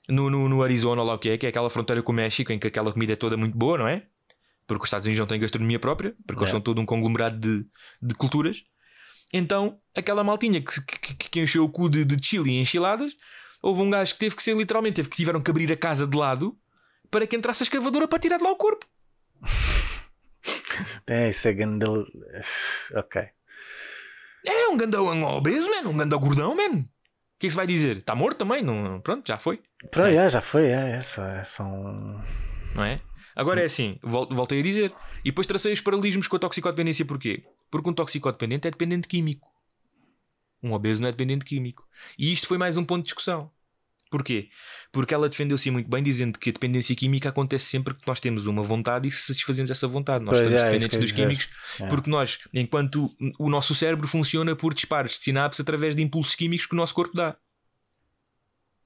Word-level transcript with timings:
no, 0.08 0.28
no, 0.28 0.48
no 0.48 0.62
Arizona, 0.64 1.00
ou 1.00 1.06
lá 1.06 1.14
o 1.14 1.18
que 1.18 1.28
é, 1.28 1.38
que 1.38 1.46
é 1.46 1.48
aquela 1.48 1.70
fronteira 1.70 2.02
com 2.02 2.10
o 2.10 2.14
México, 2.14 2.52
em 2.52 2.58
que 2.58 2.66
aquela 2.66 2.92
comida 2.92 3.12
é 3.12 3.16
toda 3.16 3.36
muito 3.36 3.56
boa, 3.56 3.78
não 3.78 3.86
é? 3.86 4.02
Porque 4.66 4.82
os 4.82 4.88
Estados 4.88 5.06
Unidos 5.06 5.20
não 5.20 5.26
têm 5.28 5.38
gastronomia 5.38 5.78
própria, 5.78 6.16
porque 6.26 6.40
eles 6.42 6.50
Yeah. 6.50 6.52
são 6.52 6.60
todo 6.60 6.80
um 6.80 6.86
conglomerado 6.86 7.38
de, 7.38 7.64
de 8.02 8.14
culturas. 8.16 8.64
Então, 9.32 9.78
aquela 9.94 10.24
maltinha 10.24 10.60
que, 10.60 10.80
que, 10.82 11.14
que 11.14 11.40
encheu 11.40 11.64
o 11.64 11.68
cu 11.68 11.88
de, 11.88 12.04
de 12.04 12.16
chili 12.26 12.50
e 12.50 12.60
enchiladas, 12.60 13.14
houve 13.62 13.80
um 13.80 13.88
gajo 13.90 14.12
que 14.14 14.18
teve 14.20 14.34
que 14.36 14.42
ser 14.42 14.56
literalmente, 14.56 14.96
teve 14.96 15.08
que 15.08 15.16
tiveram 15.16 15.40
que 15.40 15.50
abrir 15.50 15.72
a 15.72 15.76
casa 15.76 16.06
de 16.06 16.16
lado 16.18 16.56
para 17.10 17.26
que 17.26 17.36
entrasse 17.36 17.62
a 17.62 17.64
escavadora 17.64 18.08
para 18.08 18.18
tirar 18.18 18.38
de 18.38 18.42
lá 18.44 18.50
o 18.50 18.56
corpo. 18.56 18.84
É, 21.06 21.28
isso 21.28 21.46
é 21.46 21.52
grande. 21.52 21.84
Ok. 22.94 23.22
É 24.44 24.68
um 24.68 24.76
gandão 24.76 25.22
obeso, 25.22 25.68
man, 25.70 25.88
um 25.88 25.96
gandão 25.96 26.18
gordão, 26.18 26.54
man. 26.56 26.78
O 26.80 26.84
que 27.38 27.46
é 27.46 27.48
que 27.48 27.50
se 27.50 27.56
vai 27.56 27.66
dizer? 27.66 27.98
Está 27.98 28.14
morto 28.14 28.38
também? 28.38 28.62
Não, 28.62 29.00
pronto, 29.00 29.26
já 29.26 29.36
foi, 29.36 29.60
Pronto, 29.90 30.12
já, 30.12 30.28
já 30.28 30.40
foi, 30.40 30.66
é, 30.66 30.96
é, 30.96 31.00
só, 31.00 31.24
é 31.24 31.44
só 31.44 31.64
um. 31.64 32.20
não 32.74 32.84
é? 32.84 33.00
Agora 33.36 33.60
é 33.60 33.64
assim, 33.64 33.98
vol- 34.02 34.28
voltei 34.30 34.60
a 34.60 34.62
dizer. 34.62 34.92
E 35.24 35.30
depois 35.30 35.46
tracei 35.46 35.72
os 35.72 35.80
paralelismos 35.80 36.26
com 36.26 36.36
a 36.36 36.38
toxicodependência. 36.38 37.04
Porquê? 37.04 37.44
Porque 37.70 37.88
um 37.90 37.92
toxicodependente 37.94 38.66
é 38.66 38.70
dependente 38.70 39.06
químico. 39.08 39.48
Um 40.62 40.72
obeso 40.72 41.00
não 41.02 41.08
é 41.08 41.12
dependente 41.12 41.44
químico. 41.44 41.86
E 42.18 42.32
isto 42.32 42.46
foi 42.46 42.56
mais 42.58 42.76
um 42.76 42.84
ponto 42.84 43.00
de 43.02 43.06
discussão. 43.06 43.50
Porquê? 44.10 44.50
Porque 44.92 45.14
ela 45.14 45.26
defendeu-se 45.26 45.70
muito 45.70 45.88
bem, 45.88 46.02
dizendo 46.02 46.38
que 46.38 46.50
a 46.50 46.52
dependência 46.52 46.94
química 46.94 47.30
acontece 47.30 47.64
sempre 47.64 47.94
que 47.94 48.06
nós 48.06 48.20
temos 48.20 48.44
uma 48.46 48.62
vontade 48.62 49.08
e 49.08 49.10
satisfazemos 49.10 49.70
essa 49.70 49.88
vontade. 49.88 50.22
Nós 50.22 50.36
Pois 50.36 50.52
estamos 50.52 50.52
é, 50.64 50.76
isso 50.76 50.86
dependentes 50.86 50.98
dos 50.98 51.10
dizer. 51.10 51.22
químicos 51.22 51.48
É. 51.80 51.86
porque 51.88 52.10
nós, 52.10 52.38
enquanto 52.52 53.08
o 53.38 53.48
nosso 53.48 53.74
cérebro 53.74 54.06
funciona 54.06 54.54
por 54.54 54.74
disparos 54.74 55.12
de 55.12 55.18
sinapse 55.18 55.62
através 55.62 55.96
de 55.96 56.02
impulsos 56.02 56.34
químicos 56.34 56.66
que 56.66 56.74
o 56.74 56.76
nosso 56.76 56.94
corpo 56.94 57.16
dá. 57.16 57.36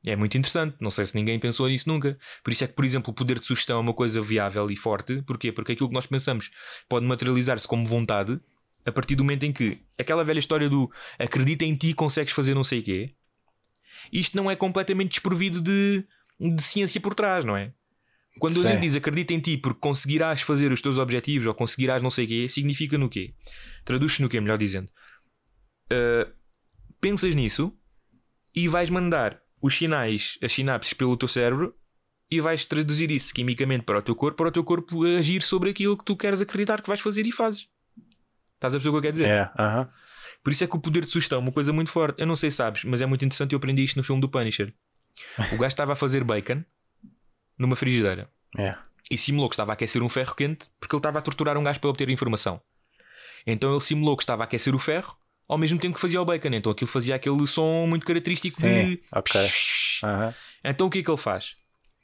É 0.04 0.14
muito 0.14 0.38
interessante, 0.38 0.76
não 0.80 0.92
sei 0.92 1.04
se 1.04 1.16
ninguém 1.16 1.40
pensou 1.40 1.66
nisso 1.66 1.88
nunca. 1.88 2.16
Por 2.44 2.52
isso 2.52 2.62
é 2.62 2.68
que, 2.68 2.74
por 2.74 2.84
exemplo, 2.84 3.10
o 3.10 3.14
poder 3.14 3.40
de 3.40 3.46
sugestão 3.46 3.78
é 3.78 3.80
uma 3.80 3.92
coisa 3.92 4.22
viável 4.22 4.70
e 4.70 4.76
forte. 4.76 5.20
Porquê? 5.22 5.50
Porque 5.50 5.72
aquilo 5.72 5.88
que 5.88 5.94
nós 5.94 6.06
pensamos 6.06 6.50
pode 6.88 7.04
materializar-se 7.04 7.66
como 7.66 7.84
vontade 7.84 8.38
a 8.86 8.92
partir 8.92 9.16
do 9.16 9.24
momento 9.24 9.42
em 9.42 9.52
que 9.52 9.82
aquela 9.98 10.24
velha 10.24 10.38
história 10.38 10.68
do 10.68 10.90
acredita 11.18 11.64
em 11.64 11.74
ti, 11.74 11.92
consegues 11.92 12.32
fazer 12.32 12.54
não 12.54 12.64
sei 12.64 12.80
o 12.80 12.82
quê. 12.84 13.14
Isto 14.12 14.36
não 14.36 14.50
é 14.50 14.54
completamente 14.54 15.10
desprovido 15.10 15.60
de, 15.60 16.04
de 16.40 16.62
ciência 16.62 17.00
por 17.00 17.14
trás, 17.14 17.44
não 17.44 17.56
é? 17.56 17.72
Quando 18.38 18.62
a 18.62 18.66
gente 18.66 18.80
diz 18.80 18.94
acredita 18.94 19.32
em 19.32 19.40
ti 19.40 19.56
porque 19.56 19.80
conseguirás 19.80 20.42
fazer 20.42 20.70
os 20.70 20.82
teus 20.82 20.98
objetivos 20.98 21.46
ou 21.46 21.54
conseguirás 21.54 22.02
não 22.02 22.10
sei 22.10 22.26
o 22.26 22.28
quê, 22.28 22.48
significa 22.48 22.96
no 22.98 23.08
quê? 23.08 23.34
Traduz-se 23.84 24.22
no 24.22 24.28
quê, 24.28 24.40
melhor 24.40 24.58
dizendo? 24.58 24.88
Uh, 25.90 26.30
pensas 27.00 27.34
nisso 27.34 27.72
e 28.54 28.68
vais 28.68 28.90
mandar 28.90 29.40
os 29.60 29.76
sinais, 29.76 30.38
as 30.42 30.52
sinapses 30.52 30.92
pelo 30.92 31.16
teu 31.16 31.28
cérebro 31.28 31.74
e 32.30 32.40
vais 32.40 32.66
traduzir 32.66 33.10
isso 33.10 33.32
quimicamente 33.32 33.84
para 33.84 33.98
o 33.98 34.02
teu 34.02 34.14
corpo, 34.14 34.36
para 34.36 34.48
o 34.48 34.52
teu 34.52 34.62
corpo 34.62 35.04
agir 35.04 35.42
sobre 35.42 35.70
aquilo 35.70 35.96
que 35.96 36.04
tu 36.04 36.16
queres 36.16 36.40
acreditar 36.40 36.82
que 36.82 36.88
vais 36.88 37.00
fazer 37.00 37.26
e 37.26 37.32
fazes. 37.32 37.68
Estás 38.56 38.74
a 38.74 38.76
perceber 38.78 38.88
o 38.88 38.92
que 38.92 38.98
eu 38.98 39.02
quero 39.02 39.12
dizer? 39.12 39.28
É, 39.28 39.50
aham. 39.58 39.88
Por 40.42 40.52
isso 40.52 40.64
é 40.64 40.66
que 40.66 40.76
o 40.76 40.80
poder 40.80 41.04
de 41.04 41.10
sugestão 41.10 41.38
é 41.38 41.42
uma 41.42 41.52
coisa 41.52 41.72
muito 41.72 41.90
forte. 41.90 42.20
Eu 42.20 42.26
não 42.26 42.36
sei 42.36 42.50
se 42.50 42.58
sabes, 42.58 42.84
mas 42.84 43.00
é 43.00 43.06
muito 43.06 43.24
interessante. 43.24 43.52
Eu 43.52 43.56
aprendi 43.58 43.82
isto 43.84 43.96
no 43.96 44.04
filme 44.04 44.20
do 44.20 44.28
Punisher. 44.28 44.72
O 45.52 45.56
gajo 45.56 45.66
estava 45.68 45.92
a 45.94 45.96
fazer 45.96 46.22
bacon 46.24 46.62
numa 47.58 47.74
frigideira 47.74 48.30
É. 48.58 48.74
e 49.10 49.16
simulou 49.16 49.48
que 49.48 49.54
estava 49.54 49.72
a 49.72 49.74
aquecer 49.74 50.02
um 50.02 50.08
ferro 50.10 50.34
quente 50.34 50.66
porque 50.78 50.94
ele 50.94 51.00
estava 51.00 51.18
a 51.18 51.22
torturar 51.22 51.56
um 51.56 51.62
gajo 51.62 51.80
para 51.80 51.88
obter 51.90 52.08
informação. 52.10 52.60
Então 53.46 53.70
ele 53.72 53.80
simulou 53.80 54.16
que 54.16 54.22
estava 54.22 54.42
a 54.42 54.44
aquecer 54.44 54.74
o 54.74 54.78
ferro 54.78 55.16
ao 55.48 55.56
mesmo 55.56 55.78
tempo 55.78 55.94
que 55.94 56.00
fazia 56.00 56.20
o 56.20 56.24
bacon. 56.24 56.48
Então 56.52 56.70
aquilo 56.72 56.88
fazia 56.90 57.14
aquele 57.14 57.46
som 57.46 57.86
muito 57.86 58.04
característico 58.04 58.56
Sim, 58.60 58.96
de. 58.96 59.02
ok. 59.12 59.40
Aham. 60.04 60.34
Então 60.64 60.86
o 60.86 60.90
que 60.90 60.98
é 60.98 61.02
que 61.02 61.10
ele 61.10 61.16
faz? 61.16 61.56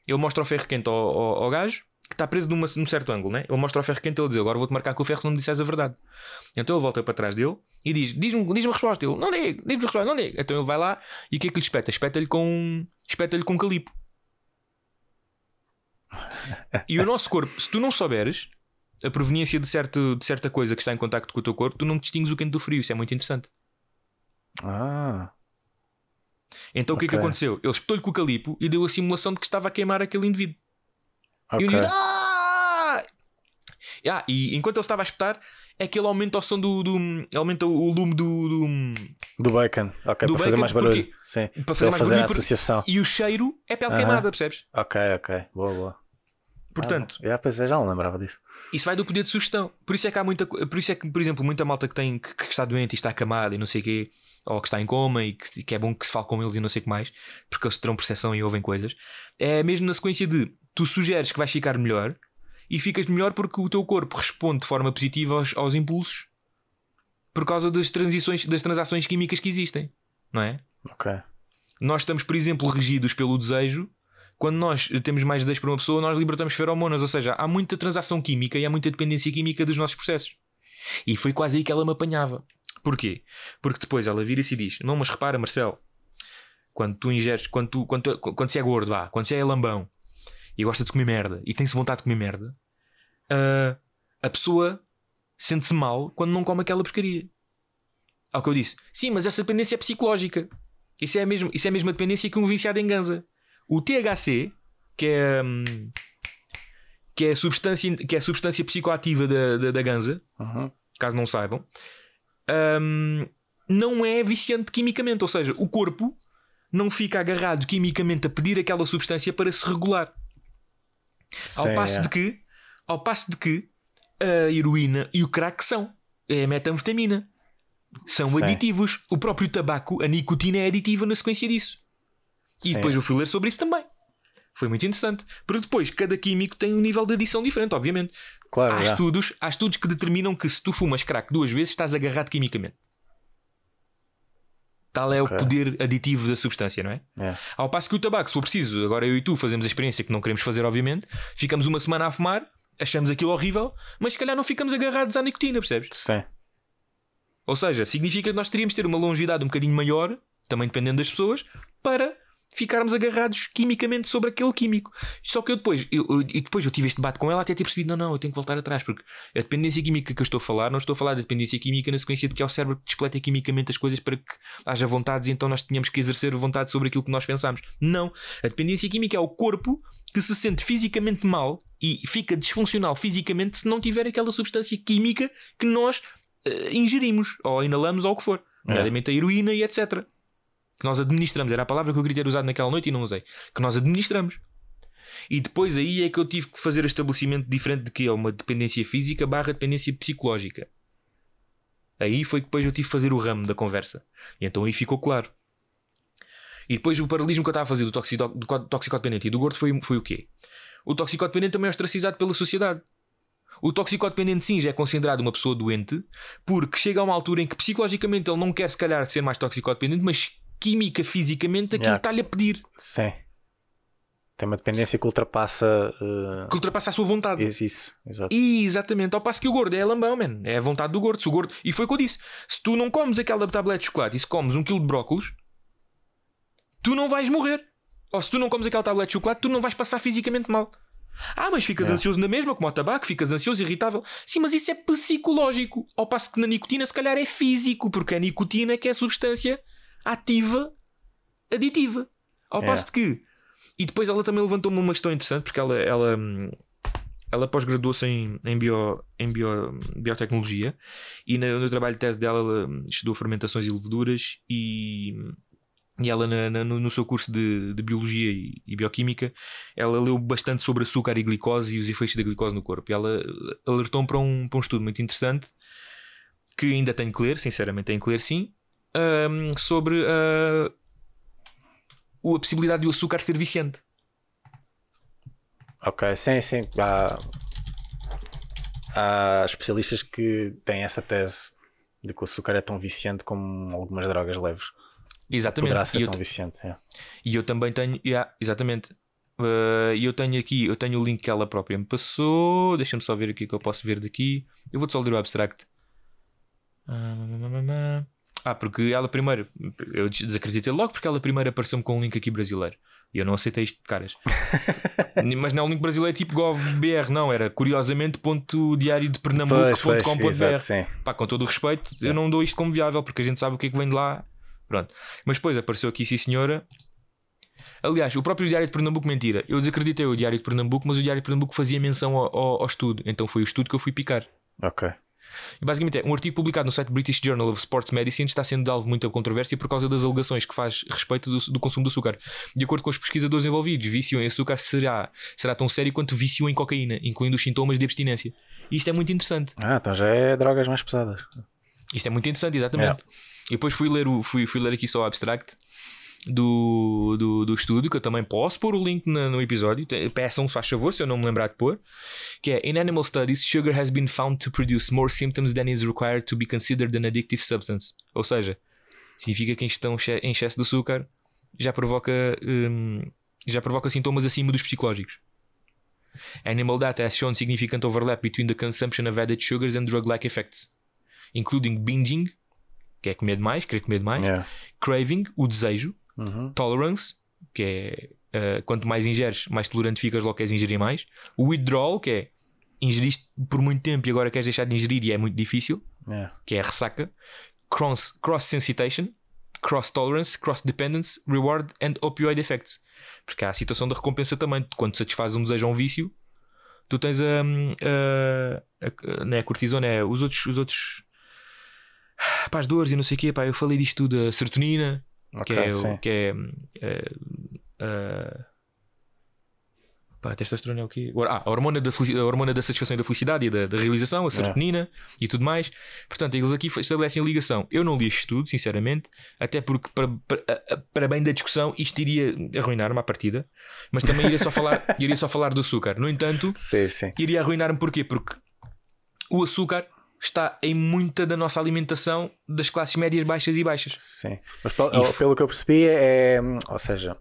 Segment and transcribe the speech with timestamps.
[0.06, 3.10] Ele mostra o ferro quente ao, ao, ao gajo que está preso numa, num certo
[3.12, 3.44] ângulo, né?
[3.48, 5.24] Ele mostra o ferro quente e ele diz: Agora vou-te marcar com o ferro se
[5.26, 5.96] não me disseres a verdade.
[6.56, 9.04] Então ele volta para trás dele e diz: Diz-me diz a resposta.
[9.04, 10.36] Ele: Não digo, diz-me a resposta, não digo.
[10.38, 11.00] Então ele vai lá
[11.30, 11.90] e o que é que lhe espeta?
[11.90, 13.92] Espeta-lhe com, espeta com calipo.
[16.88, 18.48] E o nosso corpo, se tu não souberes
[19.04, 21.78] a proveniência de, certo, de certa coisa que está em contacto com o teu corpo,
[21.78, 22.80] tu não distingues o quente do frio.
[22.80, 23.48] Isso é muito interessante.
[24.62, 25.34] Ah,
[26.74, 27.60] Então o que é que aconteceu?
[27.62, 30.26] Ele espetou-lhe com o calipo e deu a simulação de que estava a queimar aquele
[30.26, 30.56] indivíduo.
[31.52, 31.66] E o ok.
[31.66, 31.90] indivíduo.
[31.92, 33.02] "Ah!"
[34.10, 35.38] Ah, e enquanto ele estava a espetar,
[35.78, 36.82] é que ele aumenta o som do.
[36.82, 36.98] do
[37.36, 38.48] aumenta o lume do.
[38.48, 38.94] do-
[39.38, 39.90] Do bacon.
[40.04, 41.04] Ok, Do para fazer bacon, mais barulho.
[41.04, 41.48] porque- Sim.
[41.64, 42.26] para fazer Para mais fazer a barulho.
[42.26, 42.84] por- associação.
[42.86, 43.96] E o cheiro é pele Aham.
[44.02, 44.64] queimada, percebes?
[44.74, 45.44] Ok, ok.
[45.54, 46.01] Boa, boa.
[46.74, 48.38] Portanto, Ah, pois é, já não lembrava disso.
[48.72, 49.70] isso vai do poder de sugestão.
[49.84, 50.46] Por isso é que há muita.
[50.46, 52.96] Por isso é que, por exemplo, muita malta que tem que, que está doente e
[52.96, 54.10] está acamada e não sei o quê,
[54.46, 56.56] ou que está em coma e que, que é bom que se fale com eles
[56.56, 57.12] e não sei o que mais,
[57.50, 58.94] porque eles terão percepção e ouvem coisas.
[59.38, 62.16] É mesmo na sequência de tu sugeres que vais ficar melhor
[62.70, 66.26] e ficas melhor porque o teu corpo responde de forma positiva aos, aos impulsos
[67.34, 69.90] por causa das transições, das transações químicas que existem,
[70.32, 70.60] não é?
[70.90, 71.12] Ok.
[71.80, 73.90] Nós estamos, por exemplo, regidos pelo desejo.
[74.42, 77.76] Quando nós temos mais desejo para uma pessoa, nós libertamos feromonas, ou seja, há muita
[77.76, 80.34] transação química e há muita dependência química dos nossos processos.
[81.06, 82.44] E foi quase aí que ela me apanhava.
[82.82, 83.22] Porquê?
[83.60, 85.78] Porque depois ela vira-se e diz: Não, mas repara, Marcelo,
[86.74, 89.44] quando tu ingeres, quando, tu, quando, tu- quando se é gordo, vá, quando se é
[89.44, 89.88] lambão
[90.58, 92.52] e gosta de comer merda e tem-se vontade de comer merda,
[93.30, 93.76] ah,
[94.20, 94.82] a pessoa
[95.38, 97.28] sente-se mal quando não come aquela porcaria.
[98.32, 100.48] Ao que eu disse: Sim, mas essa dependência é psicológica.
[101.00, 103.24] Isso é, a mesma, isso é a mesma dependência que um viciado em ganza.
[103.68, 104.52] O THC,
[104.96, 105.90] que é, hum,
[107.16, 110.70] que é, a, substância, que é substância psicoativa da, da, da ganza, Uhum.
[110.98, 111.64] caso não saibam,
[112.80, 113.26] hum,
[113.68, 115.22] não é viciante quimicamente.
[115.24, 116.16] Ou seja, o corpo
[116.72, 120.12] não fica agarrado quimicamente a pedir aquela substância para se regular.
[121.56, 122.02] Ao Sim, passo é.
[122.02, 122.40] de que,
[122.86, 123.68] ao passo de que
[124.20, 125.92] a heroína e o crack são
[126.28, 127.28] é a metanfetamina.
[128.06, 128.42] São Sim.
[128.42, 129.00] aditivos.
[129.10, 131.81] O próprio tabaco, a nicotina é aditiva na sequência disso.
[132.64, 133.84] E depois eu fui ler sobre isso também.
[134.54, 135.24] Foi muito interessante.
[135.46, 138.12] Porque depois cada químico tem um nível de adição diferente, obviamente.
[138.50, 138.90] Claro, Há já.
[138.92, 142.74] estudos, há estudos que determinam que se tu fumas crack duas vezes estás agarrado quimicamente.
[144.92, 145.34] Tal é Ok.
[145.34, 147.00] o poder aditivo da substância, não é?
[147.18, 147.34] É.
[147.56, 150.04] Ao passo que o tabaco, se for preciso, agora eu e tu fazemos a experiência
[150.04, 152.46] que não queremos fazer, obviamente, ficamos uma semana a fumar,
[152.78, 155.88] achamos aquilo horrível, mas se calhar não ficamos agarrados à nicotina, percebes?
[155.94, 156.22] Sim.
[157.46, 160.14] Ou seja, significa que nós teríamos de ter uma longevidade um bocadinho maior,
[160.46, 161.42] também dependendo das pessoas,
[161.82, 162.14] para
[162.54, 164.90] ficarmos agarrados quimicamente sobre aquele químico.
[165.22, 167.54] Só que eu depois, eu, eu- e depois eu tive este debate com ela até
[167.54, 169.02] ter percebido, não, não, eu tenho que voltar atrás, porque
[169.34, 171.90] a dependência química que eu estou a falar, não estou a falar da dependência química
[171.90, 174.24] na sequência de que é o cérebro que despleta quimicamente as coisas para que
[174.66, 177.60] haja vontades e então nós tenhamos que exercer vontade sobre aquilo que nós pensamos.
[177.80, 178.12] Não.
[178.42, 179.80] A dependência química é o corpo
[180.12, 185.30] que se sente fisicamente mal e fica disfuncional fisicamente se não tiver aquela substância química
[185.58, 186.02] que nós
[186.44, 188.68] eh, ingerimos ou inalamos ou o que for, É.
[188.68, 190.04] nomeadamente a heroína e etc.
[190.78, 193.02] Que nós administramos, era a palavra que eu queria ter usado naquela noite e não
[193.02, 193.22] usei.
[193.54, 194.38] Que nós administramos.
[195.30, 198.12] E depois aí é que eu tive que fazer o estabelecimento diferente de que é
[198.12, 200.68] uma dependência física barra dependência psicológica.
[202.00, 204.04] Aí foi que depois eu tive que fazer o ramo da conversa.
[204.40, 205.30] E então aí ficou claro.
[206.68, 209.30] E depois o paralelismo que eu estava a fazer do, toxido, do co- toxicodependente e
[209.30, 210.28] do gordo foi, foi o quê?
[210.84, 212.80] O toxicodependente também é ostracizado pela sociedade.
[213.60, 216.02] O toxicodependente sim já é considerado uma pessoa doente
[216.44, 219.38] porque chega a uma altura em que psicologicamente ele não quer se calhar ser mais
[219.38, 220.32] toxicodependente, mas
[220.62, 221.96] química, fisicamente aquilo Yeah.
[221.96, 223.12] está-lhe a pedir Sim.
[224.36, 225.66] Tem uma dependência que ultrapassa.
[226.00, 227.44] eh, que ultrapassa a sua vontade.
[227.46, 228.34] isso, isso, exato.
[228.34, 230.40] E, exatamente, ao passo que o gordo é lambão, man.
[230.44, 231.20] É a vontade do gordo.
[231.22, 231.54] Se o gordo.
[231.64, 234.18] E foi o que eu disse: se tu não comes aquela tablete de chocolate e
[234.18, 235.32] se comes um quilo de brócolos,
[236.82, 237.62] tu não vais morrer.
[238.12, 240.70] Ou se tu não comes aquela tablete de chocolate, tu não vais passar fisicamente mal.
[241.36, 241.92] Ah, mas ficas É.
[241.92, 244.02] ansioso na mesma, como o tabaco, ficas ansioso, irritável.
[244.26, 245.86] Sim, mas isso é psicológico.
[245.96, 248.90] Ao passo que na nicotina, se calhar, é físico, porque a nicotina é que é
[248.90, 249.60] a substância
[250.04, 250.72] ativa
[251.50, 252.08] aditiva.
[252.50, 252.66] Ao É.
[252.66, 253.22] passo de que.
[253.78, 256.16] E depois ela também levantou-me uma questão interessante, porque ela, ela,
[257.30, 260.76] ela pós-graduou-se em, em, bio, em bio- biotecnologia
[261.26, 265.14] e no, no trabalho de tese dela ela estudou fermentações e leveduras e,
[266.02, 269.32] e ela na- na- no, no seu curso de, de biologia e, e bioquímica
[269.76, 272.94] ela leu bastante sobre açúcar e glicose e os efeitos da glicose no corpo e
[272.94, 273.22] ela
[273.66, 275.46] alertou-me para um, para um estudo muito interessante
[276.58, 278.52] que ainda tenho que ler, sinceramente tenho que ler sim
[278.96, 280.66] hum, sobre a,
[282.24, 283.78] a possibilidade do açúcar ser viciante
[285.80, 286.68] Ok, sim, sim.
[286.78, 287.18] Há,
[288.94, 291.52] há especialistas que têm essa tese
[292.02, 294.72] de que o açúcar é tão viciante como algumas drogas leves.
[295.30, 296.58] exatamente Poderá E ser eu tão viciante.
[296.66, 296.76] é.
[297.24, 298.92] E eu também tenho, yeah, exatamente.
[299.40, 302.76] Uh, E eu tenho aqui, eu tenho o link que ela própria me passou.
[302.76, 304.46] Deixa-me só ver aqui que eu posso ver daqui.
[304.72, 305.66] Eu vou-te só ler o abstract.
[306.86, 308.06] Ah,
[308.44, 309.46] Ah, porque ela primeiro,
[309.94, 312.76] eu des- desacreditei logo porque ela primeiro apareceu-me com um link aqui brasileiro.
[313.14, 314.14] E eu não aceitei isto de caras.
[315.38, 317.30] Mas não é um link brasileiro tipo gov.br, não.
[317.32, 319.30] Era curiosamente ponto diário de Pois,
[319.80, 320.26] pois, pernambuco.com.br.
[320.28, 320.86] exato, sim.
[321.04, 323.54] Pá, com todo o respeito, eu não dou isto como viável porque a gente sabe
[323.54, 324.24] o que é que vem de lá.
[324.66, 324.94] Pronto.
[325.26, 326.66] Mas depois apareceu aqui, sim senhora.
[327.82, 329.44] Aliás, o próprio Diário de Pernambuco, mentira.
[329.46, 332.60] Eu desacreditei o Diário de Pernambuco, mas o Diário de Pernambuco fazia menção ao, ao-
[332.62, 333.02] ao estudo.
[333.04, 334.26] Então foi o estudo que eu fui picar.
[334.62, 334.88] Ok.
[335.60, 338.64] E basicamente é um artigo publicado no site British Journal of Sports Medicine está sendo
[338.64, 341.84] de alvo de muita controvérsia por causa das alegações que faz respeito do, do consumo
[341.84, 342.18] de açúcar.
[342.54, 346.48] De acordo com os pesquisadores envolvidos, vício em açúcar será, será tão sério quanto vício
[346.48, 348.32] em cocaína, incluindo os sintomas de abstinência.
[348.70, 349.52] E isto é muito interessante.
[349.62, 351.20] Ah, então já é drogas mais pesadas.
[351.94, 353.04] Isto é muito interessante, exatamente.
[353.48, 355.56] E depois fui ler, o, fui, fui ler aqui só o abstract
[356.26, 359.86] do, do, do estudo, que eu também posso pôr o link na- no episódio.
[360.14, 361.80] Peçam, se faz favor, se eu não me lembrar de pôr.
[362.40, 365.82] Que é: In animal studies, sugar has been found to produce more symptoms than is
[365.82, 367.94] required to be considered an addictive substance.
[368.14, 368.56] Ou seja,
[369.18, 371.08] significa que a ingestão em excesso de açúcar
[371.58, 372.12] já provoca,
[372.42, 373.02] hum,
[373.46, 375.18] já provoca sintomas acima dos psicológicos.
[376.44, 380.70] Animal data has shown significant overlap between the consumption of added sugars and drug-like effects,
[381.34, 382.28] including binging,
[383.00, 384.46] que é comer demais, querer comer demais, Yeah.
[384.78, 386.52] craving, o desejo, Uhum.
[386.52, 387.14] tolerance,
[387.54, 387.62] que
[388.32, 391.06] é uh, quanto mais ingeres, mais tolerante ficas, logo queres ingerir mais,
[391.36, 392.28] o withdrawal, que é
[392.80, 396.34] ingeriste por muito tempo e agora queres deixar de ingerir e é muito difícil, Yeah.
[396.44, 397.12] que é a ressaca,
[397.70, 399.08] cross, cross sensation,
[399.62, 402.80] cross-tolerance, cross-dependence, reward and opioid effects.
[403.24, 404.66] Porque há a situação da recompensa também.
[404.76, 406.12] Quando satisfazes um desejo ou um vício,
[406.88, 407.42] tu tens a.
[407.42, 410.44] a, a, não é a cortisona, é os outros.
[410.44, 411.04] Os outros
[412.50, 413.32] pá, as dores e não sei o quê.
[413.32, 415.04] Pá, eu falei disto tudo, a serotonina,
[415.44, 415.72] que Ok, é.
[415.72, 415.92] sim.
[415.94, 416.34] o- Que é
[416.80, 417.12] eh,
[417.80, 418.44] eh,
[420.20, 421.12] Pá, testosterona é o quê?
[421.28, 424.24] Ah, a hormona da, a hormona da satisfação e da felicidade e da, da realização,
[424.24, 424.88] a serotonina
[425.20, 425.68] e tudo mais.
[426.08, 427.66] Portanto, eles aqui estabelecem a ligação.
[427.72, 429.10] Eu não li este estudo, sinceramente,
[429.40, 430.44] até porque, para, para,
[430.94, 433.44] para bem da discussão, isto iria arruinar-me à partida,
[433.90, 435.98] mas também iria só falar, iria só falar do açúcar.
[435.98, 437.10] No entanto, Sim, sim.
[437.18, 438.04] iria arruinar-me porquê?
[438.04, 438.36] Porque
[439.28, 439.88] o açúcar
[440.22, 443.96] está em muita da nossa alimentação das classes médias, baixas e baixas.
[443.98, 444.38] Sim.
[444.62, 447.16] Mas pelo, E- pelo que eu percebi, é, ou seja,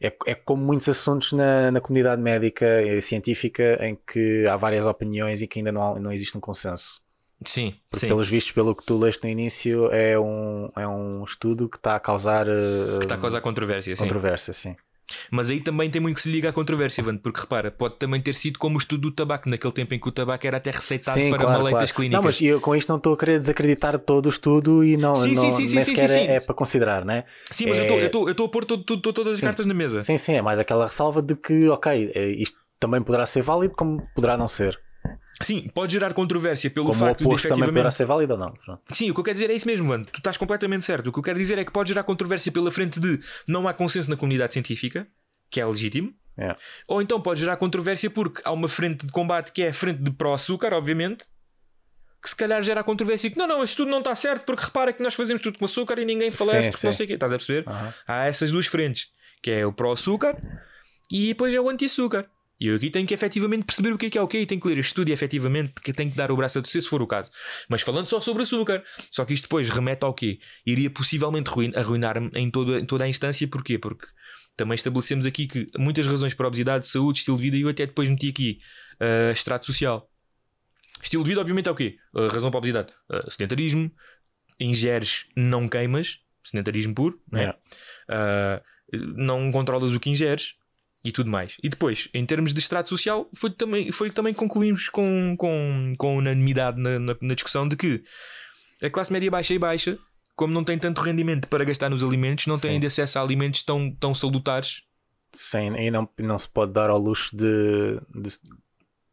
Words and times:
é, 0.00 0.12
é 0.26 0.34
como 0.34 0.62
muitos 0.64 0.88
assuntos 0.88 1.32
na, 1.32 1.70
na 1.70 1.80
comunidade 1.80 2.20
médica 2.20 2.82
e 2.82 3.00
científica 3.00 3.78
em 3.86 3.96
que 4.06 4.44
há 4.48 4.56
várias 4.56 4.84
opiniões 4.86 5.40
e 5.42 5.46
que 5.46 5.60
ainda 5.60 5.70
não, 5.72 5.98
não 6.00 6.12
existe 6.12 6.36
um 6.36 6.40
consenso. 6.40 7.02
Sim, 7.46 7.74
Porque, 7.90 8.00
sim. 8.06 8.08
pelos 8.08 8.28
vistos, 8.28 8.52
pelo 8.52 8.74
que 8.74 8.84
tu 8.84 8.96
leste 8.98 9.22
no 9.24 9.28
início, 9.28 9.90
é 9.92 10.18
um, 10.18 10.70
é 10.76 10.86
um 10.88 11.22
estudo 11.24 11.68
que 11.68 11.76
está 11.76 11.94
a 11.96 12.00
causar 12.00 12.46
eh, 12.48 12.98
Que 12.98 13.04
está 13.04 13.16
a 13.16 13.18
causar 13.18 13.40
controvérsia, 13.42 13.94
sim. 13.94 14.02
controvérsia. 14.02 14.52
Sim. 14.52 14.76
Mas 15.30 15.50
aí 15.50 15.60
também 15.60 15.90
tem 15.90 16.00
muito 16.00 16.16
que 16.16 16.22
se 16.22 16.30
liga 16.30 16.48
à 16.48 16.52
controvérsia, 16.52 17.00
Ivan, 17.02 17.16
porque 17.18 17.40
repara, 17.40 17.70
pode 17.70 17.96
também 17.96 18.20
ter 18.20 18.34
sido 18.34 18.58
como 18.58 18.76
o 18.76 18.78
estudo 18.78 19.02
do 19.02 19.10
tabaco, 19.10 19.48
naquele 19.48 19.72
tempo 19.72 19.94
em 19.94 19.98
que 20.00 20.08
o 20.08 20.12
tabaco 20.12 20.46
era 20.46 20.56
até 20.56 20.70
receitado 20.70 21.20
Sim, 21.20 21.30
para 21.30 21.38
claro, 21.44 21.58
maleitas 21.58 21.90
claro. 21.92 21.94
clínicas. 21.96 22.18
Não, 22.18 22.24
mas 22.24 22.40
eu 22.40 22.60
com 22.60 22.74
isto 22.74 22.88
não 22.88 22.96
estou 22.96 23.14
a 23.14 23.16
querer 23.16 23.38
desacreditar 23.38 23.98
todo 23.98 24.26
o 24.26 24.28
estudo 24.28 24.84
e 24.84 24.96
não, 24.96 25.14
Sim, 25.14 25.34
não 25.34 25.50
sim, 25.52 25.66
sim, 25.66 25.80
sim, 25.82 26.00
é, 26.00 26.08
sim. 26.08 26.20
é 26.20 26.40
para 26.40 26.54
considerar, 26.54 27.04
né? 27.04 27.24
Sim, 27.50 27.66
mas 27.66 27.78
eu 27.78 27.84
é- 27.84 28.06
estou- 28.06 28.26
eu 28.28 28.32
estou- 28.32 28.46
a 28.46 28.48
pôr 28.48 28.64
todo- 28.64 28.84
todo- 28.84 29.12
todas 29.12 29.34
as 29.34 29.40
cartas 29.40 29.66
na 29.66 29.74
mesa. 29.74 30.00
Sim, 30.00 30.18
sim, 30.18 30.34
é 30.34 30.42
mais 30.42 30.58
aquela 30.58 30.86
ressalva 30.86 31.20
de 31.22 31.34
que, 31.36 31.68
ok, 31.68 32.12
eh, 32.14 32.28
isto 32.38 32.58
também 32.80 33.02
poderá 33.02 33.24
ser 33.26 33.42
válido, 33.42 33.74
como 33.74 34.02
poderá 34.14 34.36
não 34.36 34.48
ser. 34.48 34.78
Sim, 35.42 35.68
pode 35.74 35.92
gerar 35.92 36.14
controvérsia 36.14 36.70
pelo 36.70 36.86
como 36.86 36.98
facto 37.00 37.18
de 37.20 37.26
oposto 37.26 37.42
também 37.48 37.64
poderá 37.64 37.88
efetivamente. 37.88 37.94
ser 37.96 38.06
válido 38.06 38.32
ou 38.34 38.38
não. 38.38 38.52
Pronto. 38.52 38.82
Sim, 38.92 39.10
o 39.10 39.14
que 39.14 39.20
eu 39.20 39.24
quero 39.24 39.34
dizer 39.34 39.50
é 39.50 39.54
isso 39.54 39.66
mesmo, 39.66 39.88
mano. 39.88 40.04
Tu 40.04 40.18
estás 40.18 40.36
completamente 40.36 40.84
certo. 40.84 41.08
O 41.08 41.12
que 41.12 41.18
eu 41.18 41.22
quero 41.22 41.38
dizer 41.38 41.58
é 41.58 41.64
que 41.64 41.72
pode 41.72 41.88
gerar 41.88 42.04
controvérsia 42.04 42.52
pela 42.52 42.70
frente 42.70 43.00
de 43.00 43.20
não 43.46 43.66
há 43.66 43.74
consenso 43.74 44.08
na 44.08 44.16
comunidade 44.16 44.52
científica, 44.52 45.06
que 45.50 45.60
é 45.60 45.66
legítimo. 45.66 46.12
É. 46.36 46.54
Ou 46.88 47.00
então 47.02 47.20
pode 47.20 47.40
gerar 47.40 47.56
controvérsia 47.56 48.10
porque 48.10 48.40
há 48.44 48.52
uma 48.52 48.68
frente 48.68 49.06
de 49.06 49.12
combate 49.12 49.52
que 49.52 49.62
é 49.62 49.68
a 49.68 49.74
frente 49.74 50.02
de 50.02 50.10
pró-açúcar, 50.10 50.72
obviamente, 50.72 51.24
que 52.22 52.30
se 52.30 52.36
calhar 52.36 52.62
gera 52.62 52.82
controvérsia 52.82 53.30
que 53.30 53.36
não, 53.38 53.46
não, 53.46 53.62
este 53.62 53.76
tudo 53.76 53.90
não 53.90 53.98
está 53.98 54.16
certo 54.16 54.44
porque 54.44 54.64
repara 54.64 54.92
que 54.92 55.02
nós 55.02 55.14
fazemos 55.14 55.42
tudo 55.42 55.58
com 55.58 55.64
açúcar 55.64 55.98
e 55.98 56.04
ninguém 56.04 56.30
falece 56.30 56.64
Sim, 56.64 56.70
porque 56.70 56.86
não 56.86 56.92
sim. 56.92 56.96
sei 56.96 57.04
o 57.04 57.08
quê. 57.08 57.14
Estás 57.14 57.32
a 57.32 57.36
perceber? 57.36 57.68
Aham. 57.68 57.94
Há 58.06 58.24
essas 58.26 58.50
duas 58.50 58.66
frentes, 58.66 59.08
que 59.42 59.50
é 59.50 59.66
o 59.66 59.72
pró-açúcar 59.72 60.36
e 61.10 61.28
depois 61.28 61.52
é 61.52 61.60
o 61.60 61.68
anti-açúcar. 61.68 62.26
E 62.60 62.68
eu 62.68 62.76
aqui 62.76 62.88
tenho 62.88 63.06
que 63.06 63.12
efetivamente 63.12 63.64
perceber 63.64 63.92
o 63.92 63.98
que 63.98 64.06
é 64.06 64.10
que 64.10 64.18
é 64.18 64.22
o 64.22 64.28
que 64.28 64.38
e 64.38 64.46
tenho 64.46 64.60
que 64.60 64.68
ler 64.68 64.78
este 64.78 64.88
estudo 64.88 65.08
e 65.08 65.12
efetivamente 65.12 65.72
que 65.82 65.92
tenho 65.92 66.10
que 66.10 66.16
dar 66.16 66.30
o 66.30 66.36
braço 66.36 66.58
a 66.58 66.62
torcer 66.62 66.82
se 66.82 66.88
for 66.88 67.02
o 67.02 67.06
caso. 67.06 67.30
Mas 67.68 67.82
falando 67.82 68.06
só 68.06 68.20
sobre 68.20 68.44
açúcar, 68.44 68.82
só 69.10 69.24
que 69.24 69.34
isto 69.34 69.44
depois 69.44 69.68
remete 69.68 70.04
ao 70.04 70.14
quê? 70.14 70.38
Iria 70.64 70.88
possivelmente 70.88 71.50
ruin- 71.50 71.72
arruinar-me 71.74 72.30
em 72.34 72.50
toda, 72.50 72.78
em 72.78 72.86
toda 72.86 73.04
a 73.04 73.08
instância, 73.08 73.46
porquê? 73.48 73.76
Porque 73.76 74.06
também 74.56 74.76
estabelecemos 74.76 75.26
aqui 75.26 75.48
que 75.48 75.68
muitas 75.76 76.06
razões 76.06 76.32
para 76.32 76.46
obesidade, 76.46 76.86
saúde, 76.88 77.18
estilo 77.18 77.36
de 77.36 77.42
vida, 77.42 77.56
e 77.56 77.62
eu 77.62 77.68
até 77.68 77.86
depois 77.86 78.08
meti 78.08 78.28
aqui 78.28 78.58
ah, 79.00 79.32
extrato 79.32 79.66
social. 79.66 80.08
Estilo 81.02 81.24
de 81.24 81.30
vida, 81.30 81.40
obviamente, 81.40 81.68
é 81.68 81.72
o 81.72 81.74
quê? 81.74 81.96
A 82.14 82.28
razão 82.32 82.50
para 82.50 82.58
a 82.58 82.60
obesidade? 82.60 82.92
Ah, 83.10 83.28
sedentarismo, 83.30 83.90
ingeres, 84.60 85.26
não 85.36 85.68
queimas, 85.68 86.20
sedentarismo 86.44 86.94
puro, 86.94 87.20
não 87.30 87.40
é? 87.40 87.42
Yeah. 87.42 87.58
Ah, 88.08 88.62
não 88.92 89.50
controlas 89.50 89.92
o 89.92 89.98
que 89.98 90.08
ingeres 90.08 90.54
e 91.04 91.12
tudo 91.12 91.30
mais. 91.30 91.56
E 91.62 91.68
depois, 91.68 92.08
em 92.14 92.24
termos 92.24 92.52
de 92.54 92.58
extrato 92.60 92.88
social, 92.88 93.28
foi 93.34 93.50
também, 93.50 93.92
foi 93.92 94.10
também 94.10 94.32
concluímos 94.32 94.88
com, 94.88 95.36
com, 95.36 95.94
com 95.98 96.16
unanimidade 96.16 96.80
na, 96.80 96.98
na, 96.98 97.16
na 97.20 97.34
discussão 97.34 97.68
de 97.68 97.76
que 97.76 98.02
a 98.82 98.88
classe 98.90 99.12
média 99.12 99.30
baixa 99.30 99.52
e 99.54 99.58
baixa, 99.58 99.98
como 100.34 100.52
não 100.52 100.64
tem 100.64 100.78
tanto 100.78 101.00
rendimento 101.00 101.46
para 101.46 101.64
gastar 101.64 101.90
nos 101.90 102.02
alimentos, 102.02 102.46
não 102.46 102.58
de 102.58 102.86
acesso 102.86 103.18
a 103.18 103.22
alimentos 103.22 103.62
tão, 103.62 103.94
tão 103.94 104.14
salutares 104.14 104.82
Sim, 105.34 105.76
e 105.76 105.90
não, 105.90 106.08
não 106.18 106.38
se 106.38 106.48
pode 106.48 106.72
dar 106.72 106.90
ao 106.90 106.98
luxo 106.98 107.36
de, 107.36 107.98
de 108.14 108.30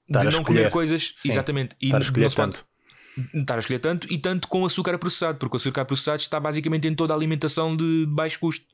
de 0.07 0.29
não 0.31 0.43
comer 0.43 0.69
coisas 0.69 1.13
Sim. 1.15 1.29
exatamente 1.29 1.75
e 1.81 1.85
estar 1.85 1.97
a 1.97 1.99
não 1.99 2.05
escolher 2.05 2.29
se 2.29 2.35
pode- 2.35 2.51
tanto. 2.53 2.65
estar 3.33 3.55
a 3.55 3.59
escolher 3.59 3.79
tanto 3.79 4.11
e 4.11 4.17
tanto 4.17 4.47
com 4.47 4.65
açúcar 4.65 4.97
processado, 4.97 5.37
porque 5.37 5.55
o 5.55 5.57
açúcar 5.57 5.85
processado 5.85 6.21
está 6.21 6.39
basicamente 6.39 6.87
em 6.87 6.93
toda 6.95 7.13
a 7.13 7.17
alimentação 7.17 7.75
de 7.75 8.05
de 8.05 8.11
baixo 8.13 8.39
custo. 8.39 8.65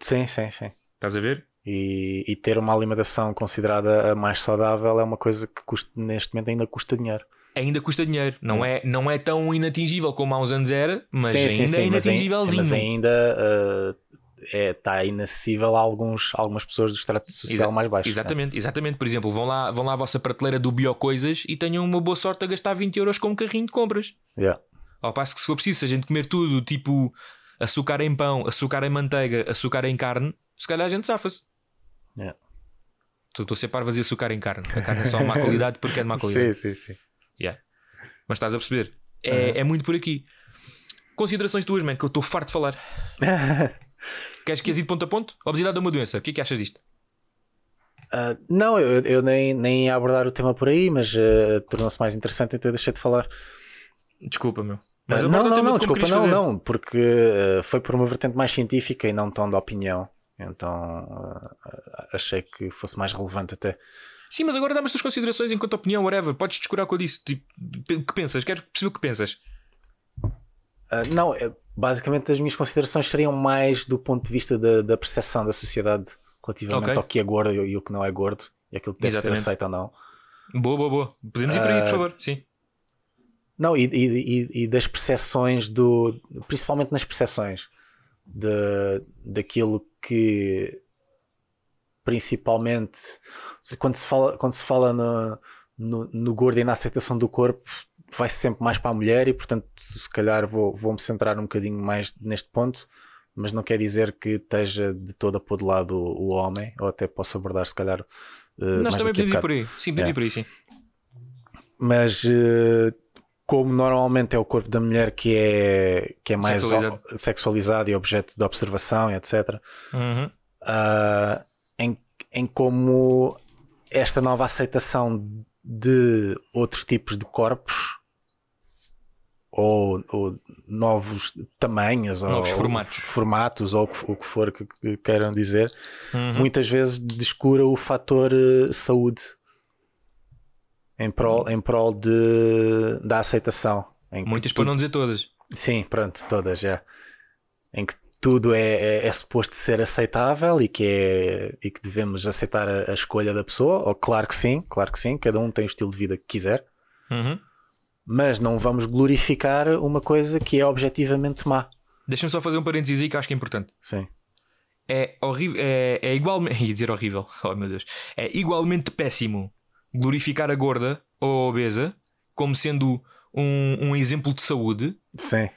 Sim, 0.00 0.26
sim, 0.26 0.50
sim. 0.50 0.70
Estás 0.94 1.16
a 1.16 1.20
ver? 1.20 1.46
E, 1.66 2.24
e 2.28 2.36
ter 2.36 2.58
uma 2.58 2.74
alimentação 2.74 3.32
considerada 3.32 4.12
a 4.12 4.14
mais 4.14 4.38
saudável 4.40 5.00
é 5.00 5.04
uma 5.04 5.16
coisa 5.16 5.46
que 5.46 5.62
custa, 5.64 5.90
neste 5.96 6.34
momento 6.34 6.48
ainda 6.50 6.66
custa 6.66 6.94
dinheiro. 6.96 7.24
ainda 7.56 7.80
custa 7.80 8.04
dinheiro. 8.04 8.36
Não 8.42 8.62
é, 8.64 8.82
não 8.84 9.10
é 9.10 9.16
tão 9.16 9.52
inatingível 9.54 10.12
como 10.12 10.34
há 10.34 10.38
uns 10.40 10.52
anos 10.52 10.70
era, 10.70 11.04
mas 11.10 11.32
Sim, 11.32 11.38
ainda 11.38 11.48
sim, 11.48 11.66
sim, 11.66 11.80
é 11.80 11.86
inatingívelzinho. 11.86 12.56
mas 12.62 12.72
ainda 12.72 13.08
uh, 13.38 14.16
é, 14.52 14.70
está 14.72 15.02
inacessível 15.04 15.74
a 15.74 15.80
alguns, 15.80 16.32
algumas 16.34 16.66
pessoas 16.66 16.92
do 16.92 16.98
extrato 16.98 17.30
social 17.32 17.54
Exa- 17.56 17.70
mais 17.70 17.88
baixo. 17.88 18.08
né? 18.08 18.12
Exatamente, 18.12 18.56
exatamente. 18.58 18.98
Por 18.98 19.06
exemplo, 19.06 19.30
vão 19.30 19.46
lá, 19.46 19.70
vão 19.70 19.86
lá 19.86 19.94
à 19.94 19.96
vossa 19.96 20.20
prateleira 20.20 20.58
do 20.58 20.70
Biocoisas 20.70 21.44
e 21.48 21.56
tenham 21.56 21.82
uma 21.82 21.98
boa 22.00 22.14
sorte 22.16 22.44
a 22.44 22.46
gastar 22.46 22.74
20 22.74 22.98
euros 22.98 23.16
com 23.16 23.28
um 23.28 23.34
carrinho 23.34 23.64
de 23.64 23.72
compras. 23.72 24.14
Yeah. 24.36 24.60
Ao 25.00 25.14
passo 25.14 25.34
que 25.34 25.40
se 25.40 25.46
for 25.46 25.54
preciso, 25.54 25.78
se 25.78 25.84
a 25.86 25.88
gente 25.88 26.06
comer 26.06 26.26
tudo, 26.26 26.60
tipo 26.60 27.10
açúcar 27.58 28.02
em 28.02 28.14
pão, 28.14 28.46
açúcar 28.46 28.82
em 28.84 28.90
manteiga, 28.90 29.50
açúcar 29.50 29.86
em 29.86 29.96
carne, 29.96 30.34
se 30.58 30.66
calhar 30.68 30.86
a 30.86 30.90
gente 30.90 31.06
safa-se. 31.06 31.42
Yeah. 32.16 32.38
Ser 33.56 33.68
parvo 33.68 33.88
a 33.88 33.92
dizer 33.92 34.02
açúcar 34.02 34.30
em 34.30 34.40
carne. 34.40 34.64
A 34.74 34.82
carne 34.82 35.02
é 35.02 35.06
só 35.06 35.22
má 35.24 35.38
qualidade 35.38 35.78
porque 35.78 36.00
é 36.00 36.02
de 36.02 36.08
má 36.08 36.16
qualidade. 36.20 36.54
Sim, 36.54 36.74
sim, 36.74 36.92
sim. 36.92 36.98
Yeah. 37.40 37.60
Mas 38.28 38.36
estás 38.36 38.54
a 38.54 38.58
perceber? 38.58 38.92
É, 39.22 39.60
é 39.60 39.64
muito 39.64 39.84
por 39.84 39.94
aqui. 39.94 40.24
Considerações 41.16 41.64
tuas, 41.64 41.82
man, 41.82 41.96
que 41.96 42.04
eu 42.04 42.08
estou 42.08 42.22
farto 42.22 42.48
de 42.48 42.52
falar. 42.52 42.78
Queres 44.44 44.60
que 44.60 44.70
ir 44.70 44.74
de 44.74 44.84
ponto 44.84 45.04
a 45.04 45.08
ponto? 45.08 45.36
Obesidade 45.44 45.76
é 45.76 45.80
uma 45.80 45.90
doença. 45.90 46.18
O 46.18 46.20
que 46.20 46.30
é 46.30 46.32
que 46.34 46.40
achas 46.40 46.58
disto? 46.58 46.80
Ah, 48.12 48.36
não, 48.48 48.78
eu, 48.78 49.00
eu 49.02 49.22
nem, 49.22 49.54
nem 49.54 49.86
ia 49.86 49.94
abordar 49.96 50.26
o 50.26 50.30
tema 50.30 50.54
por 50.54 50.68
aí, 50.68 50.90
mas 50.90 51.14
ah, 51.16 51.60
tornou-se 51.68 51.98
mais 51.98 52.14
interessante, 52.14 52.56
então 52.56 52.68
eu 52.68 52.74
deixei 52.74 52.92
de 52.92 53.00
falar. 53.00 53.28
Desculpa, 54.20 54.62
meu. 54.62 54.76
Ah, 54.76 54.80
Mas 55.08 55.22
não, 55.22 55.28
o 55.28 55.32
não, 55.32 55.42
não, 55.50 55.56
como 55.56 55.78
desculpa, 55.78 56.08
não, 56.08 56.20
fazer. 56.20 56.30
não, 56.30 56.58
porque 56.58 56.98
ah, 56.98 57.62
foi 57.62 57.80
por 57.80 57.94
uma 57.94 58.06
vertente 58.06 58.36
mais 58.36 58.50
científica 58.50 59.08
e 59.08 59.12
não 59.12 59.30
tão 59.30 59.48
de 59.48 59.56
opinião. 59.56 60.08
Então 60.38 60.74
ah, 60.74 62.08
achei 62.12 62.42
que 62.42 62.70
fosse 62.70 62.98
mais 62.98 63.12
relevante 63.12 63.54
até. 63.54 63.78
Sim, 64.30 64.44
mas 64.44 64.56
agora 64.56 64.74
dá-me 64.74 64.86
as 64.86 64.92
tuas 64.92 65.02
considerações 65.02 65.52
enquanto 65.52 65.74
opinião, 65.74 66.02
whatever. 66.04 66.34
Podes 66.34 66.58
descurar 66.58 66.86
com 66.86 66.94
eu 66.96 66.98
disse. 66.98 67.22
Tipo, 67.24 67.44
o 67.94 68.04
que 68.04 68.14
pensas? 68.14 68.42
Quero 68.42 68.62
perceber 68.62 68.88
o 68.88 68.92
que 68.92 69.00
pensas. 69.00 69.38
Ah, 70.90 71.02
não, 71.12 71.34
é- 71.34 71.52
basicamente 71.76 72.30
as 72.32 72.38
minhas 72.38 72.56
considerações 72.56 73.08
seriam 73.08 73.32
mais 73.32 73.84
do 73.84 73.98
ponto 73.98 74.24
de 74.24 74.32
vista 74.32 74.58
da, 74.58 74.82
da 74.82 74.96
percepção 74.96 75.44
da 75.44 75.52
sociedade 75.52 76.04
relativamente 76.44 76.84
Ok. 76.90 76.96
ao 76.96 77.02
que 77.04 77.18
é 77.18 77.22
gordo 77.24 77.52
e, 77.52 77.76
o 77.76 77.82
que 77.82 77.92
não 77.92 78.04
é 78.04 78.10
gordo 78.10 78.44
e 78.70 78.76
aquilo 78.76 78.94
que 78.94 79.00
deve 79.00 79.14
Exatamente. 79.16 79.38
ser 79.38 79.50
aceito 79.50 79.62
ou 79.62 79.68
não. 79.68 79.92
Boa, 80.54 80.76
boa, 80.76 80.90
boa. 80.90 81.16
Podemos 81.32 81.56
ir 81.56 81.60
para 81.60 81.74
aí, 81.76 81.80
por 81.82 81.90
favor. 81.90 82.14
Sim. 82.18 82.42
Não, 83.58 83.76
e, 83.76 83.84
e- 83.84 84.40
e- 84.52 84.62
e 84.64 84.66
das 84.68 84.86
percepções 84.86 85.70
do. 85.70 86.20
Principalmente 86.48 86.90
nas 86.92 87.04
percepções 87.04 87.68
de, 88.26 89.00
daquilo 89.24 89.80
que 90.06 90.82
principalmente 92.04 93.00
quando 93.78 93.94
se 93.94 94.06
fala, 94.06 94.36
quando 94.36 94.52
se 94.52 94.62
fala 94.62 94.92
no, 94.92 95.38
no, 95.78 96.10
no 96.12 96.34
gordo 96.34 96.58
e 96.58 96.64
na 96.64 96.72
aceitação 96.72 97.16
do 97.16 97.28
corpo 97.28 97.62
vai 98.16 98.28
sempre 98.28 98.62
mais 98.62 98.76
para 98.76 98.90
a 98.90 98.94
mulher 98.94 99.26
e 99.26 99.32
portanto 99.32 99.66
se 99.78 100.08
calhar 100.10 100.46
vou, 100.46 100.74
vou 100.76 100.92
me 100.92 101.00
centrar 101.00 101.38
um 101.38 101.42
bocadinho 101.42 101.78
mais 101.78 102.14
neste 102.20 102.50
ponto 102.50 102.86
mas 103.34 103.52
não 103.52 103.62
quer 103.62 103.78
dizer 103.78 104.12
que 104.12 104.30
esteja 104.30 104.92
de 104.92 105.14
todo 105.14 105.38
a 105.38 105.40
pôr 105.40 105.58
de 105.58 105.64
lado 105.64 105.96
o, 105.96 106.28
o 106.28 106.34
homem 106.34 106.74
ou 106.78 106.88
até 106.88 107.06
posso 107.06 107.36
abordar 107.38 107.66
se 107.66 107.74
calhar 107.74 108.04
eh, 108.60 108.64
Nós 108.82 108.96
também 108.96 109.12
podemos 109.12 109.32
ir 109.32 109.40
por 109.40 109.50
aí. 109.50 109.66
Sim, 109.78 109.92
podemos 109.92 110.10
É. 110.10 110.14
por 110.14 110.22
aí, 110.22 110.30
sim. 110.30 110.44
mas 111.78 112.22
eh, 112.24 112.92
como 113.46 113.72
normalmente 113.72 114.34
é 114.34 114.38
o 114.38 114.44
corpo 114.44 114.68
da 114.68 114.80
mulher 114.80 115.10
que 115.10 115.36
é, 115.36 116.14
que 116.24 116.32
é 116.32 116.36
mais 116.36 116.60
Sexualizado. 116.62 117.00
sexualizado 117.16 117.90
e 117.90 117.94
objeto 117.94 118.34
de 118.36 118.44
observação 118.44 119.10
etc. 119.10 119.60
Uhum. 119.92 120.30
ah, 120.62 121.44
em, 121.78 121.98
em 122.32 122.46
como 122.46 123.38
esta 123.90 124.20
nova 124.20 124.44
aceitação 124.46 125.24
de 125.62 126.34
outros 126.52 126.84
tipos 126.84 127.16
de 127.18 127.24
corpos 127.24 127.96
ou, 129.50 130.02
ou 130.08 130.38
novos 130.66 131.32
tamanhos 131.60 132.22
Novos 132.22 132.50
ou, 132.50 132.56
formatos. 132.56 132.96
formatos 132.98 133.74
ou 133.74 133.84
o 134.08 134.16
que- 134.16 134.26
for 134.26 134.50
que, 134.50 134.66
que 134.80 134.96
queiram 134.96 135.30
dizer, 135.30 135.70
Uhum. 136.12 136.34
muitas 136.34 136.68
vezes 136.68 136.98
descura 136.98 137.64
o 137.64 137.76
fator 137.76 138.32
eh, 138.32 138.72
saúde 138.72 139.22
em 140.98 141.10
prol, 141.10 141.48
em 141.48 141.60
prol 141.60 141.92
de, 141.94 142.98
da 143.02 143.20
aceitação. 143.20 143.84
Muitas 144.12 144.52
tu- 144.52 144.56
para 144.56 144.64
não 144.64 144.76
dizer 144.76 144.88
todas. 144.90 145.28
Sim, 145.52 145.84
pronto, 145.88 146.24
todas 146.28 146.58
já. 146.60 146.82
Em 147.72 147.84
que 147.84 147.94
tudo 148.20 148.54
é, 148.54 148.60
é, 149.02 149.06
é 149.06 149.12
suposto 149.12 149.54
ser 149.54 149.80
aceitável 149.80 150.60
e 150.62 150.68
que, 150.68 150.84
é, 150.86 151.58
e 151.62 151.70
que 151.70 151.80
devemos 151.82 152.26
aceitar 152.26 152.68
a, 152.68 152.90
a 152.90 152.94
escolha 152.94 153.34
da 153.34 153.44
pessoa. 153.44 153.86
Ou, 153.88 153.94
claro 153.94 154.26
que 154.26 154.34
sim, 154.34 154.60
claro 154.68 154.90
que 154.92 154.98
sim, 154.98 155.18
cada 155.18 155.38
um 155.38 155.50
tem 155.50 155.64
o 155.64 155.66
estilo 155.66 155.90
de 155.90 155.96
vida 155.96 156.16
que 156.16 156.24
quiser, 156.26 156.64
Uhum. 157.10 157.38
mas 158.06 158.38
não 158.40 158.58
vamos 158.58 158.86
glorificar 158.86 159.68
uma 159.68 160.00
coisa 160.00 160.38
que 160.40 160.58
é 160.60 160.64
objetivamente 160.66 161.46
má. 161.46 161.66
Deixa-me 162.08 162.30
só 162.30 162.40
fazer 162.40 162.58
um 162.58 162.62
parênteses 162.62 163.02
aí 163.02 163.08
que 163.08 163.16
acho 163.16 163.28
que 163.28 163.34
é 163.34 163.36
importante. 163.36 163.72
Sim, 163.80 164.06
É 164.88 165.16
horrível, 165.20 165.60
é, 165.62 165.98
é 166.02 166.14
igualmente, 166.14 166.62
ia 166.64 166.72
dizer 166.72 166.90
horrível, 166.90 167.26
oh 167.44 167.54
meu 167.54 167.68
Deus, 167.68 167.84
é 168.16 168.34
igualmente 168.36 168.90
péssimo 168.90 169.52
glorificar 169.94 170.50
a 170.50 170.54
gorda 170.54 171.02
ou 171.20 171.46
a 171.46 171.48
obesa 171.48 171.94
como 172.34 172.54
sendo 172.54 173.02
um, 173.32 173.88
um 173.88 173.96
exemplo 173.96 174.34
de 174.34 174.42
saúde, 174.42 174.96
sim, 175.16 175.48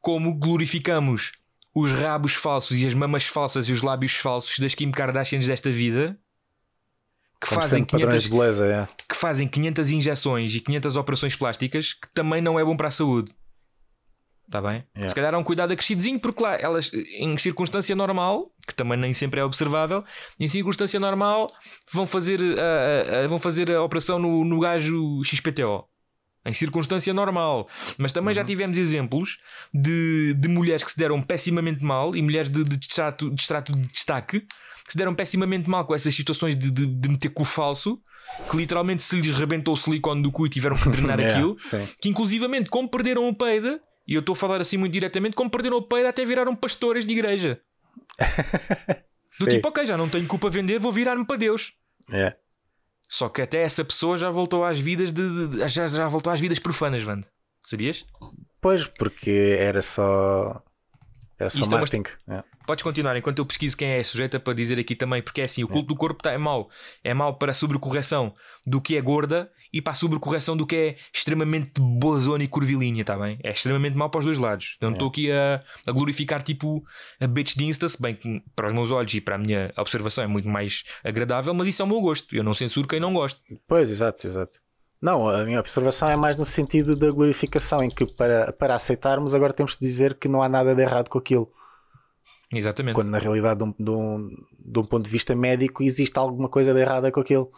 como 0.00 0.34
glorificamos 0.34 1.32
os 1.74 1.92
rabos 1.92 2.34
falsos 2.34 2.76
e 2.76 2.86
as 2.86 2.94
mamas 2.94 3.24
falsas 3.26 3.68
e 3.68 3.72
os 3.72 3.82
lábios 3.82 4.14
falsos 4.14 4.58
das 4.58 4.74
Kim 4.74 4.90
Kardashians 4.90 5.46
desta 5.46 5.70
vida 5.70 6.18
que 7.40 7.48
como 7.48 7.60
fazem, 7.60 7.80
sendo 7.80 7.86
padrões 7.90 8.22
500, 8.22 8.22
de 8.22 8.30
beleza. 8.30 8.66
É. 8.66 8.88
que 9.08 9.14
fazem 9.14 9.46
500 9.46 9.90
injeções 9.90 10.54
e 10.54 10.60
500 10.60 10.96
operações 10.96 11.36
plásticas 11.36 11.92
que 11.92 12.08
também 12.14 12.40
não 12.40 12.58
é 12.58 12.64
bom 12.64 12.76
para 12.76 12.88
a 12.88 12.90
saúde. 12.90 13.34
Está 14.46 14.62
bem? 14.62 14.84
Yeah. 14.94 15.08
Se 15.08 15.14
calhar 15.14 15.34
é 15.34 15.36
um 15.36 15.42
cuidado 15.42 15.72
acrescidozinho, 15.72 16.20
porque 16.20 16.42
lá 16.42 16.54
elas, 16.54 16.90
em 17.18 17.36
circunstância 17.36 17.94
normal, 17.96 18.50
que 18.66 18.74
também 18.74 18.96
nem 18.98 19.12
sempre 19.12 19.40
é 19.40 19.44
observável, 19.44 20.04
em 20.38 20.48
circunstância 20.48 21.00
normal 21.00 21.46
vão 21.92 22.06
fazer 22.06 22.40
a, 22.40 23.20
a- 23.20 23.24
a- 23.24 23.28
vão 23.28 23.38
fazer 23.40 23.70
a 23.72 23.82
operação 23.82 24.18
no, 24.18 24.44
no 24.44 24.60
gajo 24.60 25.20
XPTO. 25.24 25.84
Em 26.44 26.52
circunstância 26.52 27.12
normal. 27.12 27.68
Mas 27.98 28.12
também 28.12 28.32
já 28.32 28.44
tivemos 28.44 28.78
exemplos 28.78 29.36
de, 29.74 30.32
de 30.34 30.46
mulheres 30.48 30.84
que 30.84 30.92
se 30.92 30.96
deram 30.96 31.20
pessimamente 31.20 31.82
mal 31.82 32.14
e 32.14 32.22
mulheres 32.22 32.48
de, 32.48 32.62
de, 32.62 32.76
extrato, 32.76 33.28
de 33.30 33.40
extrato 33.42 33.72
de 33.72 33.88
destaque 33.88 34.40
que 34.40 34.92
se 34.92 34.96
deram 34.96 35.12
pessimamente 35.12 35.68
mal 35.68 35.84
com 35.84 35.92
essas 35.92 36.14
situações 36.14 36.54
de, 36.54 36.70
de, 36.70 36.86
de 36.86 37.08
meter 37.08 37.30
cu 37.30 37.42
falso, 37.44 38.00
que 38.48 38.56
literalmente 38.56 39.02
se 39.02 39.20
lhes 39.20 39.36
rebentou 39.36 39.74
o 39.74 39.76
silicone 39.76 40.22
do 40.22 40.30
cu 40.30 40.46
e 40.46 40.48
tiveram 40.48 40.76
que 40.76 40.88
drenar 40.88 41.18
aquilo 41.24 41.58
sim. 41.58 41.78
que 42.00 42.08
inclusivamente, 42.08 42.70
como 42.70 42.88
perderam 42.88 43.28
o 43.28 43.34
peido, 43.34 43.80
e 44.06 44.14
eu 44.14 44.20
estou 44.20 44.32
a 44.34 44.36
falar 44.36 44.60
assim 44.60 44.76
muito 44.76 44.92
diretamente, 44.92 45.34
como 45.36 45.50
perderam 45.50 45.76
o 45.78 45.82
peido, 45.82 46.08
até 46.08 46.24
viraram 46.24 46.54
pastores 46.54 47.04
de 47.06 47.12
igreja. 47.12 47.60
Do 49.38 49.46
tipo, 49.48 49.68
ok, 49.68 49.84
já 49.84 49.96
não 49.96 50.08
tenho 50.08 50.26
culpa 50.26 50.46
a 50.46 50.50
vender, 50.50 50.78
vou 50.78 50.92
virar-me 50.92 51.24
para 51.26 51.36
Deus. 51.36 51.74
É. 52.10 52.34
Só 53.08 53.28
que 53.28 53.42
até 53.42 53.62
essa 53.62 53.84
pessoa 53.84 54.16
já 54.16 54.30
voltou 54.30 54.64
às 54.64 54.78
vidas 54.78 55.12
de, 55.12 55.48
de- 55.48 55.68
já, 55.68 55.86
já 55.88 56.08
voltou 56.08 56.32
às 56.32 56.40
vidas 56.40 56.58
profanas, 56.58 57.02
Vando. 57.02 57.26
Sabias? 57.62 58.04
Pois, 58.60 58.86
porque 58.86 59.56
era 59.58 59.82
só. 59.82 60.62
Era 61.38 61.50
só 61.50 61.58
Isto 61.58 61.64
é 61.72 61.74
uma- 61.74 61.78
marketing. 61.80 62.02
É. 62.28 62.42
Podes 62.66 62.82
continuar 62.82 63.16
enquanto 63.16 63.38
eu 63.38 63.46
pesquiso 63.46 63.76
quem 63.76 63.88
é 63.88 64.02
sujeita 64.02 64.40
para 64.40 64.54
dizer 64.54 64.78
aqui 64.78 64.94
também, 64.96 65.22
porque 65.22 65.40
é 65.40 65.44
assim, 65.44 65.62
o 65.62 65.68
culto 65.68 65.88
do 65.88 65.94
corpo 65.96 66.22
tá, 66.22 66.32
é 66.32 66.38
mau. 66.38 66.68
É 67.04 67.12
mau 67.14 67.34
para 67.36 67.52
a 67.52 67.54
sobrecorreção 67.54 68.34
do 68.66 68.80
que 68.80 68.96
é 68.96 69.00
gorda 69.00 69.50
e 69.72 69.82
para 69.82 69.92
a 69.92 69.96
sobrecorreção 69.96 70.56
do 70.56 70.66
que 70.66 70.74
é 70.74 70.96
extremamente 71.14 71.72
bozona 71.78 72.42
e 72.42 72.48
curvilínea, 72.48 73.04
tá 73.04 73.16
bem? 73.16 73.38
É 73.42 73.50
extremamente 73.52 73.96
mau 73.96 74.08
para 74.08 74.20
os 74.20 74.24
dois 74.24 74.38
lados. 74.38 74.76
Eu 74.80 74.88
não 74.88 74.94
estou 74.94 75.08
aqui 75.08 75.30
a, 75.30 75.62
a 75.86 75.92
glorificar 75.92 76.42
tipo 76.42 76.82
a 77.20 77.26
bitch 77.26 77.54
de 77.56 77.64
Insta, 77.66 77.88
se 77.88 78.00
bem 78.00 78.14
que 78.14 78.42
para 78.56 78.68
os 78.68 78.72
meus 78.72 78.90
olhos 78.90 79.12
e 79.14 79.20
para 79.20 79.34
a 79.34 79.38
minha 79.38 79.72
observação 79.76 80.24
é 80.24 80.26
muito 80.26 80.48
mais 80.48 80.82
agradável, 81.04 81.52
mas 81.52 81.68
isso 81.68 81.82
é 81.82 81.84
o 81.84 81.88
meu 81.88 82.00
gosto. 82.00 82.34
Eu 82.34 82.42
não 82.42 82.54
censuro 82.54 82.88
quem 82.88 82.98
não 82.98 83.12
gosta. 83.12 83.40
Pois, 83.68 83.90
exato, 83.90 84.26
exato. 84.26 84.56
Não, 85.00 85.28
a 85.28 85.44
minha 85.44 85.60
observação 85.60 86.08
é 86.08 86.16
mais 86.16 86.36
no 86.36 86.44
sentido 86.44 86.96
da 86.96 87.10
glorificação, 87.10 87.82
em 87.82 87.90
que 87.90 88.06
para, 88.06 88.52
para 88.52 88.74
aceitarmos 88.74 89.34
agora 89.34 89.52
temos 89.52 89.72
de 89.76 89.80
dizer 89.86 90.14
que 90.14 90.26
não 90.28 90.42
há 90.42 90.48
nada 90.48 90.74
de 90.74 90.82
errado 90.82 91.08
com 91.08 91.18
aquilo. 91.18 91.52
Exatamente. 92.52 92.94
Quando 92.94 93.08
na 93.10 93.18
realidade, 93.18 93.58
de 93.58 93.64
um, 93.64 93.74
de 93.78 93.90
um, 93.90 94.28
de 94.58 94.78
um 94.78 94.84
ponto 94.84 95.04
de 95.04 95.10
vista 95.10 95.34
médico, 95.34 95.82
existe 95.82 96.16
alguma 96.18 96.48
coisa 96.48 96.72
de 96.72 96.80
errada 96.80 97.10
com 97.12 97.20
aquilo. 97.20 97.50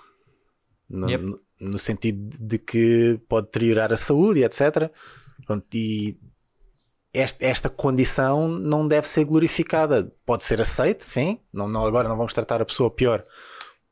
No, 0.89 1.09
Yep. 1.09 1.25
no- 1.25 1.41
no 1.61 1.79
sentido 1.79 2.37
de 2.39 2.57
que 2.59 3.21
pode 3.29 3.47
deteriorar 3.49 3.93
a 3.93 3.97
saúde 3.97 4.45
etc. 4.45 4.91
Pronto, 5.45 5.67
e 5.75 6.17
esta, 7.13 7.45
esta 7.45 7.69
condição 7.69 8.47
não 8.49 8.87
deve 8.87 9.07
ser 9.09 9.25
glorificada. 9.25 10.13
Pode 10.25 10.45
ser 10.45 10.61
aceite, 10.61 11.05
sim. 11.05 11.41
Não, 11.53 11.69
não, 11.69 11.85
agora 11.85 12.09
não 12.09 12.17
vamos 12.17 12.33
tratar 12.33 12.63
a 12.63 12.65
pessoa 12.65 12.91
pior 12.91 13.25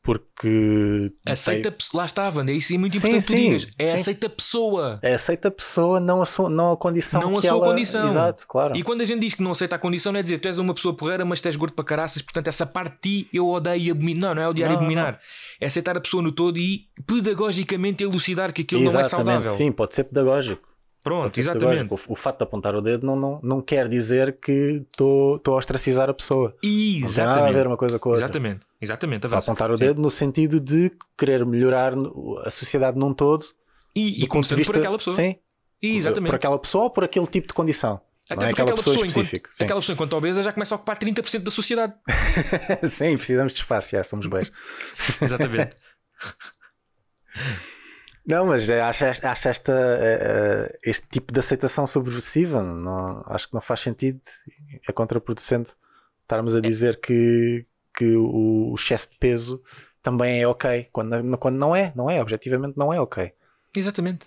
porque 0.06 1.12
Aceita, 1.26 1.72
pe- 1.72 1.84
lá 1.92 2.06
está, 2.06 2.28
Wanda, 2.30 2.52
é 2.52 2.54
isso 2.54 2.72
é 2.72 2.78
muito 2.78 2.92
Sim, 2.92 2.98
importante 2.98 3.26
tu 3.26 3.32
sim, 3.32 3.36
digas. 3.36 3.68
É 3.76 3.84
sim. 3.86 3.92
aceita 3.92 4.26
a 4.28 4.30
pessoa. 4.30 4.98
É 5.02 5.14
aceita 5.14 5.48
a 5.48 5.50
pessoa, 5.50 5.98
não 6.00 6.22
a, 6.22 6.24
sua, 6.24 6.48
não 6.48 6.72
a 6.72 6.76
condição. 6.76 7.20
Não 7.20 7.36
a 7.36 7.40
sua 7.42 7.50
ela... 7.50 7.64
condição. 7.64 8.06
Exato, 8.06 8.46
claro. 8.46 8.76
E 8.76 8.82
quando 8.82 9.00
a 9.00 9.04
gente 9.04 9.20
diz 9.20 9.34
que 9.34 9.42
não 9.42 9.50
aceita 9.50 9.74
a 9.76 9.78
condição, 9.78 10.12
não 10.12 10.20
é 10.20 10.22
dizer 10.22 10.38
tu 10.38 10.46
és 10.46 10.58
uma 10.58 10.72
pessoa 10.72 10.94
porreira, 10.94 11.24
mas 11.24 11.40
tu 11.40 11.46
és 11.46 11.56
gordo 11.56 11.74
para 11.74 11.84
caraças, 11.84 12.22
portanto 12.22 12.46
essa 12.46 12.64
parte 12.64 12.94
de 13.02 13.22
ti 13.24 13.28
eu 13.32 13.48
odeio 13.48 13.82
e 13.82 13.90
abomino. 13.90 14.20
Não, 14.20 14.34
não 14.36 14.42
é 14.42 14.48
odiar 14.48 14.70
e 14.70 14.72
Não, 14.74 14.80
abominar. 14.80 15.20
É 15.60 15.66
aceitar 15.66 15.96
a 15.96 16.00
pessoa 16.00 16.22
no 16.22 16.30
todo 16.30 16.56
e 16.58 16.86
pedagogicamente 17.06 18.02
elucidar 18.04 18.52
que 18.52 18.62
aquilo 18.62 18.82
não 18.82 18.86
é 18.86 19.00
Exatamente, 19.00 19.10
saudável. 19.34 19.52
sim, 19.52 19.72
pode 19.72 19.94
ser 19.94 20.04
pedagógico. 20.04 20.62
Pronto, 21.06 21.38
exatamente. 21.38 21.94
O, 21.94 22.00
o 22.08 22.16
fato 22.16 22.38
de 22.38 22.42
apontar 22.42 22.74
o 22.74 22.80
dedo 22.80 23.06
não, 23.06 23.14
não, 23.14 23.38
não 23.40 23.62
quer 23.62 23.88
dizer 23.88 24.40
que 24.40 24.84
estou 24.90 25.40
a 25.46 25.50
ostracizar 25.52 26.10
a 26.10 26.12
pessoa. 26.12 26.48
Não 26.48 26.58
tem 26.60 27.00
nada 27.00 27.04
a 27.04 27.06
Exatamente. 27.06 27.54
ver 27.54 27.66
uma 27.68 27.76
coisa 27.76 27.96
com 27.96 28.08
a 28.08 28.10
outra. 28.10 28.24
Exatamente. 28.24 28.66
Exatamente. 28.80 29.24
Avança. 29.26 29.52
apontar 29.52 29.70
o 29.70 29.76
Sim. 29.76 29.84
dedo 29.84 30.02
no 30.02 30.10
sentido 30.10 30.58
de 30.58 30.90
querer 31.16 31.46
melhorar 31.46 31.92
a 32.44 32.50
sociedade 32.50 32.98
num 32.98 33.14
todo. 33.14 33.46
E, 33.94 34.24
e 34.24 34.26
começando 34.26 34.58
vista, 34.58 34.72
por 34.72 34.80
aquela 34.80 34.98
pessoa. 34.98 35.14
Sim, 35.14 35.36
Exatamente. 35.80 36.30
por 36.30 36.34
aquela 36.34 36.58
pessoa 36.58 36.84
ou 36.84 36.90
por 36.90 37.04
aquele 37.04 37.26
tipo 37.28 37.46
de 37.46 37.54
condição. 37.54 38.00
Até 38.28 38.34
não 38.34 38.42
é 38.42 38.48
porque 38.48 38.62
aquela 38.62 38.70
aquela 38.70 38.76
pessoa 38.76 38.96
enquanto, 38.96 39.08
específica. 39.10 39.50
Sim. 39.52 39.62
aquela 39.62 39.80
pessoa, 39.80 39.94
enquanto 39.94 40.12
obesa, 40.14 40.42
já 40.42 40.52
começa 40.52 40.74
a 40.74 40.76
ocupar 40.76 40.98
30% 40.98 41.38
da 41.38 41.52
sociedade. 41.52 41.94
sim, 42.90 43.16
precisamos 43.16 43.52
de 43.54 43.60
espaço, 43.60 43.92
já, 43.92 44.02
somos 44.02 44.26
bens. 44.26 44.50
Exatamente. 45.22 45.76
Não, 48.26 48.46
mas 48.46 48.68
é, 48.68 48.80
acho, 48.80 49.04
esta- 49.04 49.30
acho 49.30 49.48
esta, 49.48 49.72
eh, 49.72 50.18
eh, 50.72 50.78
este 50.82 51.06
tipo 51.06 51.32
de 51.32 51.38
aceitação 51.38 51.86
subversiva. 51.86 52.60
Não, 52.62 53.22
acho 53.26 53.46
que 53.48 53.54
não 53.54 53.60
faz 53.60 53.80
sentido. 53.80 54.20
É 54.88 54.92
contraproducente 54.92 55.70
estarmos 56.22 56.54
a 56.54 56.60
dizer 56.60 57.00
que, 57.00 57.64
que 57.96 58.16
o, 58.16 58.74
excesso 58.74 59.10
de 59.12 59.18
peso 59.18 59.62
também 60.02 60.42
é 60.42 60.48
ok. 60.48 60.88
Quando, 60.92 61.38
quando 61.38 61.56
não 61.56 61.74
é, 61.74 61.92
não 61.94 62.10
é. 62.10 62.20
Objetivamente 62.20 62.76
não 62.76 62.92
é 62.92 63.00
ok. 63.00 63.32
Exatamente. 63.76 64.26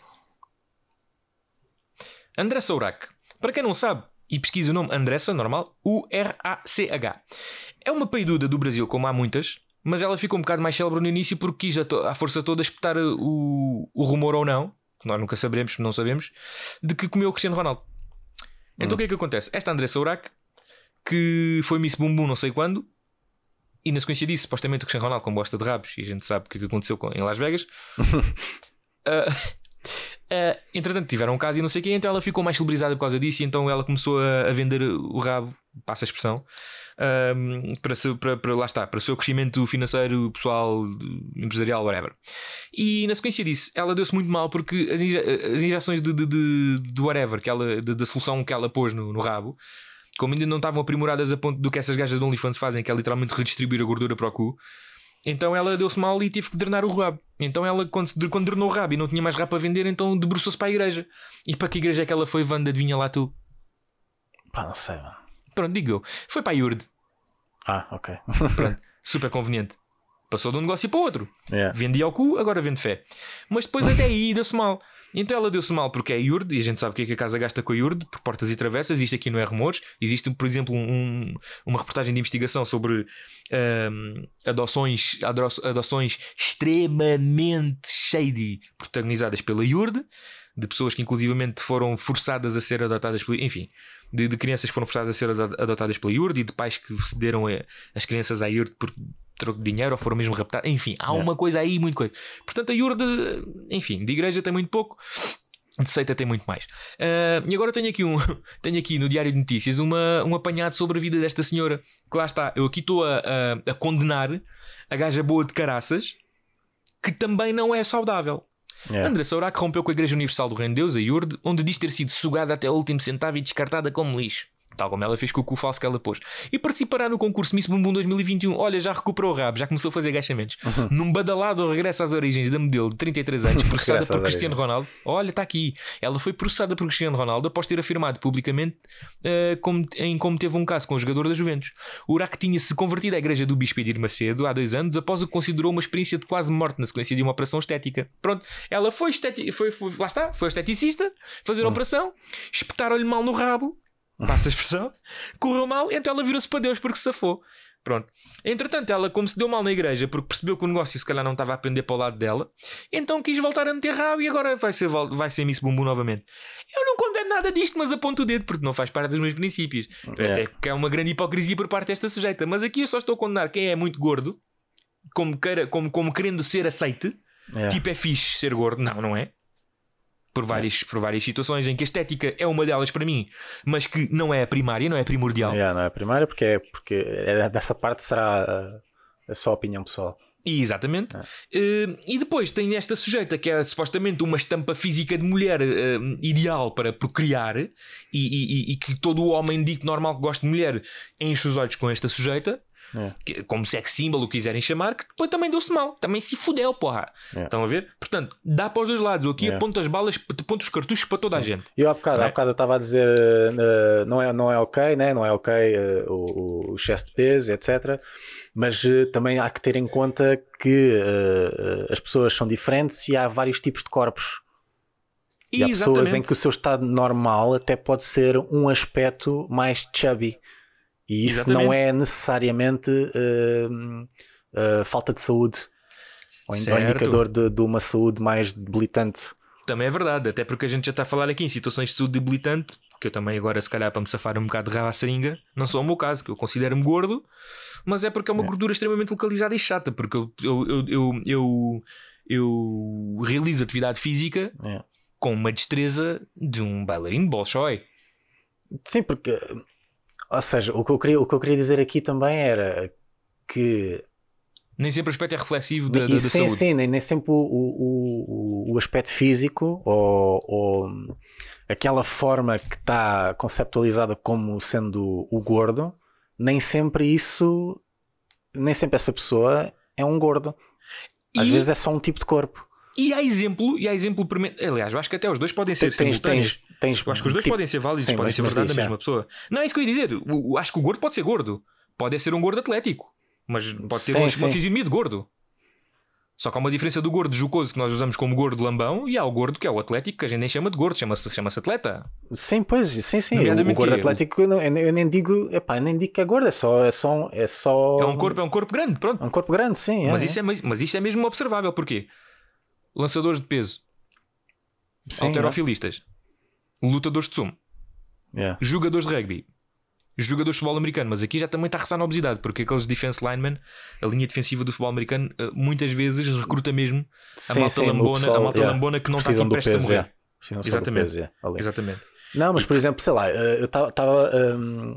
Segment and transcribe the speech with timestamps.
[2.37, 3.07] Andressa Urach.
[3.41, 7.21] Para quem não sabe, e pesquisa o nome Andressa, normal, U-R-A-C-H.
[7.83, 10.99] É uma peiduda do Brasil, como há muitas, mas ela ficou um bocado mais célebre
[11.01, 15.19] no início porque quis à força toda espetar o, o rumor ou não, que nós
[15.19, 16.31] nunca saberemos, não sabemos,
[16.83, 17.81] de que comeu o Cristiano Ronaldo.
[18.77, 19.49] Então o que é que acontece?
[19.53, 20.29] Esta Andressa Urach,
[21.05, 22.85] que foi Miss Bumbum não sei quando,
[23.83, 26.25] e na sequência disso, supostamente o Cristiano Ronaldo com bosta de rabos, e a gente
[26.25, 27.65] sabe o que é que aconteceu com- em Las Vegas,
[29.05, 29.25] ah,
[30.31, 33.01] ah, entretanto, tiveram um caso e não sei quem, então ela ficou mais celebrizada por
[33.01, 35.55] causa disso, e então ela começou a, a vender o rabo,
[35.85, 36.45] passa a expressão,
[36.99, 40.85] ahm, para, seu- para, para- lá está, para o seu crescimento financeiro, pessoal,
[41.35, 42.13] empresarial, whatever.
[42.77, 45.01] E na sequência disso, ela deu-se muito mal porque as,
[45.55, 49.13] as injeções de, de, de, de whatever, que ela, da solução que ela pôs no,
[49.13, 49.55] no rabo,
[50.17, 52.91] como ainda não estavam aprimoradas a ponto do que essas gajas do OnlyFans fazem, que
[52.91, 54.55] é literalmente redistribuir a gordura para o cu.
[55.25, 57.19] Então ela deu-se mal e teve que drenar o rabo.
[57.39, 60.17] Então ela, quando, quando drenou o rabo e não tinha mais rabo para vender, então
[60.17, 61.05] debruçou-se para a igreja.
[61.47, 62.69] E para que igreja é que ela foi, Wanda?
[62.69, 63.33] Adivinha lá tu?
[64.53, 64.95] Pá, não sei.
[64.95, 65.15] mano.
[65.59, 66.03] Pronto, digo eu.
[66.27, 66.85] Foi para a Iurde.
[67.67, 68.15] Ah, ok.
[68.55, 69.75] Pronto, super conveniente.
[70.29, 71.29] Passou de um negócio para o outro.
[71.51, 71.73] Yeah.
[71.77, 73.03] Vendia ao cu, agora vende fé.
[73.49, 74.79] Mas depois até aí deu-se mal.
[75.11, 77.13] Então ela deu-se mal porque é iurde, e a gente sabe o que é que
[77.13, 78.99] a casa gasta com a iurde, por portas e travessas.
[78.99, 79.81] Isto aqui não é rumores.
[79.99, 81.33] Existe, por exemplo, um-
[81.65, 83.07] uma reportagem de investigação sobre
[83.51, 90.03] ahm, adoções, ado- adoções extremamente shady, protagonizadas pela iurde,
[90.55, 93.41] de pessoas que inclusivamente foram forçadas a ser adotadas pelo.
[93.41, 93.67] Enfim,
[94.11, 96.77] de, de crianças que foram forçadas a ser ado- adotadas pela iurde e de pais
[96.77, 97.43] que cederam
[97.95, 98.93] as crianças à iurde por
[99.37, 100.69] troco de dinheiro ou foram mesmo raptadas.
[100.69, 101.23] Enfim, há Yeah.
[101.23, 102.13] uma coisa aí, muito coisa.
[102.45, 103.03] Portanto, a iurde,
[103.71, 104.97] enfim, de igreja tem muito pouco.
[105.79, 106.67] De seita tem muito mais.
[106.99, 108.17] Ah, e agora tenho aqui, um,
[108.61, 111.81] tenho aqui no Diário de Notícias uma, um apanhado sobre a vida desta senhora.
[112.11, 114.29] Que lá está, eu aqui estou a, a- a condenar
[114.89, 116.15] a gaja boa de caraças,
[117.01, 118.43] que também não é saudável.
[118.89, 119.09] Yeah.
[119.09, 121.77] André Sourac rompeu com a Igreja Universal do Reino de Deus, a IURD, onde diz
[121.77, 124.45] ter sido sugada até o último centavo e descartada como lixo.
[124.77, 126.19] Tal como ela fez com o cu falso que ela pôs.
[126.51, 128.55] E participará no concurso Miss Bumbum 2021.
[128.55, 130.55] Olha, já recuperou o rabo, já começou a fazer agachamentos.
[130.89, 134.55] Num badalado regresso às origens da modelo de 33 anos, processada por Cristiano.
[134.55, 134.87] Ronaldo.
[135.03, 135.73] Olha, está aqui.
[136.01, 138.77] Ela foi processada por Cristiano Ronaldo após ter afirmado publicamente
[139.23, 141.71] eh, como- em como teve um caso com o jogador da Juventus.
[142.07, 145.25] O Urac tinha-se convertido à igreja do Bispo Edir Macedo há dois anos após o
[145.27, 148.09] que considerou uma experiência de quase morte na sequência de uma operação estética.
[148.21, 151.11] Pronto, ela foi, esteti foi, foi- lá está, foi esteticista
[151.43, 152.13] fazer a operação,
[152.53, 153.77] espetaram-lhe mal no rabo,
[154.27, 154.93] passa a expressão,
[155.39, 157.41] correu mal, então ela virou-se para Deus porque se safou.
[157.81, 158.07] Pronto.
[158.43, 161.23] Entretanto, ela, como se deu mal na igreja, porque percebeu que o negócio se calhar
[161.23, 162.51] não estava a pender para o lado dela,
[162.91, 166.25] então quis voltar a meter rabo e agora vai ser, vai ser Miss Bumbum novamente.
[166.75, 169.33] Eu não condeno nada disto, mas aponto o dedo porque não faz parte dos meus
[169.33, 169.87] princípios.
[170.03, 170.33] Yeah.
[170.33, 172.45] Até que é uma grande hipocrisia por parte desta sujeita.
[172.45, 174.39] Mas aqui eu só estou a condenar quem é muito gordo,
[175.15, 177.17] como, queira, como, como querendo ser aceite,
[177.51, 177.69] Yeah.
[177.73, 178.83] tipo é fixe ser gordo.
[178.83, 179.31] Não, não é.
[180.33, 183.27] Por várias, por várias situações em que a estética é uma delas para mim,
[183.65, 185.53] mas que não é a primária, não é a primordial.
[185.53, 189.53] Yeah, não é a primeira porque, é, porque é- dessa parte será uh, a sua
[189.53, 190.17] opinião pessoal.
[190.45, 191.15] Exatamente.
[191.17, 191.21] É.
[191.53, 195.97] Eh, e depois tem esta sujeita que é supostamente uma estampa física de mulher eh,
[196.21, 197.67] ideal para procriar e,
[198.13, 200.81] e- e- e que todo o homem dito normal que gosta de mulher
[201.19, 202.61] enche os olhos com esta sujeita.
[202.95, 203.11] É.
[203.25, 206.35] que- Como sex símbolo, o que quiserem chamar, que depois também deu-se mal, também se
[206.35, 207.11] fudeu, porra.
[207.35, 207.43] É.
[207.43, 207.87] Estão a ver?
[207.99, 209.25] Portanto, dá para os dois lados.
[209.25, 209.55] Eu aqui É.
[209.55, 211.63] aponto as balas, aponto os cartuchos para toda a gente.
[211.77, 212.25] E há bocado, é?
[212.25, 215.13] há bocado eu estava a dizer uh, não, é, não é ok, né?
[215.13, 217.99] não é ok uh, o, o excesso de peso, etc.
[218.53, 220.99] Mas uh, também há que ter em conta que
[221.89, 224.41] as pessoas são diferentes e há vários tipos de corpos.
[225.51, 229.87] E há pessoas em que o seu estado normal até pode ser um aspecto mais
[229.95, 230.37] chubby.
[231.09, 231.63] E isso Exatamente.
[231.65, 235.59] não é necessariamente uh, uh, falta de saúde.
[236.47, 239.21] Ou in- ou indicador de, de uma saúde mais debilitante.
[239.65, 241.95] Também é verdade, até porque a gente já está a falar aqui em situações de
[241.95, 244.89] saúde debilitante, que eu também agora, se calhar, para me safar um bocado de rabo
[244.89, 247.23] à seringa, não sou o meu caso, que eu considero-me gordo,
[247.85, 248.47] mas é porque é uma É.
[248.47, 251.83] gordura extremamente localizada e chata, porque eu, eu, eu, eu, eu,
[252.27, 254.83] eu realizo atividade física É.
[255.19, 257.83] com uma destreza de um bailarino de Bolshoi.
[258.87, 259.39] Sim, porque,
[260.29, 262.93] ou seja, o que eu queria, o que eu queria dizer aqui também era
[263.47, 264.03] que
[264.77, 266.55] Nem sempre o aspecto é reflexivo da, da, da sim, saúde.
[266.55, 271.17] sim, nem, nem sempre o, o, o, aspecto físico ou, ou
[271.67, 275.93] aquela forma que está conceptualizada como sendo o gordo,
[276.37, 277.79] nem sempre isso,
[278.55, 280.55] nem sempre essa pessoa é um gordo.
[281.37, 282.65] Às E- vezes é só um tipo de corpo.
[282.97, 284.27] E há exemplo, e há exemplo,
[284.61, 287.27] aliás, eu acho que até os dois podem ser Tens, tens, tens, Eu acho que
[287.27, 289.27] os dois tipo- podem ser válidos, Sim, podem ser verdade da mesma pessoa.
[289.51, 290.13] Não, é isso que eu ia dizer.
[290.29, 291.63] O- acho que o gordo pode ser gordo.
[291.97, 293.13] Pode ser um gordo atlético.
[293.47, 294.51] Mas pode ter Sim, uma, uma sim.
[294.51, 295.27] fisionomia de gordo.
[296.37, 299.17] Só que há uma diferença do gordo jocoso que nós usamos como gordo lambão e
[299.17, 301.29] há o gordo que é o atlético que a gente nem chama de gordo, chama-se
[301.31, 302.09] chama atleta.
[302.31, 303.37] Sim, pois, sim, sim.
[303.39, 306.85] O, gordo atlético, eu, eu nem- digo, epá, nem digo que é gordo, é só,
[306.85, 309.21] é só, um- é só É um corpo, é um corpo grande, pronto.
[309.21, 310.05] é um corpo grande, sim.
[310.05, 310.25] é, Mas, é.
[310.27, 311.73] isso é, mas mas isto é mesmo observável.
[311.73, 312.07] Porquê?
[312.95, 313.81] Lançadores de peso,
[315.09, 316.03] Sim, alterofilistas,
[316.81, 317.53] lutadores de sumo.
[318.35, 318.55] É.
[318.61, 319.47] jogadores de rugby,
[320.15, 322.85] jogadores de futebol americano, mas aqui já também está a rezar na obesidade, porque aqueles
[322.85, 323.57] defense linemen,
[324.01, 327.05] a linha defensiva do futebol americano, eh, muitas vezes recruta mesmo
[327.49, 329.53] a Sim, malta sim, lambona, pessoal, a malta yeah, lambona que não está precisam do
[329.53, 330.11] prestes a morrer.
[330.51, 331.03] do Exatamente.
[331.05, 331.59] peso, ali.
[331.59, 332.01] Exatamente.
[332.35, 334.31] Não, mas por exemplo, sei lá, eh, eu estava.
[334.55, 334.95] hum,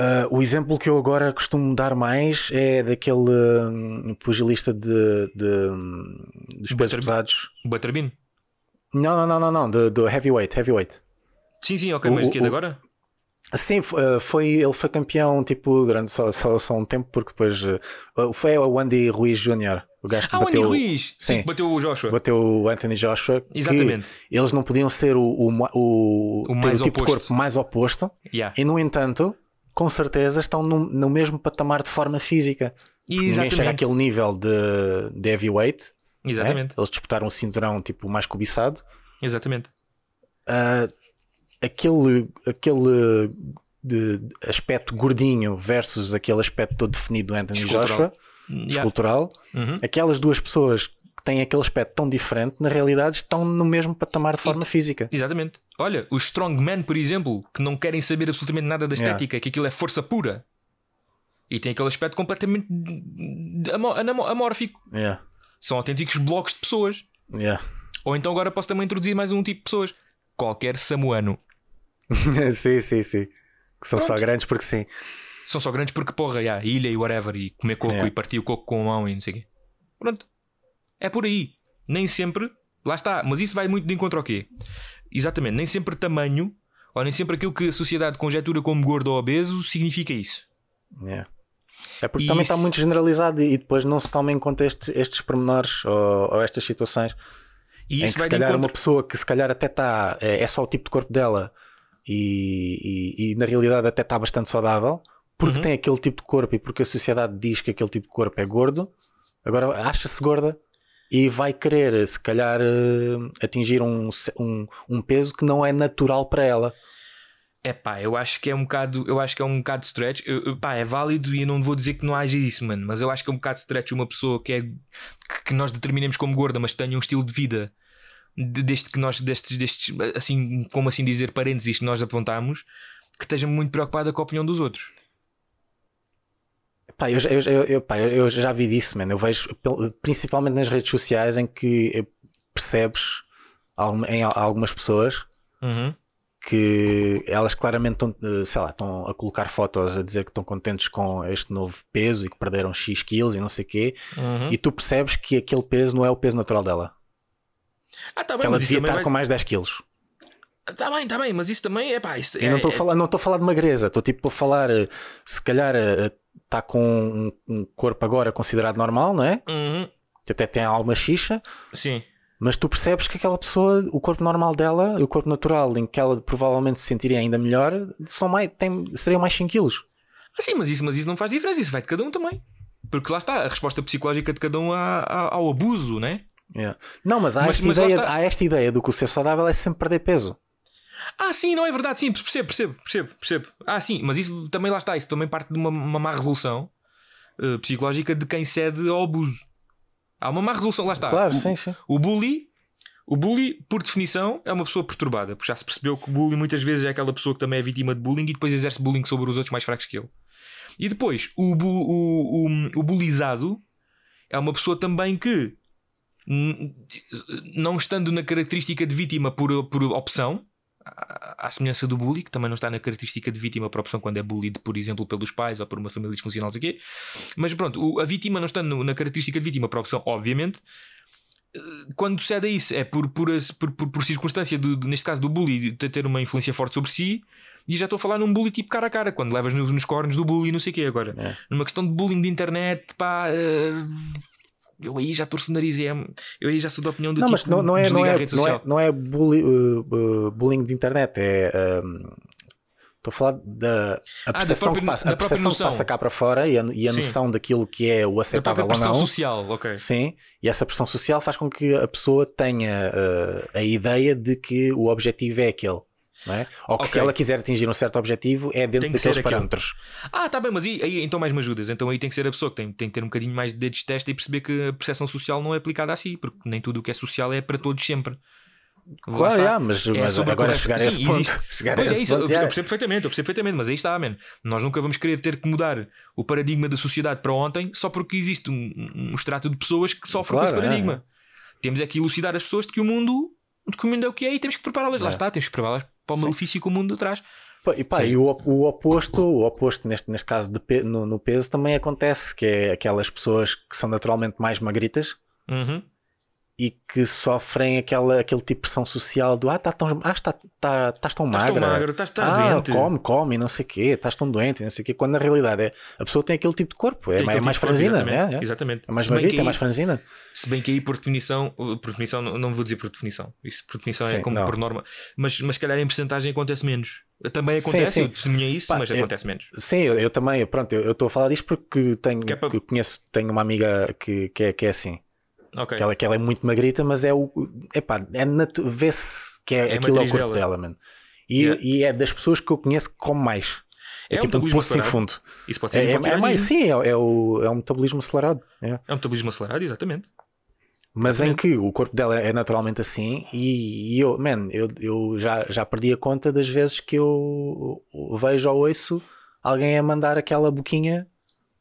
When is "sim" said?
11.62-11.78, 11.78-11.92, 13.54-13.78, 21.18-21.36, 21.40-21.42, 72.54-72.80, 72.80-73.02, 73.04-73.26, 74.64-74.84, 171.74-172.00, 180.42-180.54, 191.32-191.54, 192.00-192.10, 193.80-194.00, 201.38-201.56, 201.56-201.74, 259.76-260.14, 280.98-281.06, 296.16-296.22, 324.18-324.22, 327.60-327.68, 327.92-328.00, 329.56-329.78, 346.42-346.64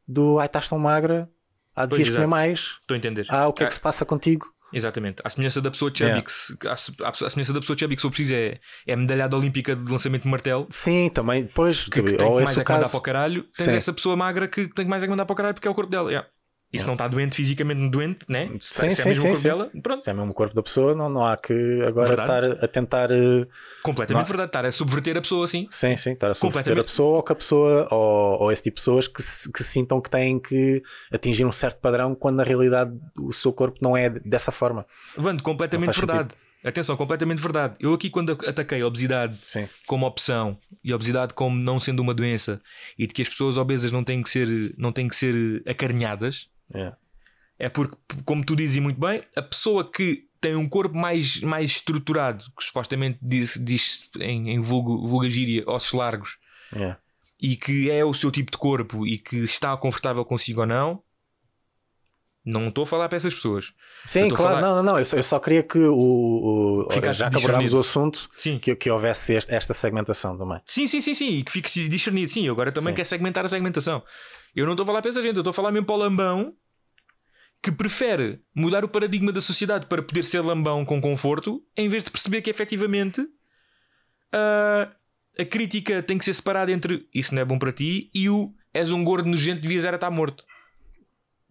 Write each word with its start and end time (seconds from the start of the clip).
do 0.06 0.38
ai 0.38 0.48
estás 0.48 0.68
tão 0.68 0.78
magra, 0.78 1.30
ah, 1.76 1.88
Pois, 1.88 1.99
devias 1.99 2.15
comer 2.15 2.26
exato. 2.26 2.30
mais, 2.30 2.59
Estou 2.82 2.95
a 2.95 2.97
entender. 2.97 3.26
ah, 3.30 3.47
o 3.47 3.53
que 3.53 3.63
é 3.63 3.65
Ah, 3.65 3.67
que 3.67 3.74
se 3.74 3.80
passa 3.80 4.05
contigo? 4.05 4.47
Exatamente. 4.74 5.22
À 5.26 5.30
semelhança 5.30 5.59
da 5.61 5.69
pessoa 5.69 5.91
chubby, 5.93 6.05
Yeah. 6.05 6.26
que 6.59 6.67
à, 6.67 6.78
se- 6.78 6.95
à 7.03 7.30
semelhança 7.30 7.51
da 7.51 7.59
pessoa 7.59 7.78
chubby 7.78 7.95
que 7.95 8.01
se 8.01 8.07
eu 8.07 8.11
preciso 8.11 8.34
é, 8.34 8.57
é 8.88 8.93
a 8.93 8.97
medalhada 8.97 9.36
olímpica 9.36 9.76
de 9.76 9.91
lançamento 9.91 10.24
de 10.24 10.30
martelo. 10.30 10.65
Sim, 10.69 11.09
também, 11.13 11.43
depois, 11.43 11.84
Que, 11.84 12.01
que 12.01 12.13
tem 12.13 12.17
que 12.17 12.24
mais 12.43 12.57
é 12.57 12.63
que 12.63 12.72
mandar 12.72 12.88
para 12.88 12.97
o 12.97 13.01
caralho. 13.01 13.43
Tens 13.55 13.69
Sim. 13.69 13.76
essa 13.76 13.91
pessoa 13.91 14.15
magra 14.15 14.47
que 14.47 14.69
tem 14.69 14.86
que 14.86 14.89
mais 14.89 15.03
é 15.03 15.05
que 15.07 15.09
mandar 15.09 15.26
para 15.26 15.34
o 15.34 15.36
caralho 15.36 15.53
porque 15.53 15.67
é 15.67 15.72
o 15.72 15.74
corpo 15.74 15.91
dela. 15.91 16.09
yeah. 16.09 16.26
E 16.74 16.80
se 16.80 16.84
Yeah. 16.86 16.88
não 16.88 16.93
está 16.93 17.07
doente, 17.07 17.36
fisicamente 17.36 17.89
doente, 17.89 18.19
né? 18.30 18.49
Se, 18.61 18.76
Sim, 18.76 18.80
se 18.80 18.86
é 18.86 18.91
sim, 18.91 19.09
mesmo 19.09 19.22
sim, 19.24 19.28
o 19.28 19.32
corpo 19.32 19.43
dela, 19.43 19.72
pronto. 19.84 20.03
Se 20.03 20.09
é 20.09 20.13
mesmo 20.13 20.32
o 20.32 20.34
corpo 20.34 20.55
da 20.55 20.63
pessoa, 20.63 20.95
não, 20.95 21.09
não 21.09 21.26
há 21.28 21.36
que 21.36 21.53
agora 21.86 22.07
Verdade. 22.07 22.47
estar 22.47 22.63
a 22.63 22.67
tentar. 22.67 23.11
eh, 23.11 23.45
Completamente 23.84 24.24
Não. 24.24 24.28
verdade. 24.30 24.49
Estar 24.49 24.65
a 24.65 24.72
subverter 24.72 25.17
a 25.17 25.22
pessoa 25.22 25.43
assim. 25.43 25.67
Sim, 25.69 25.97
sim, 25.97 26.11
estar 26.13 26.32
a 26.32 26.34
subverter 26.34 26.80
a 26.80 26.84
pessoa 26.84 27.17
ou 27.17 27.24
que 27.24 27.32
a 27.34 27.36
pessoa, 27.36 27.88
ou, 27.91 28.43
ou 28.43 28.51
esse 28.53 28.63
tipo 28.63 28.76
de 28.76 28.82
pessoas 28.82 29.07
que, 29.07 29.22
se- 29.22 29.51
que 29.51 29.63
sintam 29.63 29.99
que 29.99 30.09
têm 30.09 30.39
que 30.39 30.82
atingir 31.11 31.43
um 31.45 31.51
certo 31.51 31.80
padrão 31.82 32.15
quando 32.15 32.38
na 32.38 32.43
realidade 32.43 32.91
o 33.19 33.34
seu 33.34 33.51
corpo 33.51 33.78
não 33.82 33.97
é 33.97 34.09
dessa 34.09 34.51
forma. 34.51 34.86
Vando, 35.17 35.43
completamente 35.43 35.97
verdade. 35.97 36.34
Atenção, 36.63 36.95
completamente 36.95 37.41
verdade. 37.41 37.74
Eu 37.80 37.91
aqui, 37.91 38.07
quando 38.07 38.32
ataquei 38.47 38.82
a 38.82 38.86
obesidade 38.88 39.36
Sim. 39.43 39.67
como 39.88 40.05
opção 40.05 40.55
e 40.84 40.91
a 40.91 40.95
obesidade 40.95 41.34
como 41.34 41.57
não 41.57 41.80
sendo 41.80 42.01
uma 42.01 42.13
doença 42.13 42.61
e 42.99 43.07
de 43.07 43.13
que 43.15 43.24
as 43.24 43.28
pessoas 43.30 43.57
obesas 43.57 43.91
não 43.91 44.03
têm 44.03 44.22
que 44.22 44.30
ser, 44.30 44.47
não 44.78 44.91
têm 44.91 45.07
que 45.07 45.15
ser 45.15 45.63
acarinhadas, 45.67 46.47
É. 46.74 46.93
é 47.59 47.69
porque, 47.69 47.95
como 48.26 48.43
tu 48.45 48.55
dizes 48.55 48.78
muito 48.82 48.99
bem, 48.99 49.24
a 49.36 49.41
pessoa 49.41 49.89
que 49.89 50.26
tem 50.39 50.55
um 50.55 50.67
corpo 50.67 50.95
mais, 50.97 51.39
mais 51.41 51.72
estruturado, 51.72 52.43
que 52.57 52.63
supostamente 52.63 53.19
diz, 53.22 53.57
diz 53.63 54.09
em, 54.19 54.49
em 54.51 54.59
vulgo, 54.59 55.07
vulga 55.07 55.30
gíria, 55.30 55.63
ossos 55.67 55.91
largos, 55.93 56.38
É. 56.76 56.95
e 57.41 57.55
que 57.55 57.91
é 57.91 58.03
o 58.03 58.13
seu 58.13 58.32
tipo 58.32 58.51
de 58.51 58.57
corpo 58.57 59.05
e 59.05 59.19
que 59.19 59.38
está 59.38 59.76
confortável 59.78 60.26
consigo 60.26 60.61
ou 60.61 60.65
não, 60.67 61.03
não 62.43 62.69
estou 62.69 62.86
a 62.86 62.88
falar 62.88 63.07
para 63.07 63.17
essas 63.17 63.36
pessoas. 63.36 63.72
Sim, 64.03 64.30
claro, 64.30 64.55
falar- 64.55 64.61
não, 64.61 64.76
não, 64.78 64.84
não. 64.84 64.97
Eu 64.97 65.05
só, 65.05 65.15
eu 65.15 65.22
só 65.22 65.39
queria 65.39 65.61
que 65.61 65.78
o, 65.78 65.93
o- 65.95 66.88
ora, 66.91 67.13
já 67.13 67.30
que 67.30 67.38
abordámos 67.38 67.72
o 67.76 67.78
assunto, 67.78 68.28
Sim. 68.36 68.57
que, 68.57 68.76
que 68.76 68.89
houvesse 68.89 69.34
este- 69.36 69.53
esta 69.53 69.76
segmentação 69.76 70.36
também. 70.36 70.59
Sim, 70.65 70.88
sim, 70.88 71.01
sim, 71.01 71.13
sim, 71.13 71.30
e 71.36 71.43
que 71.43 71.51
fique 71.51 71.69
discernido. 71.88 72.32
Sim, 72.32 72.47
eu 72.47 72.53
agora 72.53 72.72
também 72.72 72.93
Sim. 72.93 72.95
quero 72.95 73.07
segmentar 73.07 73.45
a 73.45 73.47
segmentação. 73.47 74.03
Eu 74.55 74.65
não 74.65 74.74
estou 74.74 74.84
a 74.86 74.88
falar 74.88 75.03
para 75.03 75.11
essa 75.11 75.22
gente, 75.22 75.36
eu 75.36 75.41
estou 75.41 75.51
a 75.51 75.53
falar 75.53 75.72
mesmo 75.72 75.86
para 75.86 75.93
o 75.93 75.97
lambão 75.99 76.55
que 77.62 77.72
prefere 77.72 78.41
mudar 78.55 78.84
o 78.84 78.89
paradigma 78.89 79.32
da 79.32 79.41
sociedade 79.41 79.86
para 79.86 80.01
poder 80.01 80.24
ser 80.24 80.41
lambão 80.41 80.84
com 80.84 80.99
conforto, 80.99 81.64
em 81.78 81.88
vez 81.88 82.03
de 82.03 82.09
perceber 82.09 82.41
que 82.41 82.49
efetivamente 82.49 83.28
ah, 84.32 84.89
a 85.38 85.45
crítica 85.45 86.01
tem 86.01 86.18
que 86.18 86.26
ser 86.26 86.34
separada 86.34 86.72
entre 86.72 87.07
isso 87.14 87.36
não 87.36 87.41
é 87.41 87.45
bom 87.45 87.59
para 87.59 87.72
ti 87.72 88.09
e 88.14 88.30
o 88.30 88.53
és 88.74 88.91
um 88.91 89.03
gordo 89.03 89.30
nojento, 89.30 89.62
devias 89.62 89.86
era 89.86 89.95
estar 89.95 90.09
morto. 90.09 90.43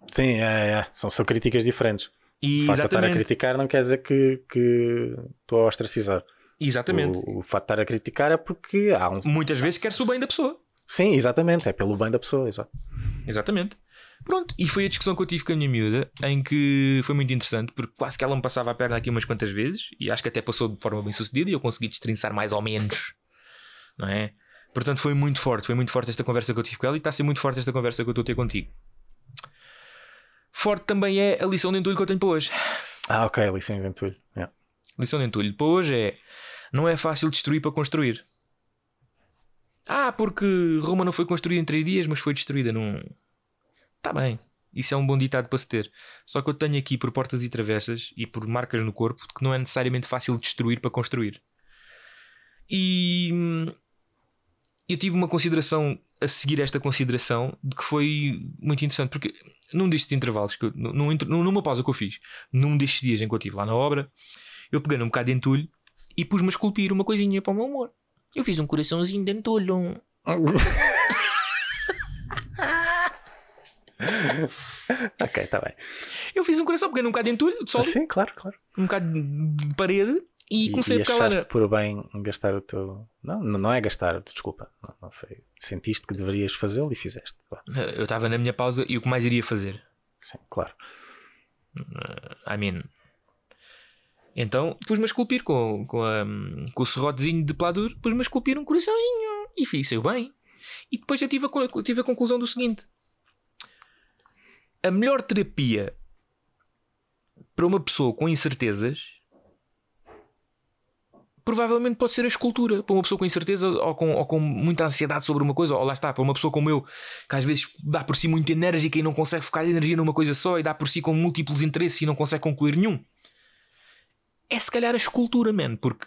Sim, 0.08 0.40
é, 0.40 0.80
é. 0.80 0.86
São, 0.92 1.10
são 1.10 1.24
críticas 1.24 1.62
diferentes. 1.62 2.10
E 2.42 2.62
O 2.62 2.66
facto 2.66 2.80
de 2.80 2.86
estar 2.86 3.04
a 3.04 3.10
criticar 3.10 3.58
não 3.58 3.66
quer 3.66 3.80
dizer 3.80 3.98
que, 3.98 4.42
que 4.50 5.14
estou 5.42 5.60
a 5.60 5.66
ostracizar. 5.66 6.24
Exatamente. 6.58 7.18
O, 7.18 7.38
o 7.38 7.42
facto 7.42 7.66
de 7.66 7.72
estar 7.72 7.80
a 7.80 7.84
criticar 7.84 8.32
é 8.32 8.36
porque 8.36 8.94
há 8.98 9.10
um. 9.10 9.20
Muitas 9.26 9.60
vezes 9.60 9.78
quer-se 9.78 10.02
o 10.02 10.06
bem 10.06 10.18
da 10.18 10.26
pessoa. 10.26 10.58
Sim, 10.86 11.14
exatamente. 11.14 11.68
É 11.68 11.72
pelo 11.72 11.96
bem 11.96 12.10
da 12.10 12.18
pessoa. 12.18 12.48
Exato. 12.48 12.70
Exatamente. 13.26 13.76
Pronto, 14.24 14.54
e 14.58 14.68
foi 14.68 14.84
a 14.84 14.88
discussão 14.88 15.16
que 15.16 15.22
eu 15.22 15.26
tive 15.26 15.44
com 15.44 15.52
a 15.52 15.56
minha 15.56 15.68
miúda, 15.68 16.10
em 16.22 16.42
que 16.42 17.00
foi 17.04 17.14
muito 17.14 17.32
interessante, 17.32 17.72
porque 17.72 17.92
quase 17.96 18.18
que 18.18 18.24
ela 18.24 18.36
me 18.36 18.42
passava 18.42 18.70
a 18.70 18.74
perna 18.74 18.96
aqui 18.96 19.10
umas 19.10 19.24
quantas 19.24 19.50
vezes, 19.50 19.90
e 19.98 20.10
acho 20.10 20.22
que 20.22 20.28
até 20.28 20.42
passou 20.42 20.68
de 20.68 20.80
forma 20.80 21.02
bem 21.02 21.12
sucedida, 21.12 21.50
e 21.50 21.52
eu 21.52 21.60
consegui 21.60 21.88
destrinçar 21.88 22.32
mais 22.32 22.52
ou 22.52 22.60
menos, 22.60 23.14
não 23.98 24.08
é? 24.08 24.32
Portanto, 24.74 24.98
foi 24.98 25.14
muito 25.14 25.40
forte, 25.40 25.66
foi 25.66 25.74
muito 25.74 25.90
forte 25.90 26.10
esta 26.10 26.22
conversa 26.22 26.52
que 26.52 26.60
eu 26.60 26.62
tive 26.62 26.76
com 26.76 26.86
ela, 26.86 26.96
e 26.96 26.98
está 26.98 27.10
a 27.10 27.12
ser 27.12 27.22
muito 27.22 27.40
forte 27.40 27.58
esta 27.58 27.72
conversa 27.72 28.04
que 28.04 28.08
eu 28.08 28.12
estou 28.12 28.22
a 28.22 28.26
ter 28.26 28.34
contigo. 28.34 28.70
Forte 30.52 30.84
também 30.84 31.18
é 31.20 31.42
a 31.42 31.46
lição 31.46 31.72
de 31.72 31.78
entulho 31.78 31.96
que 31.96 32.02
eu 32.02 32.06
tenho 32.06 32.18
para 32.18 32.28
hoje. 32.28 32.50
Ah, 33.08 33.26
ok. 33.26 33.50
Lições 33.50 33.80
de 33.80 33.88
entulho. 33.88 34.16
É. 34.36 34.48
Lição 34.98 35.18
de 35.18 35.26
entulho 35.26 35.54
para 35.54 35.66
hoje 35.66 35.94
é: 35.94 36.18
não 36.72 36.88
é 36.88 36.96
fácil 36.96 37.30
destruir 37.30 37.60
para 37.60 37.72
construir. 37.72 38.24
Ah, 39.86 40.12
porque 40.12 40.78
Roma 40.82 41.04
não 41.04 41.12
foi 41.12 41.24
construída 41.24 41.60
em 41.60 41.64
três 41.64 41.84
dias, 41.84 42.06
mas 42.06 42.18
foi 42.20 42.34
destruída 42.34 42.72
num. 42.72 43.00
Está 44.00 44.12
bem. 44.12 44.38
Isso 44.72 44.94
é 44.94 44.96
um 44.96 45.06
bom 45.06 45.18
ditado 45.18 45.48
para 45.48 45.58
se 45.58 45.66
ter. 45.68 45.90
Só 46.24 46.40
que 46.40 46.48
eu 46.48 46.54
tenho 46.54 46.78
aqui 46.78 46.96
por 46.96 47.10
portas 47.10 47.42
e 47.42 47.48
travessas 47.50 48.12
e 48.16 48.26
por 48.26 48.46
marcas 48.46 48.82
no 48.82 48.92
corpo 48.92 49.22
que 49.36 49.42
não 49.44 49.52
é 49.52 49.58
necessariamente 49.58 50.06
fácil 50.06 50.38
destruir 50.38 50.80
para 50.80 50.90
construir. 50.90 51.42
E 52.68 53.30
hum, 53.32 53.66
eu 54.88 54.96
tive 54.96 55.14
uma 55.16 55.26
consideração 55.28 55.98
a 56.20 56.28
seguir 56.28 56.60
esta 56.60 56.78
consideração 56.78 57.56
de 57.62 57.74
que 57.74 57.82
foi 57.82 58.40
muito 58.60 58.84
interessante, 58.84 59.10
porque 59.10 59.34
num 59.72 59.88
destes 59.88 60.12
intervalos, 60.12 60.54
que 60.54 60.66
eu, 60.66 60.72
num, 60.74 61.12
num- 61.26 61.42
numa 61.44 61.62
pausa 61.62 61.82
que 61.82 61.90
eu 61.90 61.94
fiz, 61.94 62.20
num 62.52 62.76
destes 62.76 63.00
dias 63.00 63.20
em 63.20 63.26
que 63.28 63.34
eu 63.34 63.38
estive 63.38 63.56
lá 63.56 63.66
na 63.66 63.74
obra, 63.74 64.10
eu 64.70 64.80
peguei 64.80 64.98
num 64.98 65.06
bocado 65.06 65.26
de 65.26 65.32
entulho 65.32 65.68
e 66.16 66.24
pus-me 66.24 66.48
a 66.48 66.50
esculpir 66.50 66.92
uma 66.92 67.04
coisinha 67.04 67.42
para 67.42 67.50
o 67.50 67.54
meu 67.54 67.64
amor. 67.64 67.92
Eu 68.36 68.44
fiz 68.44 68.58
um 68.58 68.66
coraçãozinho 68.66 69.24
de 69.24 69.32
entulho. 69.32 69.76
um- 70.28 70.44
ok, 75.20 75.44
está 75.44 75.60
bem. 75.60 75.74
Eu 76.34 76.44
fiz 76.44 76.58
um 76.58 76.64
coração, 76.64 76.88
peguei 76.88 77.02
num 77.02 77.10
bocado 77.10 77.24
de 77.26 77.30
entulho, 77.34 77.64
de 77.64 77.70
sólido, 77.70 77.92
Sim, 77.92 78.06
claro, 78.06 78.32
claro. 78.34 78.56
um 78.78 78.82
bocado 78.84 79.06
de 79.12 79.74
parede 79.74 80.22
e, 80.50 80.70
comecei 80.70 80.96
a 81.00 81.04
pegar 81.04 81.16
lá. 81.16 81.28
na- 81.28 81.44
por 81.44 81.68
bem 81.68 82.02
gastar 82.22 82.54
o 82.54 82.60
teu. 82.60 83.08
Não, 83.22 83.40
não 83.42 83.72
é 83.72 83.80
gastar, 83.80 84.20
desculpa. 84.20 84.70
Não, 84.82 84.94
não 85.02 85.10
foi. 85.10 85.38
Sentiste 85.60 86.06
que 86.06 86.14
deverias 86.14 86.54
fazê-lo 86.54 86.92
e 86.92 86.96
fizeste. 86.96 87.38
Eu 87.96 88.02
estava 88.04 88.28
na 88.28 88.36
minha 88.38 88.52
pausa 88.52 88.84
e 88.88 88.96
o 88.98 89.00
que 89.00 89.08
mais 89.08 89.24
iria 89.24 89.42
fazer? 89.42 89.80
Sim, 90.18 90.38
claro. 90.48 90.72
I 92.48 92.56
mean. 92.58 92.82
Então 94.34 94.76
pus-me 94.86 95.04
a 95.04 95.06
esculpir 95.06 95.42
com, 95.42 95.84
com, 95.86 96.02
a, 96.02 96.24
com 96.74 96.82
o 96.82 96.86
serrotezinho 96.86 97.44
de 97.44 97.52
peladura, 97.54 97.94
pus-me 98.00 98.18
a 98.20 98.22
esculpir 98.22 98.58
um 98.58 98.64
coraçãozinho 98.64 99.48
e 99.56 99.66
fiz, 99.66 99.88
saiu 99.88 100.02
bem. 100.02 100.32
E 100.90 100.98
depois 100.98 101.20
eu 101.20 101.28
tive 101.28 101.46
a, 101.46 101.82
tive 101.82 102.00
a 102.00 102.04
conclusão 102.04 102.38
do 102.38 102.46
seguinte: 102.46 102.84
a 104.82 104.90
melhor 104.90 105.22
terapia 105.22 105.94
para 107.54 107.66
uma 107.66 107.80
pessoa 107.80 108.14
com 108.14 108.28
incertezas 108.28 109.20
provavelmente 111.44 111.96
pode 111.96 112.12
ser 112.12 112.24
a 112.24 112.28
escultura. 112.28 112.82
Para 112.82 112.94
uma 112.94 113.02
pessoa 113.02 113.18
com 113.18 113.24
incerteza 113.24 113.68
ou 113.68 113.94
com, 113.94 114.12
ou 114.12 114.26
com 114.26 114.38
muita 114.38 114.84
ansiedade 114.84 115.24
sobre 115.24 115.42
uma 115.42 115.54
coisa, 115.54 115.74
ou 115.74 115.84
lá 115.84 115.92
está, 115.92 116.12
para 116.12 116.22
uma 116.22 116.32
pessoa 116.32 116.52
como 116.52 116.70
eu, 116.70 116.84
que 117.28 117.36
às 117.36 117.44
vezes 117.44 117.68
dá 117.82 118.04
por 118.04 118.16
si 118.16 118.28
muito 118.28 118.50
enérgica 118.50 118.98
e 118.98 119.02
não 119.02 119.12
consegue 119.12 119.44
focar 119.44 119.64
a 119.64 119.68
energia 119.68 119.96
numa 119.96 120.12
coisa 120.12 120.32
só 120.32 120.58
e 120.58 120.62
dá 120.62 120.72
por 120.72 120.88
si 120.88 121.00
com 121.00 121.12
múltiplos 121.12 121.62
interesses 121.62 122.00
e 122.02 122.06
não 122.06 122.14
consegue 122.14 122.42
concluir 122.42 122.76
nenhum. 122.76 123.02
É 124.48 124.58
se 124.58 124.70
calhar 124.70 124.94
a 124.94 124.96
escultura, 124.96 125.52
man, 125.52 125.76
porque 125.76 126.06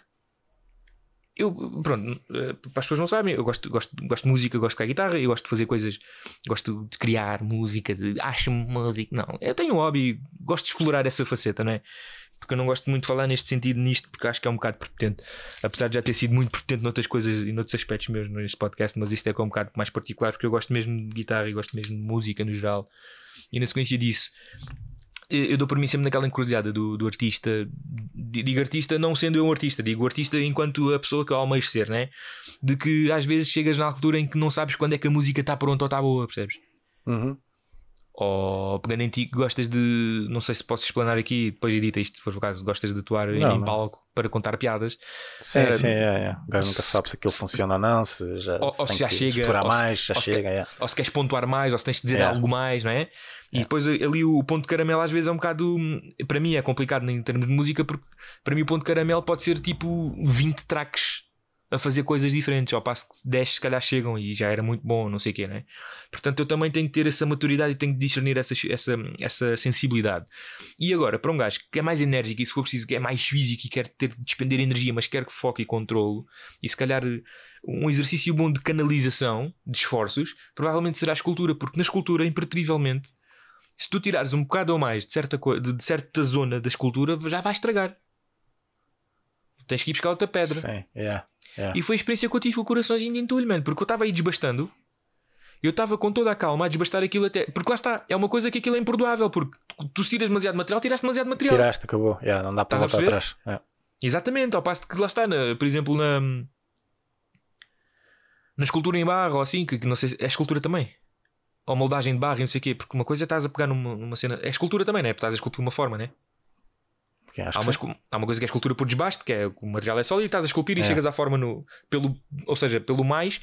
eu, 1.36 1.52
pronto, 1.82 2.20
eh, 2.32 2.52
para 2.52 2.80
as 2.80 2.84
pessoas 2.86 3.00
não 3.00 3.06
sabem, 3.06 3.34
eu 3.34 3.42
gosto, 3.42 3.68
gosto, 3.68 3.90
gosto 4.06 4.24
de 4.24 4.30
música, 4.30 4.58
gosto 4.58 4.74
de 4.74 4.76
tocar 4.76 4.86
guitarra, 4.86 5.18
eu 5.18 5.30
gosto 5.30 5.44
de 5.44 5.50
fazer 5.50 5.66
coisas, 5.66 5.98
gosto 6.46 6.86
de 6.88 6.96
criar 6.96 7.42
música, 7.42 7.94
de 7.94 8.20
acho-me 8.20 8.64
música. 8.66 9.16
Não, 9.16 9.38
eu 9.40 9.54
tenho 9.54 9.74
um 9.74 9.78
hobby, 9.78 10.20
gosto 10.40 10.66
de 10.66 10.70
explorar 10.72 11.04
essa 11.06 11.24
faceta, 11.24 11.64
não 11.64 11.72
é? 11.72 11.82
Porque 12.38 12.54
eu 12.54 12.58
não 12.58 12.66
gosto 12.66 12.88
muito 12.90 13.02
de 13.02 13.06
falar 13.08 13.26
neste 13.26 13.48
sentido, 13.48 13.80
nisto, 13.80 14.08
porque 14.10 14.28
acho 14.28 14.40
que 14.40 14.46
é 14.46 14.50
um 14.50 14.54
bocado 14.54 14.78
prepotente. 14.78 15.24
Apesar 15.62 15.88
de 15.88 15.94
já 15.94 16.02
ter 16.02 16.14
sido 16.14 16.34
muito 16.34 16.50
prepotente 16.50 16.82
noutras 16.82 17.06
coisas 17.06 17.40
e 17.40 17.52
noutros 17.52 17.74
aspectos 17.74 18.08
mesmo 18.08 18.38
neste 18.38 18.56
podcast, 18.56 18.98
mas 18.98 19.10
isto 19.10 19.26
é 19.26 19.30
é 19.30 19.42
um 19.42 19.48
bocado 19.48 19.70
mais 19.76 19.90
particular, 19.90 20.32
porque 20.32 20.46
eu 20.46 20.50
gosto 20.50 20.72
mesmo 20.72 20.96
de 21.08 21.14
guitarra 21.14 21.48
e 21.48 21.52
gosto 21.52 21.74
mesmo 21.74 21.96
de 21.96 22.02
música 22.02 22.44
no 22.44 22.52
geral. 22.52 22.88
E 23.50 23.58
na 23.58 23.66
sequência 23.66 23.98
disso, 23.98 24.30
eu 25.30 25.56
dou 25.56 25.66
por 25.66 25.78
mim 25.78 25.86
sempre 25.86 26.04
naquela 26.04 26.26
encruzilhada 26.26 26.72
do, 26.72 26.96
do 26.96 27.06
artista. 27.06 27.68
Digo 28.14 28.60
artista 28.60 28.98
não 28.98 29.14
sendo 29.14 29.38
eu 29.38 29.46
um 29.46 29.50
artista, 29.50 29.82
digo 29.82 30.04
artista 30.04 30.38
enquanto 30.38 30.92
a 30.92 30.98
pessoa 30.98 31.24
que 31.24 31.32
eu 31.32 31.36
almejo 31.36 31.68
ser, 31.68 31.88
né? 31.88 32.08
De 32.62 32.76
que 32.76 33.10
às 33.10 33.24
vezes 33.24 33.48
chegas 33.48 33.78
na 33.78 33.86
altura 33.86 34.18
em 34.18 34.26
que 34.26 34.38
não 34.38 34.50
sabes 34.50 34.76
quando 34.76 34.94
é 34.94 34.98
que 34.98 35.06
a 35.06 35.10
música 35.10 35.40
está 35.40 35.56
pronta 35.56 35.84
ou 35.84 35.86
está 35.86 36.00
boa, 36.00 36.26
percebes? 36.26 36.56
Uhum. 37.06 37.36
Ou 38.16 38.78
pegando 38.78 39.00
em 39.02 39.08
ti 39.08 39.26
que 39.26 39.32
gostas 39.36 39.66
de. 39.66 40.26
Não 40.30 40.40
sei 40.40 40.54
se 40.54 40.62
posso 40.62 40.84
explanar 40.84 41.18
aqui, 41.18 41.50
depois 41.50 41.74
edita 41.74 41.98
isto, 41.98 42.18
se 42.18 42.22
for 42.22 42.36
o 42.36 42.40
caso, 42.40 42.64
gostas 42.64 42.94
de 42.94 43.00
atuar 43.00 43.28
em- 43.34 43.40
Não, 43.40 43.56
em 43.56 43.58
não. 43.58 43.64
palco 43.64 44.04
para 44.14 44.28
contar 44.28 44.56
piadas. 44.56 44.96
Sim, 45.40 45.58
Eh, 45.58 45.72
sim, 45.72 45.86
é, 45.88 45.90
é. 46.28 46.36
O 46.46 46.50
gajo 46.50 46.68
nunca 46.68 46.82
se- 46.82 46.90
sabe 46.92 47.10
se 47.10 47.16
aquilo 47.16 47.32
funciona 47.32 47.74
ou 47.74 47.80
não, 47.80 48.04
se 48.04 48.38
já, 48.38 48.56
Ou- 48.60 48.70
se 48.70 48.80
ou 48.80 48.86
se 48.86 48.98
já 48.98 49.08
chega, 49.08 49.44
se- 49.44 49.52
mais, 49.66 49.98
já 49.98 50.14
ou 50.14 50.22
se 50.22 50.32
chega, 50.32 50.48
é. 50.48 50.66
ou 50.78 50.86
se 50.86 50.94
queres 50.94 51.08
pontuar 51.10 51.44
mais, 51.48 51.72
ou 51.72 51.78
se 51.80 51.84
tens 51.86 51.96
de 51.96 52.02
dizer 52.02 52.18
Yeah. 52.18 52.36
algo 52.36 52.48
mais, 52.48 52.84
não 52.84 52.92
é? 52.92 53.02
E 53.52 53.56
Yeah. 53.56 53.64
depois 53.64 53.88
ali 53.88 54.24
o 54.24 54.44
ponto 54.44 54.62
de 54.62 54.68
caramelo 54.68 55.00
às 55.00 55.10
vezes 55.10 55.26
é 55.26 55.32
um 55.32 55.36
bocado. 55.36 55.76
Para 56.28 56.38
mim 56.38 56.54
é 56.54 56.62
complicado 56.62 57.10
em 57.10 57.20
termos 57.20 57.48
de 57.48 57.52
música, 57.52 57.84
porque 57.84 58.04
para 58.44 58.54
mim 58.54 58.62
o 58.62 58.66
ponto 58.66 58.82
de 58.82 58.86
caramelo 58.86 59.24
pode 59.24 59.42
ser 59.42 59.58
tipo 59.58 60.14
20 60.24 60.64
tracks 60.66 61.23
a 61.74 61.78
fazer 61.78 62.02
coisas 62.02 62.30
diferentes, 62.32 62.72
ao 62.72 62.80
passo 62.80 63.08
que 63.08 63.16
10 63.24 63.54
se 63.54 63.60
calhar 63.60 63.80
chegam 63.80 64.18
e 64.18 64.34
já 64.34 64.50
era 64.50 64.62
muito 64.62 64.86
bom, 64.86 65.08
não 65.08 65.18
sei 65.18 65.32
o 65.32 65.34
quê, 65.34 65.46
não 65.46 65.56
é? 65.56 65.64
Portanto, 66.10 66.40
eu 66.40 66.46
também 66.46 66.70
tenho 66.70 66.86
que 66.86 66.92
ter 66.92 67.06
essa 67.06 67.26
maturidade 67.26 67.72
e 67.72 67.76
tenho 67.76 67.92
que 67.92 67.98
discernir 67.98 68.36
essa, 68.36 68.54
essa, 68.70 68.96
essa 69.20 69.56
sensibilidade. 69.56 70.26
E 70.78 70.92
agora, 70.94 71.18
para 71.18 71.32
um 71.32 71.36
gajo 71.36 71.58
que 71.70 71.78
é 71.78 71.82
mais 71.82 72.00
enérgico 72.00 72.42
e 72.42 72.46
se 72.46 72.52
for 72.52 72.62
preciso 72.62 72.86
que 72.86 72.94
é 72.94 73.00
mais 73.00 73.26
físico 73.26 73.66
e 73.66 73.68
quer 73.68 73.88
ter, 73.88 74.14
despender 74.18 74.60
energia, 74.60 74.92
mas 74.92 75.06
quer 75.06 75.24
que 75.24 75.32
foque 75.32 75.62
e 75.62 75.66
controlo, 75.66 76.26
e 76.62 76.68
se 76.68 76.76
calhar 76.76 77.02
um 77.66 77.88
exercício 77.88 78.32
bom 78.34 78.52
de 78.52 78.60
canalização 78.60 79.52
de 79.66 79.78
esforços, 79.78 80.34
provavelmente 80.54 80.98
será 80.98 81.12
a 81.12 81.14
escultura, 81.14 81.54
porque 81.54 81.78
na 81.78 81.82
escultura, 81.82 82.24
impertrivelmente, 82.24 83.08
se 83.76 83.88
tu 83.88 83.98
tirares 83.98 84.32
um 84.32 84.42
bocado 84.42 84.72
ou 84.72 84.78
mais 84.78 85.04
de 85.04 85.12
certa, 85.12 85.38
de 85.38 85.84
certa 85.84 86.22
zona 86.22 86.60
da 86.60 86.68
escultura, 86.68 87.18
já 87.28 87.40
vai 87.40 87.52
estragar. 87.52 87.96
Tens 89.66 89.82
que 89.82 89.90
ir 89.90 89.94
buscar 89.94 90.10
outra 90.10 90.26
pedra. 90.28 90.60
Sim, 90.60 90.84
é. 90.94 91.22
é. 91.58 91.72
E 91.74 91.82
foi 91.82 91.94
a 91.94 91.96
experiência 91.96 92.28
que 92.28 92.36
eu 92.36 92.40
tive 92.40 92.54
com 92.56 92.60
o 92.62 92.64
coraçãozinho 92.64 93.12
de 93.12 93.18
entulho, 93.18 93.46
mano, 93.48 93.62
porque 93.62 93.82
eu 93.82 93.84
estava 93.84 94.04
aí 94.04 94.12
desbastando. 94.12 94.70
Eu 95.62 95.70
estava 95.70 95.96
com 95.96 96.12
toda 96.12 96.30
a 96.30 96.34
calma 96.34 96.66
a 96.66 96.68
desbastar 96.68 97.02
aquilo 97.02 97.24
até. 97.24 97.46
Porque 97.46 97.70
lá 97.70 97.74
está, 97.74 98.04
é 98.08 98.14
uma 98.14 98.28
coisa 98.28 98.50
que 98.50 98.58
aquilo 98.58 98.76
é 98.76 98.78
imperdoável, 98.78 99.30
porque 99.30 99.56
tu 99.94 100.04
se 100.04 100.10
tiras 100.10 100.28
demasiado 100.28 100.56
material, 100.56 100.80
tiraste 100.80 101.02
demasiado 101.02 101.26
material. 101.28 101.56
Tiraste, 101.56 101.84
acabou. 101.86 102.18
É, 102.20 102.42
não 102.42 102.54
dá 102.54 102.64
para 102.66 102.78
voltar 102.80 102.98
atrás. 103.02 103.36
É. 103.46 103.60
Exatamente, 104.02 104.54
ao 104.54 104.62
passo 104.62 104.86
que 104.86 104.96
lá 104.98 105.06
está, 105.06 105.26
na- 105.26 105.54
por 105.58 105.66
exemplo, 105.66 105.96
na. 105.96 106.20
Na 108.56 108.64
escultura 108.64 108.98
em 108.98 109.04
barro 109.04 109.36
ou 109.36 109.40
assim, 109.42 109.64
que, 109.66 109.78
que 109.78 109.86
não 109.86 109.96
sei 109.96 110.10
se. 110.10 110.16
É 110.20 110.26
escultura 110.26 110.60
também. 110.60 110.88
Ou 111.66 111.74
moldagem 111.74 112.12
de 112.12 112.20
barro 112.20 112.38
e 112.38 112.40
não 112.40 112.46
sei 112.46 112.58
o 112.58 112.62
quê, 112.62 112.74
porque 112.74 112.94
uma 112.94 113.04
coisa 113.04 113.22
é 113.22 113.26
estás 113.26 113.44
a 113.44 113.48
pegar 113.48 113.66
numa, 113.66 113.96
numa 113.96 114.16
cena. 114.16 114.38
É 114.42 114.48
escultura 114.50 114.84
também, 114.84 115.02
né? 115.02 115.12
Porque 115.14 115.18
estás 115.20 115.34
a 115.34 115.36
esculpir 115.36 115.60
uma 115.60 115.70
forma, 115.70 115.96
né? 115.96 116.10
Porque 117.34 117.42
acho 117.42 117.58
Há 117.58 117.96
há 118.12 118.16
uma 118.16 118.26
coisa 118.26 118.40
que 118.40 118.44
é 118.44 118.46
escultura 118.46 118.76
por 118.76 118.86
desbaste, 118.86 119.24
que 119.24 119.32
é 119.32 119.48
o 119.48 119.66
material 119.66 119.98
é 119.98 120.04
sólido 120.04 120.26
estás 120.26 120.44
a 120.44 120.46
esculpir 120.46 120.78
e 120.78 120.82
É. 120.82 120.84
chegas 120.84 121.04
à 121.04 121.10
forma 121.10 121.36
no. 121.36 121.66
Pelo, 121.90 122.16
ou 122.46 122.54
seja, 122.54 122.80
pelo 122.80 123.02
mais. 123.02 123.40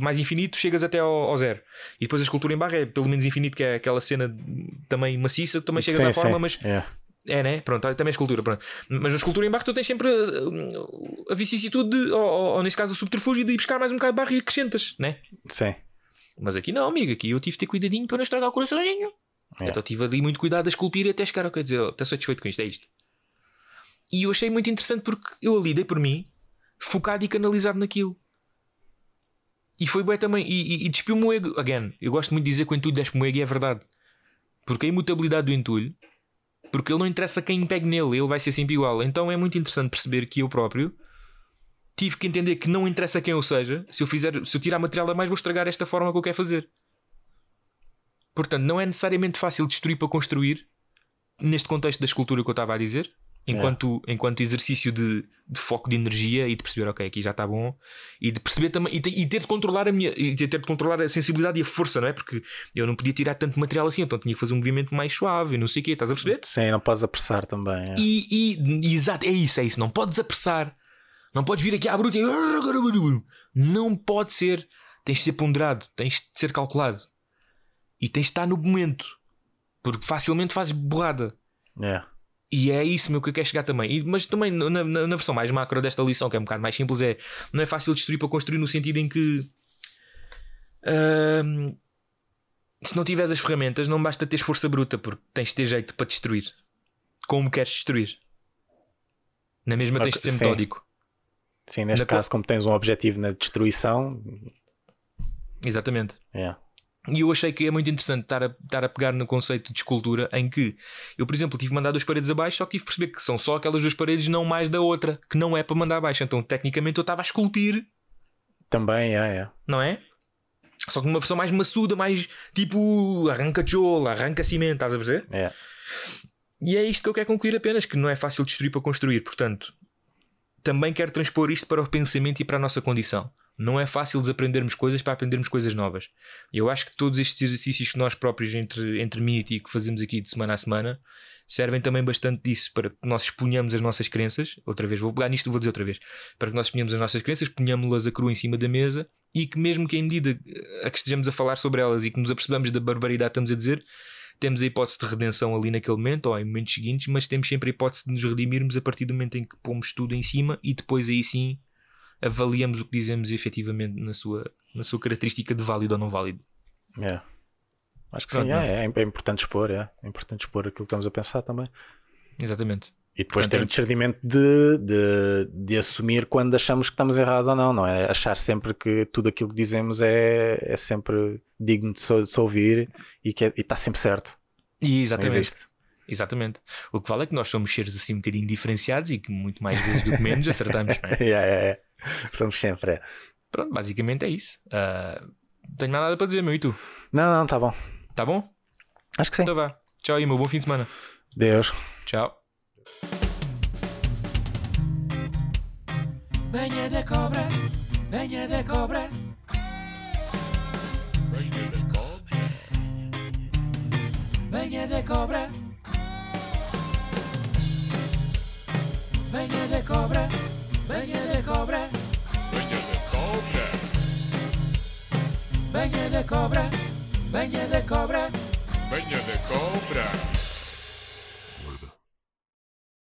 Mais 0.00 0.18
infinito, 0.18 0.58
chegas 0.58 0.82
até 0.82 0.98
ao, 0.98 1.08
ao 1.08 1.38
zero. 1.38 1.62
E 2.00 2.04
depois 2.04 2.20
a 2.20 2.24
escultura 2.24 2.52
em 2.52 2.58
barro 2.58 2.74
é 2.74 2.84
pelo 2.84 3.08
menos 3.08 3.24
infinito, 3.24 3.56
que 3.56 3.62
é 3.62 3.76
aquela 3.76 4.00
cena 4.00 4.36
também 4.88 5.16
maciça, 5.16 5.62
também 5.62 5.80
chegas 5.80 6.02
Sim, 6.02 6.08
à 6.08 6.12
forma, 6.12 6.34
sim, 6.34 6.40
mas 6.40 6.58
é. 6.62 6.84
é, 7.28 7.42
né? 7.42 7.60
Pronto, 7.60 7.82
também 7.94 8.08
é 8.08 8.10
escultura. 8.10 8.42
Pronto. 8.42 8.62
Mas 8.90 9.12
na 9.12 9.16
escultura 9.16 9.46
em 9.46 9.50
barro 9.50 9.64
tu 9.64 9.72
tens 9.72 9.86
sempre 9.86 10.08
uh, 10.08 11.26
a 11.30 11.34
vicissitude, 11.34 11.88
de, 11.90 12.10
ou, 12.10 12.20
ou, 12.20 12.44
ou 12.56 12.62
neste 12.62 12.76
caso 12.76 12.92
o 12.92 12.96
subterfúgio, 12.96 13.44
de 13.44 13.52
ir 13.52 13.56
buscar 13.56 13.78
mais 13.78 13.92
um 13.92 13.94
bocado 13.94 14.12
de 14.12 14.16
barro 14.16 14.32
e 14.34 14.38
acrescentas, 14.38 14.94
né? 14.98 15.18
Sim. 15.48 15.74
Mas 16.38 16.56
aqui 16.56 16.72
não, 16.72 16.88
amigo. 16.88 17.12
Aqui 17.12 17.30
eu 17.30 17.40
tive 17.40 17.54
de 17.54 17.58
ter 17.60 17.66
cuidadinho 17.66 18.06
para 18.06 18.18
não 18.18 18.22
estragar 18.24 18.48
o 18.48 18.52
coraçãozinho. 18.52 19.10
É. 19.60 19.68
Então 19.68 19.82
tive 19.82 20.04
ali 20.04 20.20
muito 20.20 20.38
cuidado 20.38 20.66
a 20.66 20.68
esculpir 20.68 21.08
até 21.08 21.24
chegar 21.24 21.44
ao 21.46 21.50
que 21.50 21.62
dizer, 21.62 21.80
estou 21.80 22.06
satisfeito 22.06 22.42
com 22.42 22.48
isto, 22.48 22.60
é 22.60 22.64
isto. 22.66 22.86
E 24.10 24.22
eu 24.22 24.30
achei 24.30 24.48
muito 24.48 24.70
interessante 24.70 25.02
porque 25.02 25.34
eu 25.42 25.56
ali 25.56 25.74
dei 25.74 25.84
por 25.84 25.98
mim, 25.98 26.24
focado 26.78 27.24
e 27.24 27.28
canalizado 27.28 27.78
naquilo. 27.78 28.16
E 29.78 29.86
foi 29.86 30.02
bem 30.02 30.18
também. 30.18 30.46
E, 30.46 30.76
e, 30.76 30.86
e 30.86 30.88
despiu-me 30.88 31.24
o 31.24 31.32
ego. 31.32 31.58
Again, 31.58 31.94
eu 32.00 32.10
gosto 32.10 32.32
muito 32.32 32.44
de 32.44 32.50
dizer 32.50 32.66
que 32.66 32.72
o 32.72 32.76
entulho 32.76 32.94
despe-me 32.94 33.22
o 33.22 33.26
ego 33.26 33.38
e 33.38 33.42
é 33.42 33.44
verdade. 33.44 33.80
Porque 34.66 34.86
a 34.86 34.88
imutabilidade 34.88 35.46
do 35.46 35.52
entulho, 35.52 35.94
porque 36.72 36.92
ele 36.92 36.98
não 36.98 37.06
interessa 37.06 37.40
quem 37.40 37.64
pegue 37.66 37.86
nele, 37.86 38.18
ele 38.18 38.26
vai 38.26 38.40
ser 38.40 38.52
sempre 38.52 38.74
igual. 38.74 39.02
Então 39.02 39.30
é 39.30 39.36
muito 39.36 39.56
interessante 39.56 39.90
perceber 39.90 40.26
que 40.26 40.40
eu 40.40 40.48
próprio 40.48 40.94
tive 41.96 42.16
que 42.16 42.28
entender 42.28 42.56
que 42.56 42.68
não 42.68 42.86
interessa 42.86 43.20
quem 43.20 43.32
eu 43.32 43.42
seja. 43.42 43.84
Se 43.90 44.02
eu, 44.02 44.06
fizer, 44.06 44.46
se 44.46 44.56
eu 44.56 44.60
tirar 44.60 44.78
material 44.78 45.10
a 45.10 45.14
mais, 45.14 45.28
vou 45.28 45.34
estragar 45.34 45.66
esta 45.66 45.84
forma 45.84 46.12
que 46.12 46.18
eu 46.18 46.22
quero 46.22 46.36
fazer. 46.36 46.68
Portanto, 48.34 48.62
não 48.62 48.80
é 48.80 48.86
necessariamente 48.86 49.36
fácil 49.36 49.66
destruir 49.66 49.96
para 49.96 50.06
construir, 50.06 50.64
neste 51.40 51.68
contexto 51.68 51.98
da 51.98 52.04
escultura 52.04 52.42
que 52.44 52.48
eu 52.48 52.52
estava 52.52 52.74
a 52.74 52.78
dizer, 52.78 53.12
enquanto, 53.52 54.02
enquanto 54.06 54.40
exercício 54.40 54.90
de, 54.92 55.24
de 55.48 55.60
foco 55.60 55.88
de 55.88 55.96
energia 55.96 56.46
e 56.48 56.54
de 56.54 56.62
perceber, 56.62 56.88
ok, 56.88 57.06
aqui 57.06 57.22
já 57.22 57.30
está 57.30 57.46
bom, 57.46 57.74
e 58.20 58.30
de 58.30 58.40
perceber 58.40 58.70
também, 58.70 58.94
e, 58.94 59.22
e 59.22 59.26
ter 59.26 59.40
de 59.40 59.46
controlar 59.46 59.88
a 59.88 59.92
minha, 59.92 60.12
e 60.16 60.34
ter 60.36 60.48
de 60.48 60.66
controlar 60.66 61.00
a 61.00 61.08
sensibilidade 61.08 61.58
e 61.58 61.62
a 61.62 61.64
força, 61.64 62.00
não 62.00 62.08
é? 62.08 62.12
Porque 62.12 62.42
eu 62.74 62.86
não 62.86 62.94
podia 62.94 63.12
tirar 63.12 63.34
tanto 63.34 63.58
material 63.58 63.86
assim, 63.86 64.02
então 64.02 64.18
tinha 64.18 64.34
que 64.34 64.40
fazer 64.40 64.52
um 64.54 64.58
movimento 64.58 64.94
mais 64.94 65.12
suave, 65.12 65.54
e 65.54 65.58
não 65.58 65.66
sei 65.68 65.80
o 65.80 65.84
quê, 65.84 65.92
estás 65.92 66.10
a 66.10 66.14
perceber? 66.14 66.40
Sim, 66.44 66.70
não 66.70 66.80
podes 66.80 67.02
apressar 67.02 67.46
também. 67.46 67.82
é. 67.90 67.94
E, 67.98 68.56
e- 68.58 68.92
exato, 68.94 69.24
é 69.24 69.30
isso, 69.30 69.60
é 69.60 69.64
isso. 69.64 69.80
Não 69.80 69.88
podes 69.90 70.18
apressar. 70.18 70.76
Não 71.34 71.44
podes 71.44 71.62
vir 71.64 71.74
aqui 71.74 71.88
à 71.88 71.96
bruta 71.96 72.16
e. 72.16 72.22
Não 73.54 73.94
pode 73.96 74.32
ser. 74.32 74.66
Tens 75.04 75.18
de 75.18 75.24
ser 75.24 75.32
ponderado, 75.32 75.86
tens 75.96 76.14
de 76.14 76.26
ser 76.34 76.52
calculado. 76.52 76.98
E 78.00 78.08
tens 78.08 78.24
de 78.24 78.28
estar 78.30 78.46
no 78.46 78.56
momento. 78.56 79.06
Porque 79.82 80.04
facilmente 80.06 80.52
fazes 80.54 80.72
borrada. 80.72 81.34
É. 81.82 82.02
E 82.50 82.70
é 82.70 82.82
isso 82.82 83.10
meu 83.12 83.20
que 83.20 83.28
eu 83.28 83.32
quero 83.32 83.46
chegar 83.46 83.62
também. 83.62 83.90
E- 83.92 84.02
mas 84.02 84.24
também 84.26 84.50
na, 84.50 84.70
na- 84.70 84.84
na 84.84 85.16
versão 85.16 85.34
mais 85.34 85.50
macro 85.50 85.82
desta 85.82 86.02
lição, 86.02 86.30
que 86.30 86.36
é 86.36 86.40
um 86.40 86.44
bocado 86.44 86.62
mais 86.62 86.74
simples, 86.74 87.00
é 87.02 87.18
não 87.52 87.62
é 87.62 87.66
fácil 87.66 87.94
destruir 87.94 88.18
para 88.18 88.28
construir 88.28 88.58
no 88.58 88.66
sentido 88.66 88.96
em 88.98 89.08
que 89.08 89.48
ahm, 90.84 91.74
se 92.82 92.96
não 92.96 93.04
tiveres 93.04 93.30
as 93.32 93.38
ferramentas, 93.40 93.88
não 93.88 94.02
basta 94.02 94.26
teres 94.26 94.44
força 94.44 94.68
bruta, 94.68 94.96
porque 94.96 95.22
tens 95.34 95.48
de 95.48 95.54
ter 95.56 95.66
jeito 95.66 95.94
para 95.94 96.06
destruir. 96.06 96.52
Como 97.26 97.50
queres 97.50 97.70
destruir? 97.72 98.18
Na 99.66 99.76
mesma 99.76 100.00
tens 100.00 100.14
de 100.14 100.20
ser 100.22 100.32
metódico. 100.32 100.86
Sim, 101.66 101.84
neste 101.84 102.00
Na 102.00 102.06
co- 102.06 102.14
caso, 102.16 102.30
como 102.30 102.42
tens 102.44 102.64
um 102.64 102.72
objetivo 102.72 103.20
na 103.20 103.30
destruição, 103.30 104.22
Exatamente. 105.62 106.14
é. 106.32 106.54
E 107.10 107.20
eu 107.20 107.32
achei 107.32 107.52
que 107.52 107.66
é 107.66 107.70
muito 107.70 107.88
interessante 107.88 108.22
estar 108.22 108.42
a, 108.42 108.46
estar 108.46 108.84
a 108.84 108.88
pegar 108.88 109.12
no 109.12 109.26
conceito 109.26 109.72
de 109.72 109.78
escultura 109.78 110.28
em 110.32 110.50
que 110.50 110.76
eu, 111.16 111.26
por 111.26 111.34
exemplo, 111.34 111.58
tive 111.58 111.70
que 111.70 111.74
mandar 111.74 111.90
duas 111.90 112.04
paredes 112.04 112.28
abaixo, 112.28 112.58
só 112.58 112.66
que 112.66 112.72
tive 112.72 112.84
que 112.84 112.86
perceber 112.86 113.12
que 113.12 113.22
são 113.22 113.38
só 113.38 113.56
aquelas 113.56 113.80
duas 113.80 113.94
paredes, 113.94 114.28
não 114.28 114.44
mais 114.44 114.68
da 114.68 114.80
outra, 114.80 115.18
que 115.30 115.38
não 115.38 115.56
é 115.56 115.62
para 115.62 115.76
mandar 115.76 115.98
abaixo. 115.98 116.22
Então, 116.22 116.42
tecnicamente, 116.42 116.98
eu 116.98 117.02
estava 117.02 117.22
a 117.22 117.24
esculpir, 117.24 117.86
também 118.68 119.16
é, 119.16 119.36
é. 119.38 119.48
não 119.66 119.80
é? 119.80 120.00
Só 120.88 121.00
que 121.00 121.06
numa 121.06 121.18
versão 121.18 121.36
mais 121.36 121.50
maçuda, 121.50 121.96
mais 121.96 122.28
tipo 122.54 123.28
arranca 123.28 123.62
tijolo, 123.62 124.08
arranca 124.08 124.44
cimento, 124.44 124.74
estás 124.74 124.94
a 124.94 124.96
perceber? 124.96 125.26
é. 125.30 125.52
E 126.60 126.76
é 126.76 126.82
isto 126.82 127.04
que 127.04 127.08
eu 127.08 127.14
quero 127.14 127.26
concluir 127.26 127.54
apenas, 127.54 127.84
que 127.84 127.96
não 127.96 128.08
é 128.08 128.16
fácil 128.16 128.44
destruir 128.44 128.70
para 128.70 128.80
construir. 128.80 129.20
Portanto, 129.20 129.72
também 130.62 130.92
quero 130.92 131.12
transpor 131.12 131.52
isto 131.52 131.66
para 131.68 131.80
o 131.80 131.88
pensamento 131.88 132.40
e 132.40 132.44
para 132.44 132.56
a 132.56 132.60
nossa 132.60 132.82
condição. 132.82 133.30
Não 133.58 133.80
é 133.80 133.86
fácil 133.86 134.20
desaprendermos 134.20 134.74
coisas 134.74 135.02
para 135.02 135.14
aprendermos 135.14 135.48
coisas 135.48 135.74
novas. 135.74 136.08
Eu 136.52 136.70
acho 136.70 136.86
que 136.86 136.96
todos 136.96 137.18
estes 137.18 137.42
exercícios 137.42 137.90
que 137.90 137.98
nós 137.98 138.14
próprios, 138.14 138.54
entre, 138.54 139.00
entre 139.00 139.20
mim 139.20 139.38
e 139.38 139.42
ti, 139.42 139.58
que 139.58 139.70
fazemos 139.70 140.00
aqui 140.00 140.20
de 140.20 140.30
semana 140.30 140.54
a 140.54 140.56
semana, 140.56 141.00
servem 141.44 141.80
também 141.80 142.04
bastante 142.04 142.42
disso, 142.42 142.70
para 142.72 142.90
que 142.90 142.96
nós 143.02 143.24
exponhamos 143.24 143.74
as 143.74 143.80
nossas 143.80 144.06
crenças. 144.06 144.60
Outra 144.64 144.86
vez, 144.86 145.00
vou 145.00 145.12
pegar 145.12 145.28
nisto 145.28 145.50
vou 145.50 145.58
dizer 145.58 145.70
outra 145.70 145.84
vez. 145.84 145.98
Para 146.38 146.50
que 146.50 146.56
nós 146.56 146.66
exponhamos 146.66 146.92
as 146.92 147.00
nossas 147.00 147.20
crenças, 147.20 147.48
ponhamos-las 147.48 148.06
a 148.06 148.12
cru 148.12 148.30
em 148.30 148.34
cima 148.34 148.56
da 148.56 148.68
mesa 148.68 149.08
e 149.34 149.46
que, 149.46 149.58
mesmo 149.58 149.88
que 149.88 149.96
em 149.96 150.02
medida 150.02 150.38
a 150.84 150.90
que 150.90 150.98
estejamos 150.98 151.26
a 151.26 151.32
falar 151.32 151.56
sobre 151.56 151.80
elas 151.80 152.04
e 152.04 152.10
que 152.10 152.20
nos 152.20 152.30
apercebamos 152.30 152.70
da 152.70 152.78
barbaridade 152.78 153.30
que 153.30 153.32
estamos 153.32 153.50
a 153.50 153.56
dizer, 153.56 153.84
temos 154.38 154.62
a 154.62 154.66
hipótese 154.66 154.98
de 154.98 155.06
redenção 155.06 155.56
ali 155.56 155.70
naquele 155.70 155.96
momento 155.96 156.26
ou 156.26 156.38
em 156.38 156.44
momentos 156.44 156.74
seguintes, 156.74 157.08
mas 157.08 157.26
temos 157.26 157.48
sempre 157.48 157.70
a 157.70 157.72
hipótese 157.72 158.04
de 158.04 158.12
nos 158.12 158.22
redimirmos 158.22 158.76
a 158.76 158.80
partir 158.80 159.04
do 159.04 159.14
momento 159.14 159.36
em 159.36 159.44
que 159.44 159.56
pomos 159.62 159.92
tudo 159.92 160.14
em 160.14 160.22
cima 160.22 160.60
e 160.62 160.74
depois 160.74 161.08
aí 161.08 161.24
sim 161.24 161.58
avaliamos 162.20 162.80
o 162.80 162.84
que 162.84 162.98
dizemos 162.98 163.30
efetivamente 163.30 164.00
na 164.00 164.14
sua, 164.14 164.50
na 164.74 164.82
sua 164.82 164.98
característica 165.00 165.54
de 165.54 165.62
válido 165.62 165.94
ou 165.94 165.98
não 165.98 166.08
válido. 166.10 166.40
é. 167.00 167.20
Acho 168.10 168.26
que 168.26 168.32
Pronto, 168.32 168.46
sim, 168.46 168.52
é, 168.52 168.86
é, 168.86 168.92
é 168.96 169.02
importante 169.02 169.40
expor, 169.40 169.70
é. 169.70 169.90
é 170.02 170.08
importante 170.08 170.40
expor 170.40 170.62
aquilo 170.66 170.76
que 170.78 170.82
estamos 170.84 171.06
a 171.06 171.10
pensar 171.10 171.42
também. 171.42 171.68
Exatamente. 172.42 172.94
E 173.14 173.18
depois 173.24 173.46
Portanto, 173.46 173.50
ter 173.50 173.58
é- 173.58 173.62
o 173.62 173.66
discernimento 173.66 174.18
de, 174.22 174.78
de, 174.78 175.48
de 175.52 175.76
assumir 175.76 176.24
quando 176.24 176.54
achamos 176.54 176.88
que 176.88 176.94
estamos 176.94 177.18
errados 177.18 177.48
ou 177.48 177.54
não, 177.56 177.72
não 177.72 177.86
é? 177.86 178.10
Achar 178.10 178.36
sempre 178.38 178.72
que 178.72 179.04
tudo 179.06 179.28
aquilo 179.28 179.50
que 179.50 179.56
dizemos 179.56 180.00
é, 180.00 180.58
é 180.62 180.76
sempre 180.76 181.42
digno 181.60 181.92
de 181.92 182.00
se, 182.00 182.40
ouvir 182.40 182.88
e 183.22 183.32
que 183.34 183.44
é- 183.44 183.52
e 183.56 183.60
está 183.60 183.76
sempre 183.76 184.00
certo. 184.00 184.38
E 184.80 185.02
exatamente. 185.02 185.52
Exatamente. 186.08 186.58
O 186.92 187.00
que 187.00 187.08
vale 187.08 187.24
é 187.24 187.26
que 187.26 187.34
nós 187.34 187.48
somos 187.48 187.72
seres 187.72 187.94
assim 187.94 188.14
um 188.14 188.16
bocadinho 188.16 188.46
diferenciados 188.46 189.10
e 189.10 189.18
que 189.18 189.30
muito 189.30 189.62
mais 189.62 189.78
vezes 189.80 190.02
do 190.02 190.12
que 190.16 190.22
menos 190.22 190.48
acertamos, 190.48 190.98
não 191.02 191.10
é? 191.10 191.16
É, 191.20 191.30
é, 191.30 191.70
é. 191.70 191.80
Somos 192.32 192.58
sempre, 192.58 192.92
é. 192.92 193.00
Pronto, 193.50 193.72
basicamente 193.72 194.24
é 194.24 194.28
isso. 194.28 194.58
Ah, 194.72 195.20
não 195.68 195.76
tenho 195.76 195.92
mais 195.92 196.04
nada 196.04 196.16
para 196.16 196.26
dizer, 196.26 196.42
meu, 196.42 196.54
e 196.54 196.58
tu? 196.58 196.74
Não, 197.12 197.32
não, 197.32 197.46
tá 197.46 197.58
bom. 197.58 197.74
Tá 198.14 198.24
bom? 198.24 198.48
Acho 199.18 199.30
que 199.30 199.36
sim. 199.36 199.42
Então 199.42 199.54
vá. 199.54 199.76
Tchau 200.02 200.16
aí, 200.16 200.24
meu 200.26 200.38
bom 200.38 200.46
fim 200.46 200.58
de 200.58 200.64
semana. 200.64 200.86
Deus. 201.36 201.72
Tchau. 202.06 202.34
Venha 206.50 206.88
de 206.88 207.04
cobra, 207.04 207.46
venha 208.10 208.48
de 208.48 208.64
cobra, 208.64 209.10
Venha 211.30 211.68
de 211.68 211.82
cobra. 211.92 212.38
venha 214.50 214.86
de 214.88 215.02
cobra. 215.02 215.67
Venha 219.30 219.66
de 219.68 219.82
cobra, 219.82 220.28
venha 220.88 221.20
de 221.20 221.42
cobra, 221.42 221.88
Venha 222.52 222.78
de 222.88 222.98
cobra. 223.10 223.64
venha 225.72 226.10
de 226.10 226.24
cobra, 226.24 226.70
venha 227.30 227.66
de 227.66 227.82
cobra. 227.82 228.30
Venha 228.90 229.18
de 229.18 229.38
cobra. 229.48 230.27